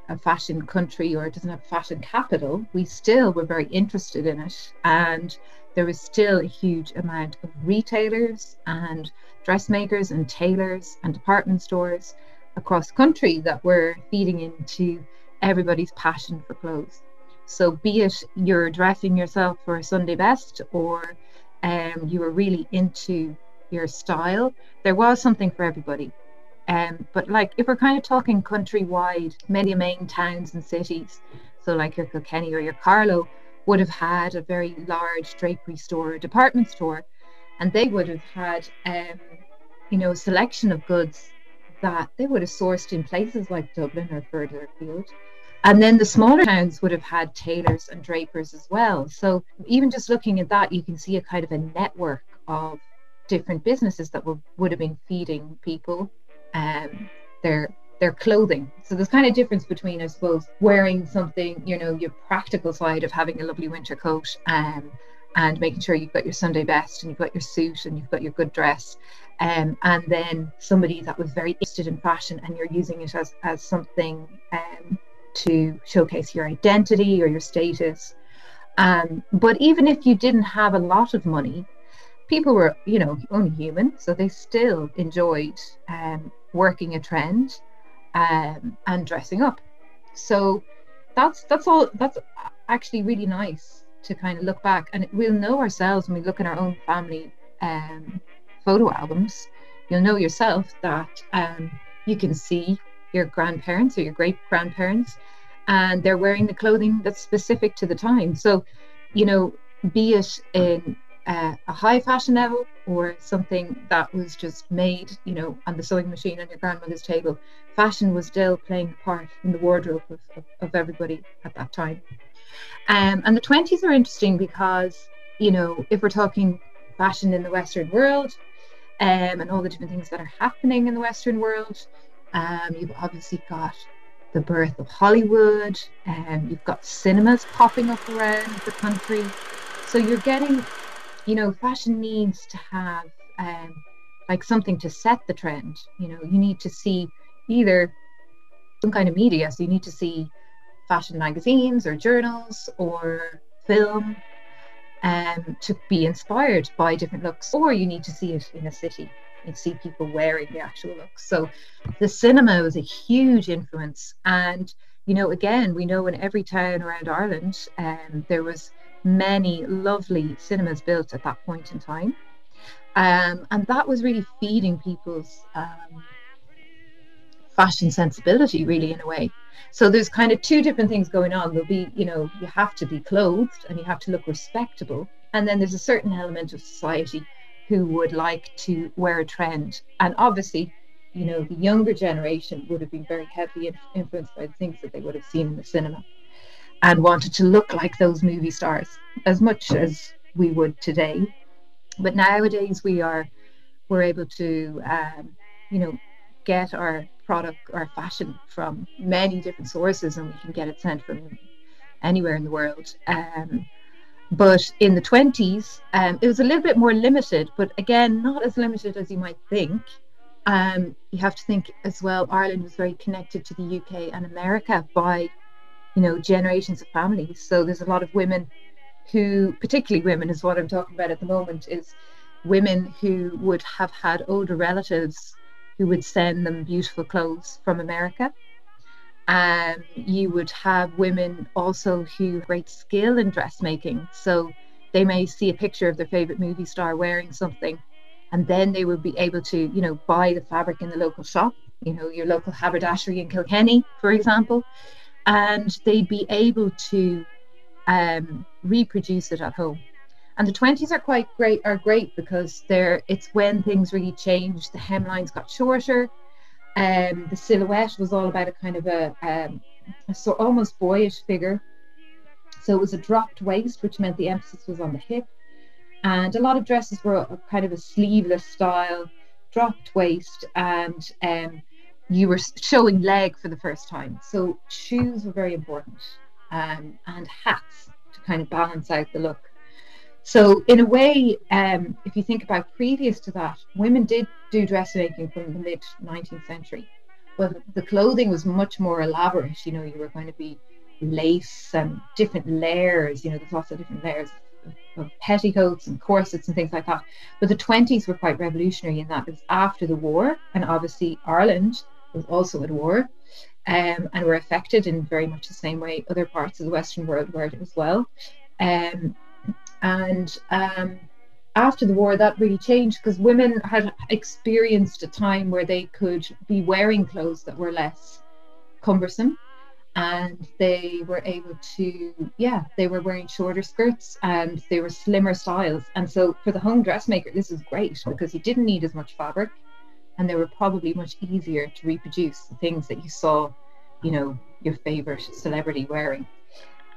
a 0.09 0.19
fashion 0.19 0.63
country 0.67 1.17
or 1.17 1.29
doesn't 1.31 1.51
have 1.51 1.61
a 1.61 1.69
fashion 1.69 2.01
capital, 2.01 2.65
we 2.73 2.85
still 2.85 3.33
were 3.33 3.45
very 3.45 3.67
interested 3.67 4.27
in 4.27 4.41
it. 4.41 4.73
And 4.85 5.37
there 5.75 5.87
was 5.87 6.01
still 6.01 6.41
a 6.41 6.45
huge 6.45 6.93
amount 6.97 7.37
of 7.43 7.51
retailers 7.65 8.57
and 8.67 9.11
dressmakers 9.45 10.11
and 10.11 10.29
tailors 10.29 10.97
and 11.03 11.13
department 11.13 11.63
stores 11.63 12.15
across 12.57 12.91
country 12.93 13.41
that 13.41 13.65
were 13.65 13.97
feeding 14.11 14.41
into 14.41 15.05
everybody's 15.43 15.93
passion 15.93 16.43
for 16.47 16.55
clothes. 16.55 17.03
So, 17.47 17.73
be 17.73 18.03
it 18.03 18.23
you're 18.37 18.71
dressing 18.71 19.17
yourself 19.17 19.59
for 19.65 19.77
a 19.77 19.85
Sunday 19.85 20.15
best 20.15 20.63
or 20.73 21.17
um, 21.63 22.07
you 22.07 22.21
were 22.21 22.31
really 22.31 22.67
into 22.73 23.37
your 23.71 23.87
style, 23.87 24.55
there 24.83 24.95
was 24.95 25.21
something 25.21 25.51
for 25.51 25.65
everybody. 25.65 26.13
Um, 26.69 27.07
but 27.13 27.29
like 27.29 27.53
if 27.57 27.67
we're 27.67 27.77
kind 27.77 27.99
of 27.99 28.05
talking 28.05 28.43
countrywide, 28.43 29.37
many 29.49 29.75
main 29.75 30.07
towns 30.07 30.55
and 30.55 30.65
cities, 30.65 31.21
so 31.61 31.75
like 31.75 31.97
your 31.97 32.07
Kilkenny 32.07 32.55
or 32.55 32.61
your 32.61 32.75
Carlow 32.75 33.29
would 33.67 33.81
have 33.81 33.89
had 33.89 34.35
a 34.35 34.43
very 34.43 34.75
large 34.87 35.37
drapery 35.37 35.77
store 35.77 36.15
or 36.15 36.19
department 36.19 36.71
store, 36.71 37.05
and 37.61 37.73
they 37.73 37.87
would 37.87 38.09
have 38.09 38.23
had 38.35 38.69
um, 38.87 39.21
you 39.91 39.99
know 39.99 40.13
a 40.13 40.17
selection 40.17 40.73
of 40.73 40.85
goods 40.87 41.31
that 41.83 42.09
they 42.17 42.27
would 42.27 42.41
have 42.41 42.51
sourced 42.51 42.93
in 42.93 43.05
places 43.05 43.51
like 43.51 43.75
Dublin 43.75 44.09
or 44.11 44.23
further 44.31 44.69
afield. 44.75 45.05
And 45.65 45.83
then 45.83 45.97
the 45.97 46.05
smaller 46.05 46.45
towns 46.45 46.83
would 46.83 46.93
have 46.93 47.03
had 47.03 47.35
tailors 47.35 47.89
and 47.89 48.03
drapers 48.03 48.53
as 48.53 48.69
well. 48.71 49.09
So 49.09 49.45
even 49.67 49.91
just 49.91 50.11
looking 50.11 50.39
at 50.41 50.51
that, 50.51 50.73
you 50.73 50.83
can 50.83 50.99
see 50.99 51.17
a 51.17 51.23
kind 51.23 51.43
of 51.43 51.53
a 51.53 51.59
network 51.59 52.23
of 52.47 52.79
different 53.29 53.65
businesses 53.65 54.11
that 54.11 54.25
were, 54.25 54.39
would 54.59 54.73
have 54.73 54.79
been 54.79 54.99
feeding 55.09 55.59
people 55.63 56.11
um, 56.55 57.09
their 57.43 57.75
their 58.01 58.13
clothing. 58.13 58.71
So 58.83 58.95
there's 58.95 59.09
kind 59.09 59.27
of 59.27 59.35
difference 59.35 59.65
between, 59.65 60.03
I 60.03 60.09
suppose, 60.09 60.47
wearing 60.61 61.07
something, 61.07 61.63
you 61.65 61.79
know, 61.79 61.95
your 61.95 62.11
practical 62.11 62.73
side 62.73 63.05
of 63.05 63.13
having 63.13 63.41
a 63.41 63.45
lovely 63.45 63.69
winter 63.69 63.95
coat 63.95 64.37
um, 64.47 64.91
and 65.37 65.61
making 65.61 65.81
sure 65.81 65.95
you've 65.95 66.13
got 66.13 66.25
your 66.25 66.33
Sunday 66.33 66.65
best 66.65 67.03
and 67.03 67.11
you've 67.11 67.19
got 67.19 67.35
your 67.35 67.41
suit 67.41 67.87
and 67.87 67.97
you've 67.97 68.11
got 68.11 68.23
your 68.23 68.33
good 68.33 68.53
dress. 68.53 68.97
Um, 69.41 69.77
and 69.83 70.05
then 70.09 70.53
somebody 70.59 71.03
that 71.03 71.19
was 71.19 71.33
very 71.33 71.53
interested 71.53 71.87
in 71.87 71.97
fashion 71.99 72.41
and 72.45 72.57
you're 72.57 72.71
using 72.71 73.01
it 73.01 73.15
as, 73.15 73.35
as 73.43 73.63
something 73.63 74.29
um, 74.53 74.99
to 75.35 75.81
showcase 75.85 76.35
your 76.35 76.47
identity 76.47 77.23
or 77.23 77.27
your 77.27 77.41
status. 77.41 78.15
Um, 78.77 79.23
but 79.33 79.57
even 79.61 79.87
if 79.87 80.05
you 80.05 80.15
didn't 80.15 80.43
have 80.43 80.75
a 80.75 80.79
lot 80.79 81.15
of 81.15 81.27
money, 81.27 81.65
people 82.29 82.55
were, 82.55 82.77
you 82.87 82.99
know, 82.99 83.19
only 83.31 83.51
human, 83.51 83.95
so 83.99 84.15
they 84.15 84.29
still 84.29 84.91
enjoyed 84.97 85.59
um, 85.89 86.33
working 86.55 86.95
a 86.95 87.01
trend 87.01 87.61
um, 88.15 88.77
and 88.87 89.07
dressing 89.07 89.43
up. 89.43 89.61
So 90.15 90.63
that's 91.15 91.45
that's 91.45 91.67
all. 91.67 91.91
That's 91.95 92.19
actually 92.69 93.03
really 93.03 93.27
nice 93.27 93.85
to 94.05 94.15
kind 94.15 94.39
of 94.39 94.45
look 94.45 94.63
back, 94.63 94.89
and 94.93 95.07
we'll 95.13 95.33
know 95.33 95.59
ourselves 95.59 96.09
when 96.09 96.21
we 96.21 96.27
look 96.27 96.41
in 96.41 96.47
our 96.47 96.59
own 96.59 96.77
family 96.87 97.33
um, 97.61 98.21
photo 98.65 98.91
albums. 98.93 99.49
You'll 99.89 100.01
know 100.01 100.17
yourself 100.17 100.73
that 100.83 101.23
um, 101.33 101.71
you 102.07 102.17
can 102.17 102.35
see 102.35 102.79
your 103.13 103.27
grandparents 103.27 103.99
or 103.99 104.03
your 104.03 104.13
great 104.13 104.39
grandparents, 104.49 105.19
and 105.69 106.03
they're 106.03 106.19
wearing 106.19 106.47
the 106.47 106.55
clothing 106.55 107.01
that's 107.05 107.21
specific 107.21 107.77
to 107.77 107.87
the 107.87 107.95
time. 107.95 108.35
So, 108.35 108.65
you 109.13 109.27
know, 109.27 109.53
be 109.93 110.15
it 110.15 110.41
in 110.55 110.97
uh, 111.27 111.55
a 111.69 111.73
high 111.73 112.01
fashion 112.01 112.35
level 112.35 112.67
or 112.87 113.17
something 113.19 113.77
that 113.89 114.13
was 114.15 114.37
just 114.37 114.71
made, 114.71 115.17
you 115.25 115.35
know, 115.35 115.57
on 115.67 115.77
the 115.77 115.83
sewing 115.83 116.11
machine 116.11 116.41
on 116.41 116.49
your 116.49 116.59
grandmother's 116.59 117.03
table. 117.03 117.39
Fashion 117.77 118.15
was 118.15 118.27
still 118.27 118.57
playing 118.57 118.95
a 119.01 119.05
part 119.05 119.29
in 119.43 119.53
the 119.53 119.59
wardrobe 119.59 120.03
of, 120.11 120.19
of, 120.37 120.45
of 120.61 120.75
everybody 120.75 121.23
at 121.45 121.55
that 121.55 121.73
time. 121.73 122.01
Um, 122.89 123.23
and 123.25 123.37
the 123.37 123.41
20s 123.41 123.83
are 123.83 123.93
interesting 123.93 124.37
because, 124.37 125.09
you 125.39 125.51
know, 125.51 125.85
if 125.91 126.03
we're 126.03 126.11
talking 126.11 126.61
fashion 126.99 127.33
in 127.33 127.43
the 127.43 127.51
Western 127.51 127.91
world 127.91 128.37
um, 129.01 129.41
and 129.41 129.51
all 129.51 129.63
the 129.63 129.69
different 129.69 129.91
things 129.91 130.11
that 130.11 130.21
are 130.21 130.33
happening 130.39 130.87
in 130.87 130.95
the 130.95 131.01
Western 131.01 131.41
world, 131.41 131.87
um, 132.35 132.77
you've 132.79 132.93
obviously 133.01 133.41
got 133.49 133.75
the 134.35 134.41
birth 134.41 134.79
of 134.81 134.89
Hollywood, 134.89 135.81
and 136.07 136.43
um, 136.43 136.51
you've 136.51 136.65
got 136.65 136.85
cinemas 136.85 137.47
popping 137.53 137.89
up 137.89 138.09
around 138.09 138.53
the 138.65 138.73
country. 138.73 139.25
So 139.87 139.99
you're 139.99 140.19
getting 140.19 140.65
you 141.27 141.35
know, 141.35 141.53
fashion 141.53 142.01
needs 142.01 142.47
to 142.47 142.59
have 142.71 143.05
um, 143.39 143.75
like 144.29 144.45
something 144.45 144.79
to 144.81 144.91
set 144.91 145.21
the 145.27 145.35
trend. 145.35 145.81
You 145.99 146.09
know, 146.09 146.19
you 146.23 146.39
need 146.39 146.61
to 146.61 146.71
see 146.71 147.09
either 147.49 147.95
some 148.83 148.91
kind 148.91 149.09
of 149.09 149.17
media. 149.17 149.51
So 149.51 149.63
you 149.63 149.69
need 149.69 149.85
to 149.85 149.93
see 149.93 150.31
fashion 150.89 151.19
magazines 151.19 151.87
or 151.87 151.97
journals 151.97 152.69
or 152.79 153.41
film 153.67 154.17
um, 155.03 155.57
to 155.61 155.79
be 155.89 156.07
inspired 156.07 156.71
by 156.77 156.97
different 156.97 157.25
looks, 157.25 157.53
or 157.55 157.73
you 157.73 157.87
need 157.87 158.05
to 158.05 158.11
see 158.11 158.33
it 158.33 158.45
in 158.55 158.67
a 158.67 158.73
city 158.73 159.11
and 159.45 159.57
see 159.57 159.75
people 159.75 160.07
wearing 160.07 160.49
the 160.51 160.61
actual 160.61 160.97
looks. 160.97 161.29
So 161.29 161.51
the 162.01 162.09
cinema 162.09 162.63
was 162.63 162.77
a 162.77 162.81
huge 162.81 163.49
influence. 163.49 164.15
And, 164.25 164.73
you 165.07 165.15
know, 165.15 165.31
again, 165.31 165.75
we 165.75 165.85
know 165.85 166.07
in 166.07 166.15
every 166.15 166.43
town 166.43 166.83
around 166.83 167.09
Ireland, 167.09 167.55
um, 167.79 168.25
there 168.29 168.43
was 168.43 168.71
many 169.05 169.65
lovely 169.67 170.37
cinemas 170.39 170.81
built 170.81 171.15
at 171.15 171.23
that 171.23 171.39
point 171.45 171.73
in 171.73 171.79
time. 171.79 172.17
Um, 172.97 173.47
and 173.51 173.67
that 173.67 173.87
was 173.89 174.03
really 174.03 174.27
feeding 174.41 174.79
people's 174.79 175.47
um, 175.55 176.05
fashion 177.57 177.91
sensibility, 177.91 178.65
really, 178.65 178.93
in 178.93 179.01
a 179.01 179.07
way. 179.07 179.33
So 179.71 179.89
there's 179.91 180.09
kind 180.09 180.33
of 180.33 180.41
two 180.41 180.63
different 180.63 180.91
things 180.91 181.09
going 181.09 181.33
on. 181.33 181.53
There'll 181.53 181.67
be, 181.67 181.93
you 181.95 182.05
know, 182.05 182.31
you 182.39 182.47
have 182.49 182.75
to 182.77 182.87
be 182.87 183.01
clothed 183.01 183.67
and 183.69 183.79
you 183.79 183.85
have 183.85 184.01
to 184.01 184.11
look 184.11 184.27
respectable. 184.27 185.09
And 185.33 185.47
then 185.47 185.59
there's 185.59 185.75
a 185.75 185.79
certain 185.79 186.13
element 186.13 186.53
of 186.53 186.61
society 186.61 187.27
who 187.69 187.87
would 187.87 188.13
like 188.13 188.51
to 188.57 188.93
wear 188.97 189.21
a 189.21 189.25
trend. 189.25 189.81
And 190.01 190.15
obviously, 190.19 190.73
you 191.13 191.25
know, 191.25 191.45
the 191.45 191.55
younger 191.55 191.95
generation 191.95 192.63
would 192.67 192.81
have 192.81 192.91
been 192.91 193.05
very 193.07 193.27
heavily 193.27 193.73
influenced 193.95 194.35
by 194.35 194.47
the 194.47 194.53
things 194.55 194.81
that 194.81 194.93
they 194.93 195.01
would 195.01 195.15
have 195.15 195.25
seen 195.25 195.47
in 195.49 195.57
the 195.57 195.65
cinema 195.65 196.05
and 196.85 197.03
wanted 197.03 197.33
to 197.33 197.45
look 197.45 197.73
like 197.73 197.97
those 197.97 198.23
movie 198.23 198.51
stars 198.51 198.99
as 199.25 199.41
much 199.41 199.73
as 199.73 200.13
we 200.37 200.51
would 200.51 200.79
today. 200.83 201.27
But 201.99 202.15
nowadays 202.15 202.85
we 202.85 203.01
are 203.01 203.27
we're 203.89 204.03
able 204.03 204.27
to 204.27 204.83
um, 204.85 205.31
you 205.71 205.79
know 205.79 205.99
get 206.45 206.75
our 206.75 207.07
product 207.25 207.59
our 207.73 207.89
fashion 207.95 208.39
from 208.49 208.87
many 208.99 209.41
different 209.41 209.71
sources 209.71 210.19
and 210.19 210.27
we 210.27 210.39
can 210.41 210.53
get 210.53 210.69
it 210.69 210.79
sent 210.79 211.03
from 211.03 211.39
anywhere 212.03 212.37
in 212.37 212.45
the 212.45 212.51
world. 212.51 212.95
Um, 213.07 213.65
but 214.31 214.71
in 214.81 214.95
the 214.95 215.01
20s, 215.01 215.81
um, 215.95 216.19
it 216.21 216.27
was 216.27 216.41
a 216.41 216.45
little 216.45 216.63
bit 216.63 216.77
more 216.77 216.93
limited, 216.93 217.51
but 217.57 217.73
again, 217.79 218.23
not 218.23 218.45
as 218.45 218.59
limited 218.59 218.99
as 218.99 219.11
you 219.11 219.17
might 219.17 219.39
think. 219.49 219.81
Um, 220.45 220.95
you 221.13 221.19
have 221.21 221.35
to 221.35 221.45
think 221.45 221.71
as 221.85 222.03
well, 222.03 222.27
Ireland 222.31 222.63
was 222.63 222.75
very 222.75 222.95
connected 222.95 223.47
to 223.47 223.55
the 223.55 223.77
UK 223.79 224.13
and 224.13 224.27
America 224.27 224.87
by 224.95 225.31
you 225.95 226.03
know 226.03 226.19
generations 226.19 226.83
of 226.83 226.89
families. 226.91 227.43
So 227.47 227.65
there's 227.65 227.83
a 227.83 227.87
lot 227.91 228.03
of 228.03 228.15
women 228.15 228.51
who 229.13 229.57
particularly 229.61 230.03
women 230.05 230.31
is 230.31 230.43
what 230.43 230.59
i'm 230.59 230.69
talking 230.69 230.95
about 230.95 231.11
at 231.11 231.21
the 231.21 231.27
moment 231.27 231.67
is 231.69 231.95
women 232.43 232.93
who 233.01 233.31
would 233.35 233.63
have 233.63 233.91
had 233.91 234.23
older 234.29 234.57
relatives 234.57 235.37
who 235.79 235.87
would 235.87 236.05
send 236.05 236.47
them 236.47 236.65
beautiful 236.65 237.05
clothes 237.05 237.61
from 237.65 237.81
america. 237.81 238.33
Um, 239.27 239.77
you 239.97 240.31
would 240.33 240.51
have 240.51 240.93
women 240.93 241.47
also 241.57 242.05
who 242.19 242.35
have 242.35 242.47
great 242.47 242.69
skill 242.69 243.19
in 243.19 243.31
dressmaking. 243.31 244.09
So 244.13 244.55
they 244.93 245.05
may 245.05 245.27
see 245.27 245.49
a 245.51 245.55
picture 245.55 245.89
of 245.89 245.97
their 245.97 246.07
favorite 246.09 246.39
movie 246.41 246.67
star 246.67 246.97
wearing 246.97 247.33
something 247.33 247.83
and 248.33 248.47
then 248.47 248.73
they 248.73 248.85
would 248.85 249.03
be 249.03 249.17
able 249.19 249.43
to 249.43 249.59
you 249.59 249.81
know 249.83 249.95
buy 250.07 250.35
the 250.35 250.43
fabric 250.43 250.79
in 250.81 250.91
the 250.91 250.97
local 250.97 251.25
shop 251.25 251.55
you 251.83 251.95
know 251.95 252.09
your 252.11 252.27
local 252.27 252.53
haberdashery 252.53 253.21
in 253.21 253.29
kilkenny 253.29 253.85
for 253.99 254.13
example 254.13 254.67
and 255.27 255.79
they'd 255.85 256.09
be 256.09 256.27
able 256.29 256.71
to 256.91 257.25
um, 257.87 258.45
reproduce 258.63 259.33
it 259.33 259.41
at 259.41 259.55
home. 259.55 259.79
And 260.37 260.49
the 260.49 260.53
20s 260.53 260.91
are 260.91 260.99
quite 260.99 261.29
great, 261.37 261.61
are 261.65 261.77
great 261.77 262.17
because 262.17 262.65
they're 262.69 263.03
it's 263.09 263.29
when 263.35 263.63
things 263.63 263.93
really 263.93 264.13
changed. 264.13 264.73
The 264.73 264.79
hemlines 264.79 265.33
got 265.33 265.49
shorter, 265.49 266.11
um, 266.77 267.27
the 267.31 267.37
silhouette 267.37 267.97
was 267.99 268.13
all 268.13 268.29
about 268.29 268.49
a 268.49 268.53
kind 268.53 268.77
of 268.77 268.87
a, 268.87 269.15
um, 269.23 269.61
a 270.09 270.15
so 270.15 270.33
almost 270.33 270.79
boyish 270.79 271.23
figure. 271.23 271.63
So 272.63 272.75
it 272.75 272.81
was 272.81 272.95
a 272.95 272.99
dropped 272.99 273.43
waist, 273.43 273.83
which 273.83 274.01
meant 274.01 274.17
the 274.17 274.29
emphasis 274.29 274.67
was 274.67 274.81
on 274.81 274.93
the 274.93 274.99
hip. 274.99 275.27
And 276.03 276.35
a 276.35 276.41
lot 276.41 276.57
of 276.57 276.65
dresses 276.65 277.03
were 277.05 277.17
a, 277.17 277.39
kind 277.49 277.65
of 277.65 277.73
a 277.73 277.77
sleeveless 277.77 278.45
style, 278.45 279.09
dropped 279.53 279.95
waist, 279.95 280.45
and 280.55 281.13
um, 281.23 281.63
you 282.11 282.29
were 282.29 282.39
showing 282.61 283.01
leg 283.01 283.37
for 283.37 283.49
the 283.49 283.57
first 283.57 283.89
time. 283.89 284.19
So 284.23 284.59
shoes 284.69 285.25
were 285.25 285.33
very 285.33 285.55
important, 285.55 285.99
um, 286.51 286.99
and 287.07 287.29
hats 287.45 287.91
to 288.13 288.21
kind 288.21 288.43
of 288.43 288.51
balance 288.51 288.91
out 288.91 289.07
the 289.13 289.19
look. 289.19 289.51
So 290.23 290.65
in 290.69 290.81
a 290.81 290.85
way, 290.85 291.37
um, 291.51 291.97
if 292.05 292.17
you 292.17 292.23
think 292.23 292.45
about 292.45 292.75
previous 292.77 293.21
to 293.21 293.31
that, 293.33 293.59
women 293.75 294.05
did 294.05 294.27
do 294.51 294.67
dressmaking 294.67 295.29
from 295.29 295.53
the 295.53 295.59
mid 295.59 295.83
19th 296.03 296.47
century, 296.47 296.89
but 297.37 297.57
the 297.75 297.83
clothing 297.83 298.31
was 298.31 298.47
much 298.47 298.81
more 298.81 299.03
elaborate. 299.03 299.67
You 299.67 299.73
know, 299.73 299.83
you 299.83 299.99
were 299.99 300.09
going 300.09 300.27
to 300.27 300.33
be 300.33 300.59
lace 301.01 301.75
and 301.75 302.01
different 302.17 302.49
layers. 302.49 303.25
You 303.25 303.33
know, 303.33 303.39
there's 303.39 303.53
lots 303.53 303.71
of 303.71 303.79
different 303.79 304.05
layers 304.05 304.31
of 304.97 305.11
petticoats 305.21 305.89
and 305.89 306.01
corsets 306.01 306.49
and 306.49 306.55
things 306.55 306.73
like 306.73 306.87
that. 306.87 307.03
But 307.41 307.49
the 307.49 307.57
20s 307.57 308.07
were 308.09 308.15
quite 308.15 308.39
revolutionary 308.39 309.01
in 309.01 309.09
that 309.09 309.29
it 309.29 309.33
was 309.33 309.43
after 309.49 309.87
the 309.87 309.97
war, 309.97 310.39
and 310.55 310.65
obviously 310.65 311.19
Ireland 311.27 311.83
was 312.15 312.25
also 312.27 312.63
at 312.63 312.71
war, 312.71 313.09
um, 313.67 314.09
and 314.13 314.25
were 314.25 314.35
affected 314.35 314.87
in 314.87 315.03
very 315.03 315.27
much 315.27 315.49
the 315.49 315.55
same 315.55 315.81
way 315.81 316.05
other 316.11 316.27
parts 316.27 316.61
of 316.61 316.67
the 316.67 316.73
Western 316.73 317.07
world 317.07 317.33
were 317.33 317.51
as 317.61 317.73
well. 317.77 318.07
Um, 318.61 319.15
and 319.83 320.37
um, 320.51 321.01
after 321.57 321.87
the 321.87 321.95
war, 321.95 322.17
that 322.17 322.39
really 322.39 322.59
changed 322.59 322.99
because 323.03 323.19
women 323.19 323.61
had 323.65 323.93
experienced 324.11 325.03
a 325.03 325.09
time 325.09 325.51
where 325.51 325.65
they 325.65 325.85
could 325.87 326.27
be 326.49 326.63
wearing 326.63 327.07
clothes 327.07 327.45
that 327.45 327.57
were 327.57 327.73
less 327.73 328.23
cumbersome 328.83 329.37
and 329.97 330.49
they 330.59 331.01
were 331.07 331.23
able 331.25 331.57
to 331.77 332.13
yeah 332.37 332.65
they 332.77 332.89
were 332.89 333.01
wearing 333.01 333.27
shorter 333.29 333.63
skirts 333.63 334.17
and 334.23 334.63
they 334.69 334.81
were 334.81 334.89
slimmer 334.89 335.35
styles 335.35 335.85
and 335.95 336.11
so 336.11 336.37
for 336.43 336.53
the 336.53 336.59
home 336.59 336.83
dressmaker 336.83 337.31
this 337.33 337.51
is 337.51 337.63
great 337.63 337.99
because 338.07 338.35
you 338.35 338.41
didn't 338.41 338.65
need 338.65 338.85
as 338.85 338.95
much 338.95 339.15
fabric 339.17 339.51
and 340.19 340.29
they 340.29 340.35
were 340.35 340.47
probably 340.47 340.95
much 340.95 341.17
easier 341.21 341.67
to 341.67 341.87
reproduce 341.87 342.41
the 342.43 342.55
things 342.57 342.89
that 342.89 343.03
you 343.03 343.11
saw 343.11 343.51
you 344.03 344.11
know 344.11 344.39
your 344.63 344.75
favorite 344.77 345.23
celebrity 345.23 345.87
wearing 345.89 346.27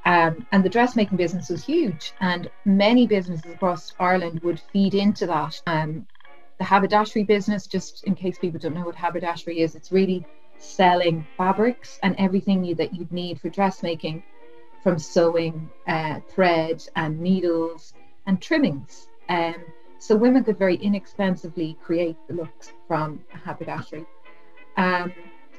um, 0.06 0.46
and 0.52 0.64
the 0.64 0.70
dressmaking 0.70 1.18
business 1.18 1.50
was 1.50 1.66
huge 1.66 2.14
and 2.22 2.50
many 2.66 3.08
businesses 3.08 3.52
across 3.52 3.94
ireland 4.00 4.40
would 4.44 4.60
feed 4.72 4.94
into 4.94 5.26
that 5.26 5.60
um, 5.68 6.06
the 6.60 6.64
haberdashery 6.64 7.24
business 7.24 7.68
just 7.68 8.04
in 8.06 8.16
case 8.16 8.38
people 8.40 8.60
don't 8.60 8.74
know 8.74 8.86
what 8.86 8.96
haberdashery 8.96 9.60
is 9.60 9.76
it's 9.76 9.92
really 9.92 10.26
selling 10.60 11.26
fabrics 11.38 12.00
and 12.04 12.16
everything 12.18 12.64
you, 12.64 12.76
that 12.76 12.94
you'd 12.94 13.12
need 13.12 13.40
for 13.40 13.50
dressmaking, 13.50 14.24
from 14.84 14.98
sewing, 15.00 15.70
uh, 15.88 16.20
thread, 16.30 16.84
and 16.96 17.20
needles 17.20 17.94
and 18.26 18.42
trimmings. 18.42 19.08
Um, 19.30 19.56
so 20.00 20.16
women 20.16 20.44
could 20.44 20.58
very 20.58 20.76
inexpensively 20.76 21.78
create 21.82 22.18
the 22.28 22.34
looks 22.34 22.74
from 22.88 23.24
haberdashery. 23.46 24.06
Um, 24.78 25.14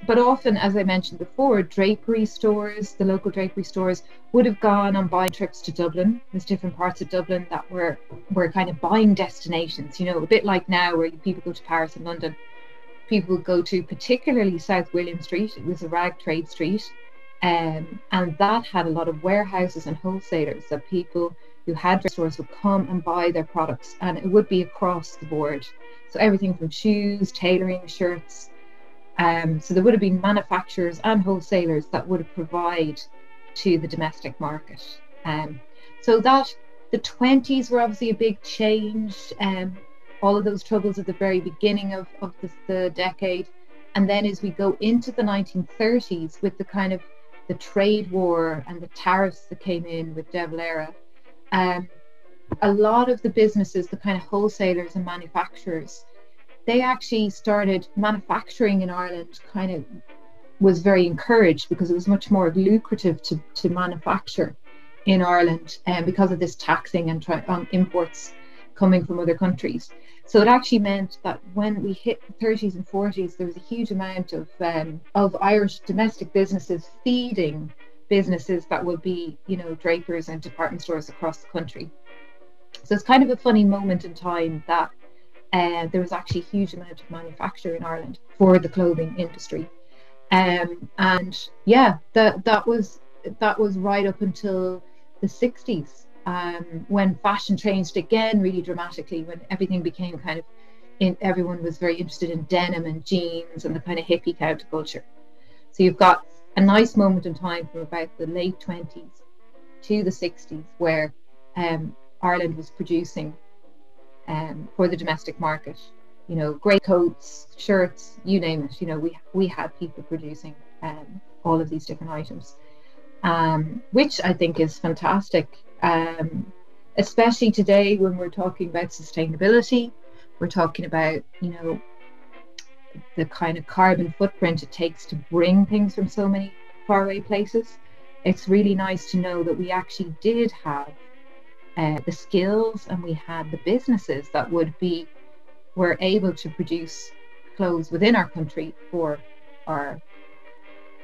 but 0.06 0.18
often, 0.18 0.56
as 0.56 0.76
I 0.76 0.84
mentioned 0.84 1.18
before, 1.18 1.60
drapery 1.62 2.24
stores, 2.24 2.92
the 2.92 3.04
local 3.04 3.32
drapery 3.32 3.64
stores, 3.64 4.04
would 4.32 4.46
have 4.46 4.60
gone 4.60 4.94
on 4.94 5.08
buying 5.08 5.32
trips 5.32 5.60
to 5.62 5.72
Dublin. 5.72 6.20
There's 6.30 6.44
different 6.44 6.76
parts 6.76 7.00
of 7.00 7.08
Dublin 7.08 7.46
that 7.50 7.68
were 7.70 7.98
were 8.30 8.52
kind 8.52 8.70
of 8.70 8.80
buying 8.80 9.14
destinations. 9.14 9.98
You 9.98 10.06
know, 10.06 10.18
a 10.18 10.26
bit 10.26 10.44
like 10.44 10.68
now 10.68 10.96
where 10.96 11.10
people 11.10 11.42
go 11.44 11.52
to 11.52 11.62
Paris 11.64 11.96
and 11.96 12.04
London 12.04 12.36
people 13.08 13.36
would 13.36 13.44
go 13.44 13.62
to, 13.62 13.82
particularly 13.82 14.58
South 14.58 14.92
William 14.92 15.20
Street. 15.20 15.56
It 15.56 15.64
was 15.64 15.82
a 15.82 15.88
rag 15.88 16.18
trade 16.18 16.48
street. 16.48 16.92
Um, 17.42 18.00
and 18.12 18.36
that 18.38 18.66
had 18.66 18.86
a 18.86 18.90
lot 18.90 19.08
of 19.08 19.22
warehouses 19.22 19.86
and 19.86 19.96
wholesalers 19.96 20.64
that 20.70 20.88
people 20.88 21.34
who 21.68 21.74
had 21.74 22.10
stores 22.10 22.38
would 22.38 22.50
come 22.50 22.88
and 22.88 23.04
buy 23.04 23.30
their 23.30 23.44
products. 23.44 23.96
And 24.00 24.16
it 24.16 24.26
would 24.26 24.48
be 24.48 24.62
across 24.62 25.16
the 25.16 25.26
board. 25.26 25.66
So 26.08 26.18
everything 26.18 26.54
from 26.54 26.70
shoes, 26.70 27.30
tailoring, 27.30 27.86
shirts. 27.86 28.48
Um, 29.18 29.60
so 29.60 29.74
there 29.74 29.82
would 29.82 29.92
have 29.92 30.00
been 30.00 30.18
manufacturers 30.18 30.98
and 31.04 31.20
wholesalers 31.20 31.84
that 31.88 32.08
would 32.08 32.26
provide 32.34 33.02
to 33.56 33.76
the 33.76 33.86
domestic 33.86 34.40
market. 34.40 34.82
Um, 35.26 35.60
so 36.00 36.20
that 36.20 36.56
the 36.90 37.00
20s 37.00 37.70
were 37.70 37.82
obviously 37.82 38.08
a 38.08 38.14
big 38.14 38.40
change. 38.40 39.34
Um, 39.38 39.76
all 40.22 40.38
of 40.38 40.44
those 40.44 40.62
troubles 40.62 40.98
at 40.98 41.04
the 41.04 41.12
very 41.12 41.38
beginning 41.40 41.92
of, 41.92 42.06
of 42.22 42.32
the, 42.40 42.50
the 42.66 42.90
decade. 42.94 43.46
And 43.94 44.08
then 44.08 44.24
as 44.24 44.40
we 44.40 44.50
go 44.50 44.74
into 44.80 45.12
the 45.12 45.22
1930s 45.22 46.40
with 46.40 46.56
the 46.56 46.64
kind 46.64 46.94
of 46.94 47.02
the 47.46 47.54
trade 47.54 48.10
war 48.10 48.64
and 48.66 48.80
the 48.80 48.88
tariffs 48.88 49.42
that 49.50 49.60
came 49.60 49.84
in 49.84 50.14
with 50.14 50.32
De 50.32 50.46
Valera, 50.46 50.94
um, 51.52 51.88
a 52.62 52.72
lot 52.72 53.08
of 53.10 53.22
the 53.22 53.30
businesses, 53.30 53.86
the 53.88 53.96
kind 53.96 54.16
of 54.16 54.24
wholesalers 54.24 54.96
and 54.96 55.04
manufacturers, 55.04 56.04
they 56.66 56.80
actually 56.80 57.30
started 57.30 57.88
manufacturing 57.96 58.82
in 58.82 58.90
Ireland 58.90 59.40
kind 59.52 59.70
of 59.72 59.84
was 60.60 60.80
very 60.80 61.06
encouraged 61.06 61.68
because 61.68 61.90
it 61.90 61.94
was 61.94 62.08
much 62.08 62.30
more 62.30 62.52
lucrative 62.54 63.22
to, 63.22 63.40
to 63.54 63.68
manufacture 63.68 64.56
in 65.06 65.22
Ireland 65.22 65.78
and 65.86 65.98
um, 65.98 66.04
because 66.04 66.32
of 66.32 66.40
this 66.40 66.56
taxing 66.56 67.10
and 67.10 67.24
on 67.48 67.68
imports 67.72 68.34
coming 68.74 69.04
from 69.04 69.18
other 69.18 69.36
countries. 69.36 69.90
So 70.26 70.42
it 70.42 70.48
actually 70.48 70.80
meant 70.80 71.18
that 71.22 71.40
when 71.54 71.82
we 71.82 71.94
hit 71.94 72.20
the 72.26 72.46
30s 72.46 72.74
and 72.74 72.86
40s, 72.86 73.36
there 73.36 73.46
was 73.46 73.56
a 73.56 73.60
huge 73.60 73.90
amount 73.90 74.34
of 74.34 74.48
um, 74.60 75.00
of 75.14 75.34
Irish 75.40 75.80
domestic 75.80 76.32
businesses 76.34 76.90
feeding 77.02 77.72
businesses 78.08 78.66
that 78.66 78.84
would 78.84 79.02
be, 79.02 79.38
you 79.46 79.56
know, 79.56 79.74
drapers 79.74 80.28
and 80.28 80.40
department 80.40 80.82
stores 80.82 81.08
across 81.08 81.38
the 81.38 81.48
country. 81.48 81.90
So 82.84 82.94
it's 82.94 83.04
kind 83.04 83.22
of 83.22 83.30
a 83.30 83.36
funny 83.36 83.64
moment 83.64 84.04
in 84.04 84.14
time 84.14 84.62
that 84.66 84.90
uh, 85.52 85.86
there 85.86 86.00
was 86.00 86.12
actually 86.12 86.40
a 86.40 86.44
huge 86.44 86.74
amount 86.74 87.00
of 87.00 87.10
manufacture 87.10 87.74
in 87.74 87.84
Ireland 87.84 88.18
for 88.36 88.58
the 88.58 88.68
clothing 88.68 89.14
industry. 89.18 89.68
Um, 90.30 90.88
and 90.98 91.38
yeah, 91.64 91.98
that 92.12 92.44
that 92.44 92.66
was 92.66 93.00
that 93.40 93.58
was 93.58 93.78
right 93.78 94.06
up 94.06 94.20
until 94.20 94.82
the 95.20 95.26
60s 95.26 96.06
um, 96.28 96.84
when 96.88 97.14
fashion 97.22 97.56
changed 97.56 97.96
again 97.96 98.42
really 98.42 98.60
dramatically, 98.60 99.22
when 99.22 99.40
everything 99.50 99.80
became 99.80 100.18
kind 100.18 100.38
of, 100.38 100.44
in, 101.00 101.16
everyone 101.22 101.62
was 101.62 101.78
very 101.78 101.96
interested 101.96 102.28
in 102.28 102.42
denim 102.42 102.84
and 102.84 103.02
jeans 103.02 103.64
and 103.64 103.74
the 103.74 103.80
kind 103.80 103.98
of 103.98 104.04
hippie 104.04 104.36
counterculture. 104.36 105.02
So 105.72 105.84
you've 105.84 105.96
got 105.96 106.26
a 106.58 106.60
nice 106.60 106.96
moment 106.96 107.24
in 107.24 107.34
time 107.34 107.68
from 107.70 107.82
about 107.82 108.08
the 108.18 108.26
late 108.26 108.58
20s 108.60 109.22
to 109.82 110.02
the 110.02 110.10
60s 110.10 110.64
where 110.78 111.14
um, 111.56 111.94
Ireland 112.20 112.56
was 112.56 112.70
producing 112.70 113.34
um, 114.26 114.68
for 114.76 114.88
the 114.88 114.96
domestic 114.96 115.38
market. 115.38 115.78
You 116.26 116.36
know, 116.36 116.52
grey 116.54 116.80
coats, 116.80 117.46
shirts, 117.56 118.18
you 118.24 118.40
name 118.40 118.64
it. 118.64 118.80
You 118.80 118.88
know, 118.88 118.98
we 118.98 119.16
we 119.32 119.46
had 119.46 119.78
people 119.78 120.02
producing 120.02 120.54
um, 120.82 121.20
all 121.44 121.60
of 121.60 121.70
these 121.70 121.86
different 121.86 122.12
items, 122.12 122.56
um, 123.22 123.82
which 123.92 124.20
I 124.22 124.32
think 124.34 124.60
is 124.60 124.78
fantastic 124.78 125.48
um, 125.82 126.52
especially 126.96 127.50
today 127.50 127.96
when 127.96 128.16
we're 128.16 128.28
talking 128.28 128.68
about 128.68 128.88
sustainability. 128.88 129.92
We're 130.38 130.48
talking 130.48 130.84
about, 130.84 131.22
you 131.40 131.50
know, 131.50 131.80
the 133.16 133.24
kind 133.24 133.58
of 133.58 133.66
carbon 133.66 134.14
footprint 134.18 134.62
it 134.62 134.72
takes 134.72 135.06
to 135.06 135.16
bring 135.16 135.66
things 135.66 135.94
from 135.94 136.08
so 136.08 136.28
many 136.28 136.52
faraway 136.86 137.20
places. 137.20 137.78
It's 138.24 138.48
really 138.48 138.74
nice 138.74 139.10
to 139.12 139.18
know 139.18 139.42
that 139.42 139.56
we 139.56 139.70
actually 139.70 140.14
did 140.20 140.50
have 140.52 140.92
uh, 141.76 141.98
the 142.04 142.12
skills 142.12 142.86
and 142.90 143.02
we 143.02 143.12
had 143.12 143.50
the 143.50 143.60
businesses 143.64 144.28
that 144.32 144.50
would 144.50 144.76
be 144.78 145.06
were 145.76 145.96
able 146.00 146.34
to 146.34 146.50
produce 146.50 147.12
clothes 147.56 147.90
within 147.90 148.16
our 148.16 148.28
country 148.28 148.74
for 148.90 149.18
our 149.66 150.00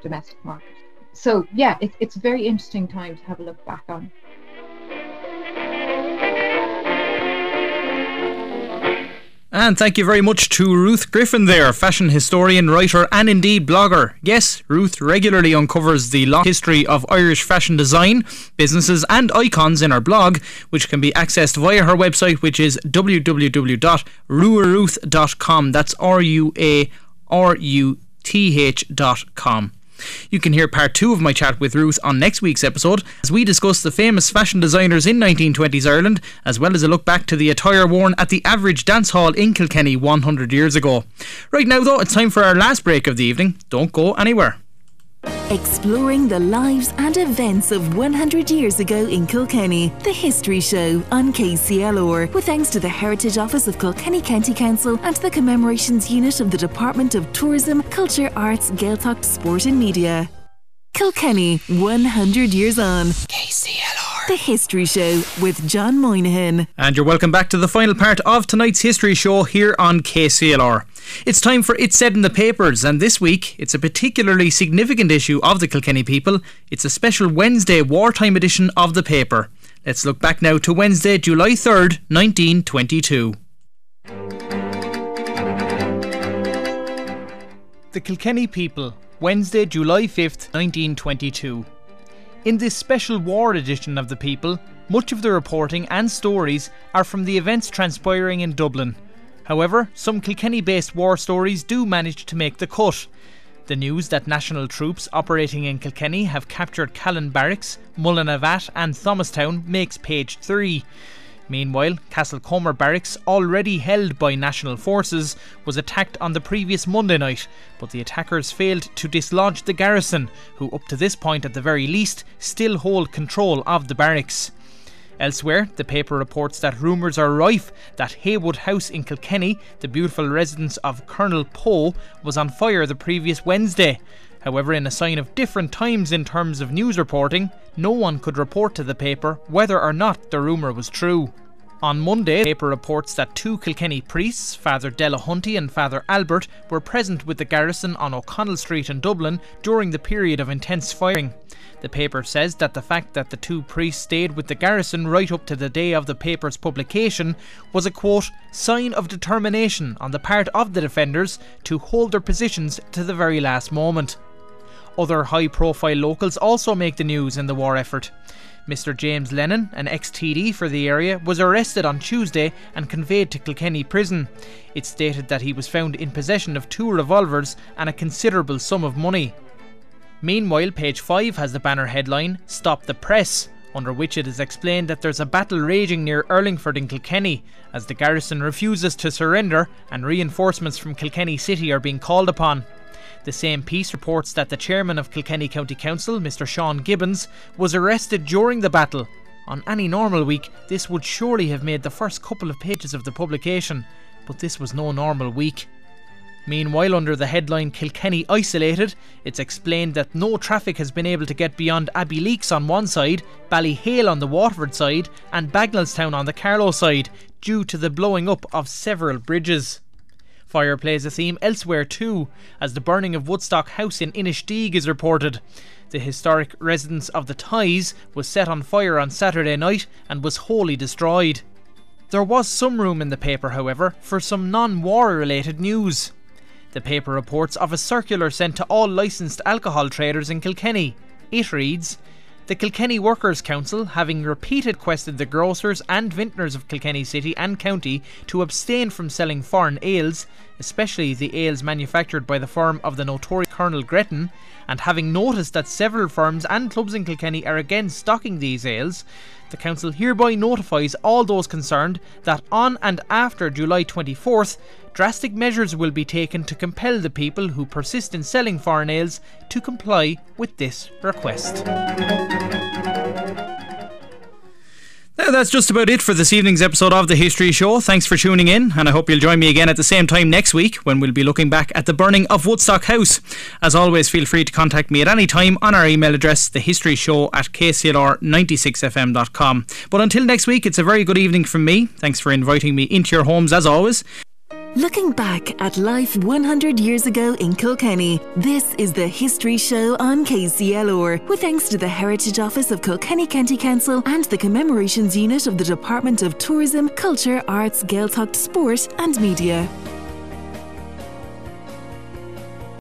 domestic 0.03 0.45
market. 0.45 0.74
So 1.12 1.47
yeah, 1.55 1.78
it, 1.80 1.92
it's 2.01 2.16
a 2.16 2.20
very 2.20 2.47
interesting 2.47 2.88
time 2.88 3.16
to 3.16 3.24
have 3.24 3.38
a 3.40 3.45
look 3.45 3.64
back 3.64 3.84
on. 3.88 4.11
And 9.57 9.79
thank 9.79 9.97
you 9.97 10.05
very 10.05 10.21
much 10.21 10.49
to 10.49 10.75
Ruth 10.75 11.13
Griffin 11.13 11.45
there, 11.45 11.73
fashion 11.73 12.09
historian, 12.09 12.71
writer, 12.71 13.07
and 13.13 13.29
indeed 13.29 13.69
blogger. 13.69 14.15
Yes, 14.21 14.65
Ruth 14.67 15.01
regularly 15.01 15.55
uncovers 15.55 16.11
the 16.11 16.27
long 16.27 16.43
history 16.43 16.85
of 16.85 17.07
Irish 17.09 17.45
fashion 17.45 17.77
design, 17.77 18.25
businesses, 18.57 19.05
and 19.09 19.31
icons 19.31 19.81
in 19.81 19.93
her 19.93 20.01
blog, 20.01 20.39
which 20.71 20.89
can 20.89 21.01
be 21.01 21.13
accessed 21.13 21.57
via 21.57 21.85
her 21.85 21.95
website, 21.95 22.43
which 22.43 22.59
is 22.59 22.81
www.ruaruth.com. 22.85 25.73
That's 25.73 25.95
R 25.95 26.21
U 26.21 26.53
A 26.59 26.91
R 27.29 27.57
U 27.57 27.99
T 28.25 28.61
H.com. 28.61 29.73
You 30.31 30.41
can 30.41 30.53
hear 30.53 30.69
part 30.69 30.95
two 30.95 31.13
of 31.13 31.21
my 31.21 31.33
chat 31.33 31.61
with 31.61 31.75
Ruth 31.75 31.99
on 32.03 32.19
next 32.19 32.43
week's 32.43 32.65
episode 32.65 33.03
as 33.23 33.31
we 33.31 33.45
discuss 33.45 33.83
the 33.83 33.91
famous 33.91 34.31
fashion 34.31 34.61
designers 34.61 35.07
in 35.07 35.19
1920s 35.19 35.91
Ireland, 35.91 36.21
as 36.45 36.59
well 36.59 36.75
as 36.75 36.83
a 36.83 36.89
look 36.89 37.05
back 37.05 37.27
to 37.27 37.37
the 37.37 37.51
attire 37.51 37.87
worn 37.87 38.15
at 38.19 38.29
the 38.29 38.45
average 38.45 38.85
dance 38.85 39.11
hall 39.11 39.33
in 39.33 39.55
Kilkenny 39.55 39.97
100 39.97 40.53
years 40.53 40.77
ago. 40.77 41.05
Right 41.51 41.67
now, 41.67 41.85
though, 41.85 42.01
it's 42.01 42.15
time 42.15 42.31
for 42.31 42.43
our 42.43 42.55
last 42.55 42.85
break 42.85 43.07
of 43.07 43.17
the 43.17 43.25
evening. 43.25 43.59
Don't 43.69 43.93
go 43.93 44.13
anywhere. 44.15 44.59
Exploring 45.51 46.29
the 46.29 46.41
lives 46.41 46.93
and 46.99 47.16
events 47.16 47.70
of 47.72 47.97
100 47.97 48.51
years 48.51 48.81
ago 48.81 49.07
in 49.07 49.27
Kilkenny. 49.27 49.93
The 50.03 50.12
History 50.12 50.61
Show 50.61 51.03
on 51.11 51.33
KCLR, 51.33 52.33
with 52.33 52.47
thanks 52.47 52.70
to 52.70 52.81
the 52.81 52.89
Heritage 52.89 53.39
Office 53.39 53.68
of 53.68 53.79
Kilkenny 53.79 54.20
County 54.20 54.55
Council 54.55 54.99
and 55.03 55.16
the 55.16 55.31
Commemorations 55.31 56.11
Unit 56.11 56.41
of 56.41 56.51
the 56.51 56.59
Department 56.59 57.14
of 57.14 57.33
Tourism, 57.33 57.83
Culture, 57.85 58.31
Arts, 58.37 58.70
Gaeltacht, 58.72 59.25
Sport 59.25 59.66
and 59.66 59.79
Media. 59.79 60.29
Kilkenny, 60.95 61.59
100 61.68 62.55
years 62.55 62.79
on. 62.79 63.07
KCLR. 63.07 64.29
The 64.29 64.37
History 64.37 64.87
Show 64.87 65.22
with 65.43 65.68
John 65.68 66.01
Moynihan. 66.01 66.66
And 66.79 66.97
you're 66.97 67.05
welcome 67.05 67.31
back 67.31 67.51
to 67.51 67.59
the 67.59 67.68
final 67.68 67.95
part 67.95 68.20
of 68.20 68.47
tonight's 68.47 68.81
History 68.81 69.14
Show 69.14 69.43
here 69.43 69.75
on 69.79 70.01
KCLR. 70.01 70.85
It's 71.27 71.41
time 71.41 71.63
for 71.63 71.75
It 71.77 71.93
Said 71.93 72.15
in 72.15 72.23
the 72.23 72.31
Papers, 72.31 72.85
and 72.85 73.01
this 73.01 73.21
week 73.21 73.57
it's 73.59 73.75
a 73.75 73.79
particularly 73.79 74.51
significant 74.51 75.11
issue 75.11 75.41
of 75.43 75.61
the 75.61 75.69
Kilkenny 75.69 76.03
People. 76.03 76.41
It's 76.71 76.85
a 76.85 76.91
special 76.91 77.29
Wednesday 77.29 77.83
wartime 77.83 78.37
edition 78.37 78.71
of 78.77 78.95
the 78.95 79.03
paper. 79.03 79.51
Let's 79.85 80.05
look 80.05 80.19
back 80.19 80.43
now 80.43 80.59
to 80.59 80.73
Wednesday, 80.73 81.19
July 81.19 81.51
3rd, 81.51 81.99
1922. 82.09 83.35
The 87.93 88.01
Kilkenny 88.01 88.47
People, 88.47 88.95
Wednesday, 89.21 89.67
July 89.67 90.05
5th, 90.05 90.53
1922. 90.53 91.65
In 92.45 92.59
this 92.59 92.77
special 92.77 93.19
war 93.19 93.55
edition 93.55 93.97
of 93.97 94.09
The 94.09 94.17
People, 94.17 94.59
much 94.89 95.13
of 95.13 95.23
the 95.23 95.33
reporting 95.33 95.87
and 95.89 96.11
stories 96.11 96.71
are 96.93 97.05
from 97.05 97.25
the 97.25 97.39
events 97.39 97.71
transpiring 97.71 98.41
in 98.41 98.53
Dublin. 98.53 98.97
However, 99.45 99.90
some 99.95 100.20
Kilkenny 100.20 100.61
based 100.61 100.97
war 100.97 101.16
stories 101.16 101.62
do 101.62 101.84
manage 101.84 102.24
to 102.26 102.36
make 102.36 102.59
the 102.59 102.66
cut. 102.66 103.07
The 103.66 103.76
news 103.76 104.09
that 104.09 104.26
national 104.26 104.68
troops 104.68 105.09
operating 105.12 105.64
in 105.64 105.78
Kilkenny 105.78 106.24
have 106.24 106.49
captured 106.49 106.92
Callan 106.95 107.30
Barracks, 107.30 107.78
Mullinavat, 107.99 108.70
and 108.74 108.95
Thomastown 108.95 109.64
makes 109.66 109.97
page 109.97 110.38
3. 110.38 110.84
Meanwhile, 111.49 111.99
Castlecomer 112.11 112.76
Barracks, 112.76 113.18
already 113.26 113.78
held 113.78 114.18
by 114.18 114.34
national 114.34 114.78
forces, 114.78 115.36
was 115.66 115.76
attacked 115.76 116.16
on 116.20 116.32
the 116.32 116.40
previous 116.40 116.86
Monday 116.86 117.18
night, 117.18 117.47
but 117.78 117.90
the 117.90 118.01
attackers 118.01 118.51
failed 118.51 118.88
to 118.97 119.09
dislodge 119.09 119.64
the 119.64 119.74
garrison, 119.74 120.30
who, 120.57 120.70
up 120.70 120.86
to 120.88 120.97
this 120.97 121.14
point 121.14 121.45
at 121.45 121.53
the 121.53 121.61
very 121.61 121.86
least, 121.86 122.24
still 122.38 122.78
hold 122.78 123.12
control 123.12 123.62
of 123.66 123.88
the 123.88 123.95
barracks. 123.95 124.53
Elsewhere, 125.21 125.69
the 125.77 125.85
paper 125.85 126.17
reports 126.17 126.59
that 126.61 126.81
rumours 126.81 127.19
are 127.19 127.33
rife 127.33 127.73
that 127.97 128.12
Heywood 128.12 128.57
House 128.57 128.91
in 128.91 129.05
Kilkenny, 129.05 129.59
the 129.81 129.89
beautiful 129.89 130.29
residence 130.29 130.77
of 130.79 131.07
Colonel 131.07 131.45
Poe, 131.45 131.95
was 132.23 132.37
on 132.37 132.49
fire 132.49 132.87
the 132.87 132.95
previous 132.95 133.47
Wednesday. 133.47 134.01
However, 134.41 134.73
in 134.73 134.87
a 134.87 134.91
sign 134.91 135.19
of 135.19 135.35
different 135.35 135.73
times 135.73 136.12
in 136.12 136.25
terms 136.25 136.61
of 136.61 136.73
news 136.73 136.99
reporting, 136.99 137.51
no 137.77 137.91
one 137.93 138.19
could 138.19 138.37
report 138.37 138.75
to 138.75 138.85
the 138.85 138.95
paper 138.95 139.39
whether 139.47 139.81
or 139.81 139.93
not 139.93 140.31
the 140.31 140.41
rumour 140.41 140.73
was 140.73 140.91
true. 140.91 141.33
On 141.85 142.01
Monday, 142.01 142.39
the 142.39 142.45
paper 142.45 142.68
reports 142.68 143.12
that 143.12 143.35
two 143.35 143.59
Kilkenny 143.59 144.01
priests, 144.01 144.55
Father 144.55 144.91
Delahunty 144.91 145.59
and 145.59 145.70
Father 145.70 146.03
Albert, 146.09 146.49
were 146.70 146.80
present 146.80 147.26
with 147.26 147.37
the 147.37 147.45
garrison 147.45 147.95
on 147.97 148.14
O'Connell 148.14 148.57
Street 148.57 148.89
in 148.89 149.01
Dublin 149.01 149.39
during 149.62 149.91
the 149.91 149.99
period 149.99 150.41
of 150.41 150.49
intense 150.49 150.95
firing. 150.95 151.35
The 151.82 151.91
paper 151.91 152.22
says 152.22 152.55
that 152.55 152.72
the 152.72 152.80
fact 152.80 153.12
that 153.12 153.28
the 153.28 153.37
two 153.37 153.61
priests 153.61 154.03
stayed 154.03 154.35
with 154.35 154.47
the 154.47 154.55
garrison 154.55 155.07
right 155.07 155.30
up 155.30 155.45
to 155.45 155.57
the 155.57 155.68
day 155.68 155.93
of 155.93 156.07
the 156.07 156.14
paper's 156.14 156.57
publication 156.57 157.37
was 157.74 157.85
a 157.85 157.91
quote, 157.91 158.30
sign 158.51 158.95
of 158.95 159.09
determination 159.09 159.99
on 160.01 160.11
the 160.11 160.18
part 160.18 160.49
of 160.55 160.72
the 160.72 160.80
defenders 160.80 161.39
to 161.64 161.78
hold 161.78 162.12
their 162.12 162.20
positions 162.22 162.80
to 162.93 163.05
the 163.05 163.12
very 163.12 163.43
last 163.43 163.72
moment. 163.72 164.16
Other 164.97 165.24
high 165.24 165.49
profile 165.49 165.97
locals 165.97 166.39
also 166.39 166.74
make 166.74 166.97
the 166.97 167.05
news 167.05 167.37
in 167.37 167.47
the 167.47 167.55
war 167.55 167.76
effort. 167.76 168.11
Mr. 168.69 168.97
James 168.97 169.31
Lennon, 169.31 169.69
an 169.73 169.89
ex 169.89 170.11
TD 170.11 170.55
for 170.55 170.69
the 170.69 170.89
area, 170.89 171.19
was 171.19 171.39
arrested 171.39 171.85
on 171.85 171.99
Tuesday 171.99 172.53
and 172.75 172.89
conveyed 172.89 173.31
to 173.31 173.39
Kilkenny 173.39 173.85
prison. 173.85 174.27
It 174.75 174.87
stated 174.87 175.29
that 175.29 175.43
he 175.43 175.53
was 175.53 175.69
found 175.69 175.97
in 175.97 176.11
possession 176.11 176.57
of 176.57 176.69
two 176.69 176.91
revolvers 176.91 177.57
and 177.77 177.89
a 177.89 177.93
considerable 177.93 178.59
sum 178.59 178.83
of 178.83 178.97
money. 178.97 179.35
Meanwhile, 180.23 180.71
page 180.71 181.01
5 181.01 181.37
has 181.37 181.53
the 181.53 181.61
banner 181.61 181.87
headline 181.87 182.39
Stop 182.47 182.87
the 182.87 182.95
Press, 182.95 183.49
under 183.75 183.93
which 183.93 184.17
it 184.17 184.27
is 184.27 184.41
explained 184.41 184.89
that 184.89 185.03
there's 185.03 185.21
a 185.21 185.27
battle 185.27 185.59
raging 185.59 186.03
near 186.03 186.23
Urlingford 186.25 186.79
in 186.79 186.89
Kilkenny, 186.89 187.45
as 187.75 187.85
the 187.85 187.93
garrison 187.93 188.43
refuses 188.43 188.97
to 188.97 189.11
surrender 189.11 189.69
and 189.91 190.07
reinforcements 190.07 190.79
from 190.79 190.95
Kilkenny 190.95 191.37
City 191.37 191.71
are 191.73 191.81
being 191.81 191.99
called 191.99 192.31
upon. 192.31 192.65
The 193.25 193.33
same 193.33 193.62
piece 193.62 193.93
reports 193.95 194.35
that 194.35 194.51
the 194.51 194.57
chairman 194.57 194.99
of 194.99 195.11
Kilkenny 195.11 195.49
County 195.49 195.75
Council, 195.75 196.20
Mr. 196.20 196.47
Sean 196.47 196.79
Gibbons, 196.79 197.29
was 197.57 197.75
arrested 197.75 198.27
during 198.27 198.61
the 198.61 198.70
battle. 198.70 199.09
On 199.47 199.62
any 199.66 199.89
normal 199.89 200.25
week, 200.25 200.51
this 200.68 200.91
would 200.91 201.05
surely 201.05 201.49
have 201.49 201.62
made 201.62 201.83
the 201.83 201.91
first 201.91 202.22
couple 202.22 202.51
of 202.51 202.61
pages 202.61 202.93
of 202.93 203.05
the 203.05 203.12
publication, 203.12 203.85
but 204.27 204.39
this 204.39 204.61
was 204.61 204.75
no 204.75 204.93
normal 204.93 205.31
week. 205.31 205.66
Meanwhile, 206.47 206.95
under 206.95 207.16
the 207.16 207.27
headline 207.27 207.70
Kilkenny 207.70 208.27
Isolated, 208.29 208.95
it's 209.25 209.39
explained 209.39 209.95
that 209.95 210.14
no 210.14 210.37
traffic 210.37 210.77
has 210.77 210.91
been 210.91 211.07
able 211.07 211.25
to 211.25 211.33
get 211.33 211.57
beyond 211.57 211.89
Abbeyleix 211.95 212.55
on 212.55 212.68
one 212.68 212.87
side, 212.87 213.22
Ballyhale 213.51 214.11
on 214.11 214.18
the 214.18 214.27
Waterford 214.27 214.75
side, 214.75 215.09
and 215.33 215.51
Bagnallstown 215.51 216.12
on 216.12 216.27
the 216.27 216.35
Carlow 216.35 216.70
side, 216.70 217.09
due 217.41 217.64
to 217.64 217.79
the 217.79 217.89
blowing 217.89 218.29
up 218.29 218.45
of 218.53 218.68
several 218.68 219.18
bridges. 219.18 219.81
Fire 220.55 220.77
plays 220.77 221.05
a 221.05 221.11
theme 221.11 221.37
elsewhere 221.43 221.85
too, 221.85 222.29
as 222.61 222.75
the 222.75 222.81
burning 222.81 223.17
of 223.17 223.27
Woodstock 223.27 223.71
House 223.71 224.01
in 224.01 224.13
Inistioge 224.13 224.77
is 224.77 224.87
reported. 224.87 225.41
The 225.91 225.99
historic 225.99 226.55
residence 226.61 227.09
of 227.09 227.27
the 227.27 227.35
Tighes 227.35 227.93
was 228.15 228.29
set 228.29 228.47
on 228.47 228.63
fire 228.63 229.01
on 229.01 229.11
Saturday 229.11 229.57
night 229.57 229.89
and 230.09 230.23
was 230.23 230.47
wholly 230.47 230.77
destroyed. 230.77 231.41
There 232.11 232.23
was 232.23 232.47
some 232.47 232.81
room 232.81 233.03
in 233.03 233.09
the 233.09 233.17
paper, 233.17 233.49
however, 233.49 233.97
for 234.01 234.21
some 234.21 234.53
non 234.53 234.81
war 234.81 235.17
related 235.17 235.59
news. 235.59 236.13
The 236.71 236.81
paper 236.81 237.11
reports 237.11 237.57
of 237.57 237.73
a 237.73 237.77
circular 237.77 238.31
sent 238.31 238.55
to 238.59 238.65
all 238.67 238.87
licensed 238.87 239.41
alcohol 239.45 239.89
traders 239.89 240.31
in 240.31 240.41
Kilkenny. 240.41 240.95
It 241.33 241.53
reads 241.53 241.99
The 242.47 242.55
Kilkenny 242.55 242.99
Workers' 242.99 243.40
Council, 243.40 243.86
having 243.86 244.22
repeated 244.22 244.78
quested 244.78 245.16
the 245.16 245.24
grocers 245.24 245.80
and 245.88 246.12
vintners 246.12 246.55
of 246.55 246.68
Kilkenny 246.68 247.03
City 247.03 247.34
and 247.38 247.59
County 247.59 248.03
to 248.26 248.42
abstain 248.42 248.90
from 248.90 249.09
selling 249.09 249.40
foreign 249.40 249.78
ales, 249.80 250.26
especially 250.59 251.15
the 251.15 251.35
ales 251.35 251.63
manufactured 251.63 252.27
by 252.27 252.39
the 252.39 252.47
firm 252.47 252.81
of 252.85 252.97
the 252.97 253.05
notorious 253.05 253.53
Colonel 253.53 253.83
Gretton, 253.83 254.31
and 254.69 254.81
having 254.81 255.13
noticed 255.13 255.53
that 255.53 255.69
several 255.69 256.09
firms 256.09 256.45
and 256.47 256.71
clubs 256.71 256.95
in 256.95 257.05
Kilkenny 257.05 257.47
are 257.47 257.57
again 257.57 257.89
stocking 257.89 258.39
these 258.39 258.65
ales, 258.65 259.05
the 259.51 259.57
Council 259.57 259.93
hereby 259.93 260.35
notifies 260.35 260.95
all 260.97 261.25
those 261.25 261.47
concerned 261.47 262.01
that 262.25 262.43
on 262.51 262.79
and 262.83 263.01
after 263.11 263.51
July 263.51 263.85
24th, 263.85 264.57
drastic 264.95 265.33
measures 265.33 265.77
will 265.77 265.91
be 265.91 266.05
taken 266.05 266.45
to 266.45 266.55
compel 266.55 266.99
the 266.99 267.11
people 267.11 267.49
who 267.49 267.67
persist 267.67 268.15
in 268.15 268.23
selling 268.23 268.59
foreign 268.59 268.91
ales 268.91 269.21
to 269.51 269.61
comply 269.61 270.17
with 270.37 270.57
this 270.57 270.91
request. 271.03 271.65
That's 275.17 275.49
just 275.49 275.71
about 275.71 275.89
it 275.91 276.03
for 276.03 276.12
this 276.12 276.33
evening's 276.33 276.61
episode 276.61 276.93
of 276.93 277.07
The 277.07 277.15
History 277.15 277.53
Show. 277.53 277.79
Thanks 277.81 278.05
for 278.05 278.17
tuning 278.17 278.49
in, 278.49 278.73
and 278.77 278.89
I 278.89 278.93
hope 278.93 279.09
you'll 279.09 279.21
join 279.21 279.39
me 279.39 279.49
again 279.49 279.69
at 279.69 279.77
the 279.77 279.85
same 279.85 280.09
time 280.09 280.29
next 280.29 280.55
week 280.55 280.77
when 280.79 280.99
we'll 280.99 281.12
be 281.12 281.23
looking 281.23 281.49
back 281.49 281.71
at 281.75 281.87
the 281.87 281.95
burning 281.95 282.27
of 282.27 282.47
Woodstock 282.47 282.87
House. 282.87 283.21
As 283.62 283.77
always, 283.77 284.09
feel 284.09 284.27
free 284.27 284.45
to 284.45 284.53
contact 284.53 284.91
me 284.91 285.03
at 285.03 285.09
any 285.09 285.29
time 285.29 285.57
on 285.62 285.73
our 285.75 285.87
email 285.87 286.15
address, 286.15 286.51
thehistoryshow 286.51 287.31
at 287.33 287.47
kclr96fm.com. 287.47 289.67
But 289.89 290.01
until 290.01 290.25
next 290.25 290.49
week, 290.49 290.67
it's 290.67 290.79
a 290.79 290.85
very 290.85 291.05
good 291.05 291.19
evening 291.19 291.45
from 291.45 291.65
me. 291.65 291.87
Thanks 291.87 292.19
for 292.19 292.33
inviting 292.33 292.75
me 292.75 292.83
into 292.85 293.15
your 293.15 293.25
homes 293.25 293.53
as 293.53 293.67
always. 293.67 294.03
Looking 294.77 295.12
back 295.12 295.62
at 295.62 295.77
life 295.77 296.16
100 296.16 296.81
years 296.81 297.07
ago 297.07 297.35
in 297.35 297.55
Kilkenny, 297.55 298.18
this 298.35 298.75
is 298.75 298.93
the 298.93 299.07
History 299.07 299.57
Show 299.57 299.97
on 300.01 300.27
KCLR, 300.27 301.25
with 301.29 301.43
thanks 301.43 301.68
to 301.68 301.79
the 301.79 301.87
Heritage 301.87 302.41
Office 302.41 302.72
of 302.72 302.83
Kilkenny 302.83 303.25
County 303.25 303.57
Council 303.57 304.03
and 304.05 304.25
the 304.25 304.37
Commemorations 304.37 305.16
Unit 305.16 305.47
of 305.47 305.59
the 305.59 305.64
Department 305.64 306.22
of 306.22 306.39
Tourism, 306.39 306.89
Culture, 306.89 307.41
Arts, 307.47 307.85
Gaeltacht, 307.85 308.35
Sport 308.35 308.89
and 308.99 309.20
Media. 309.20 309.68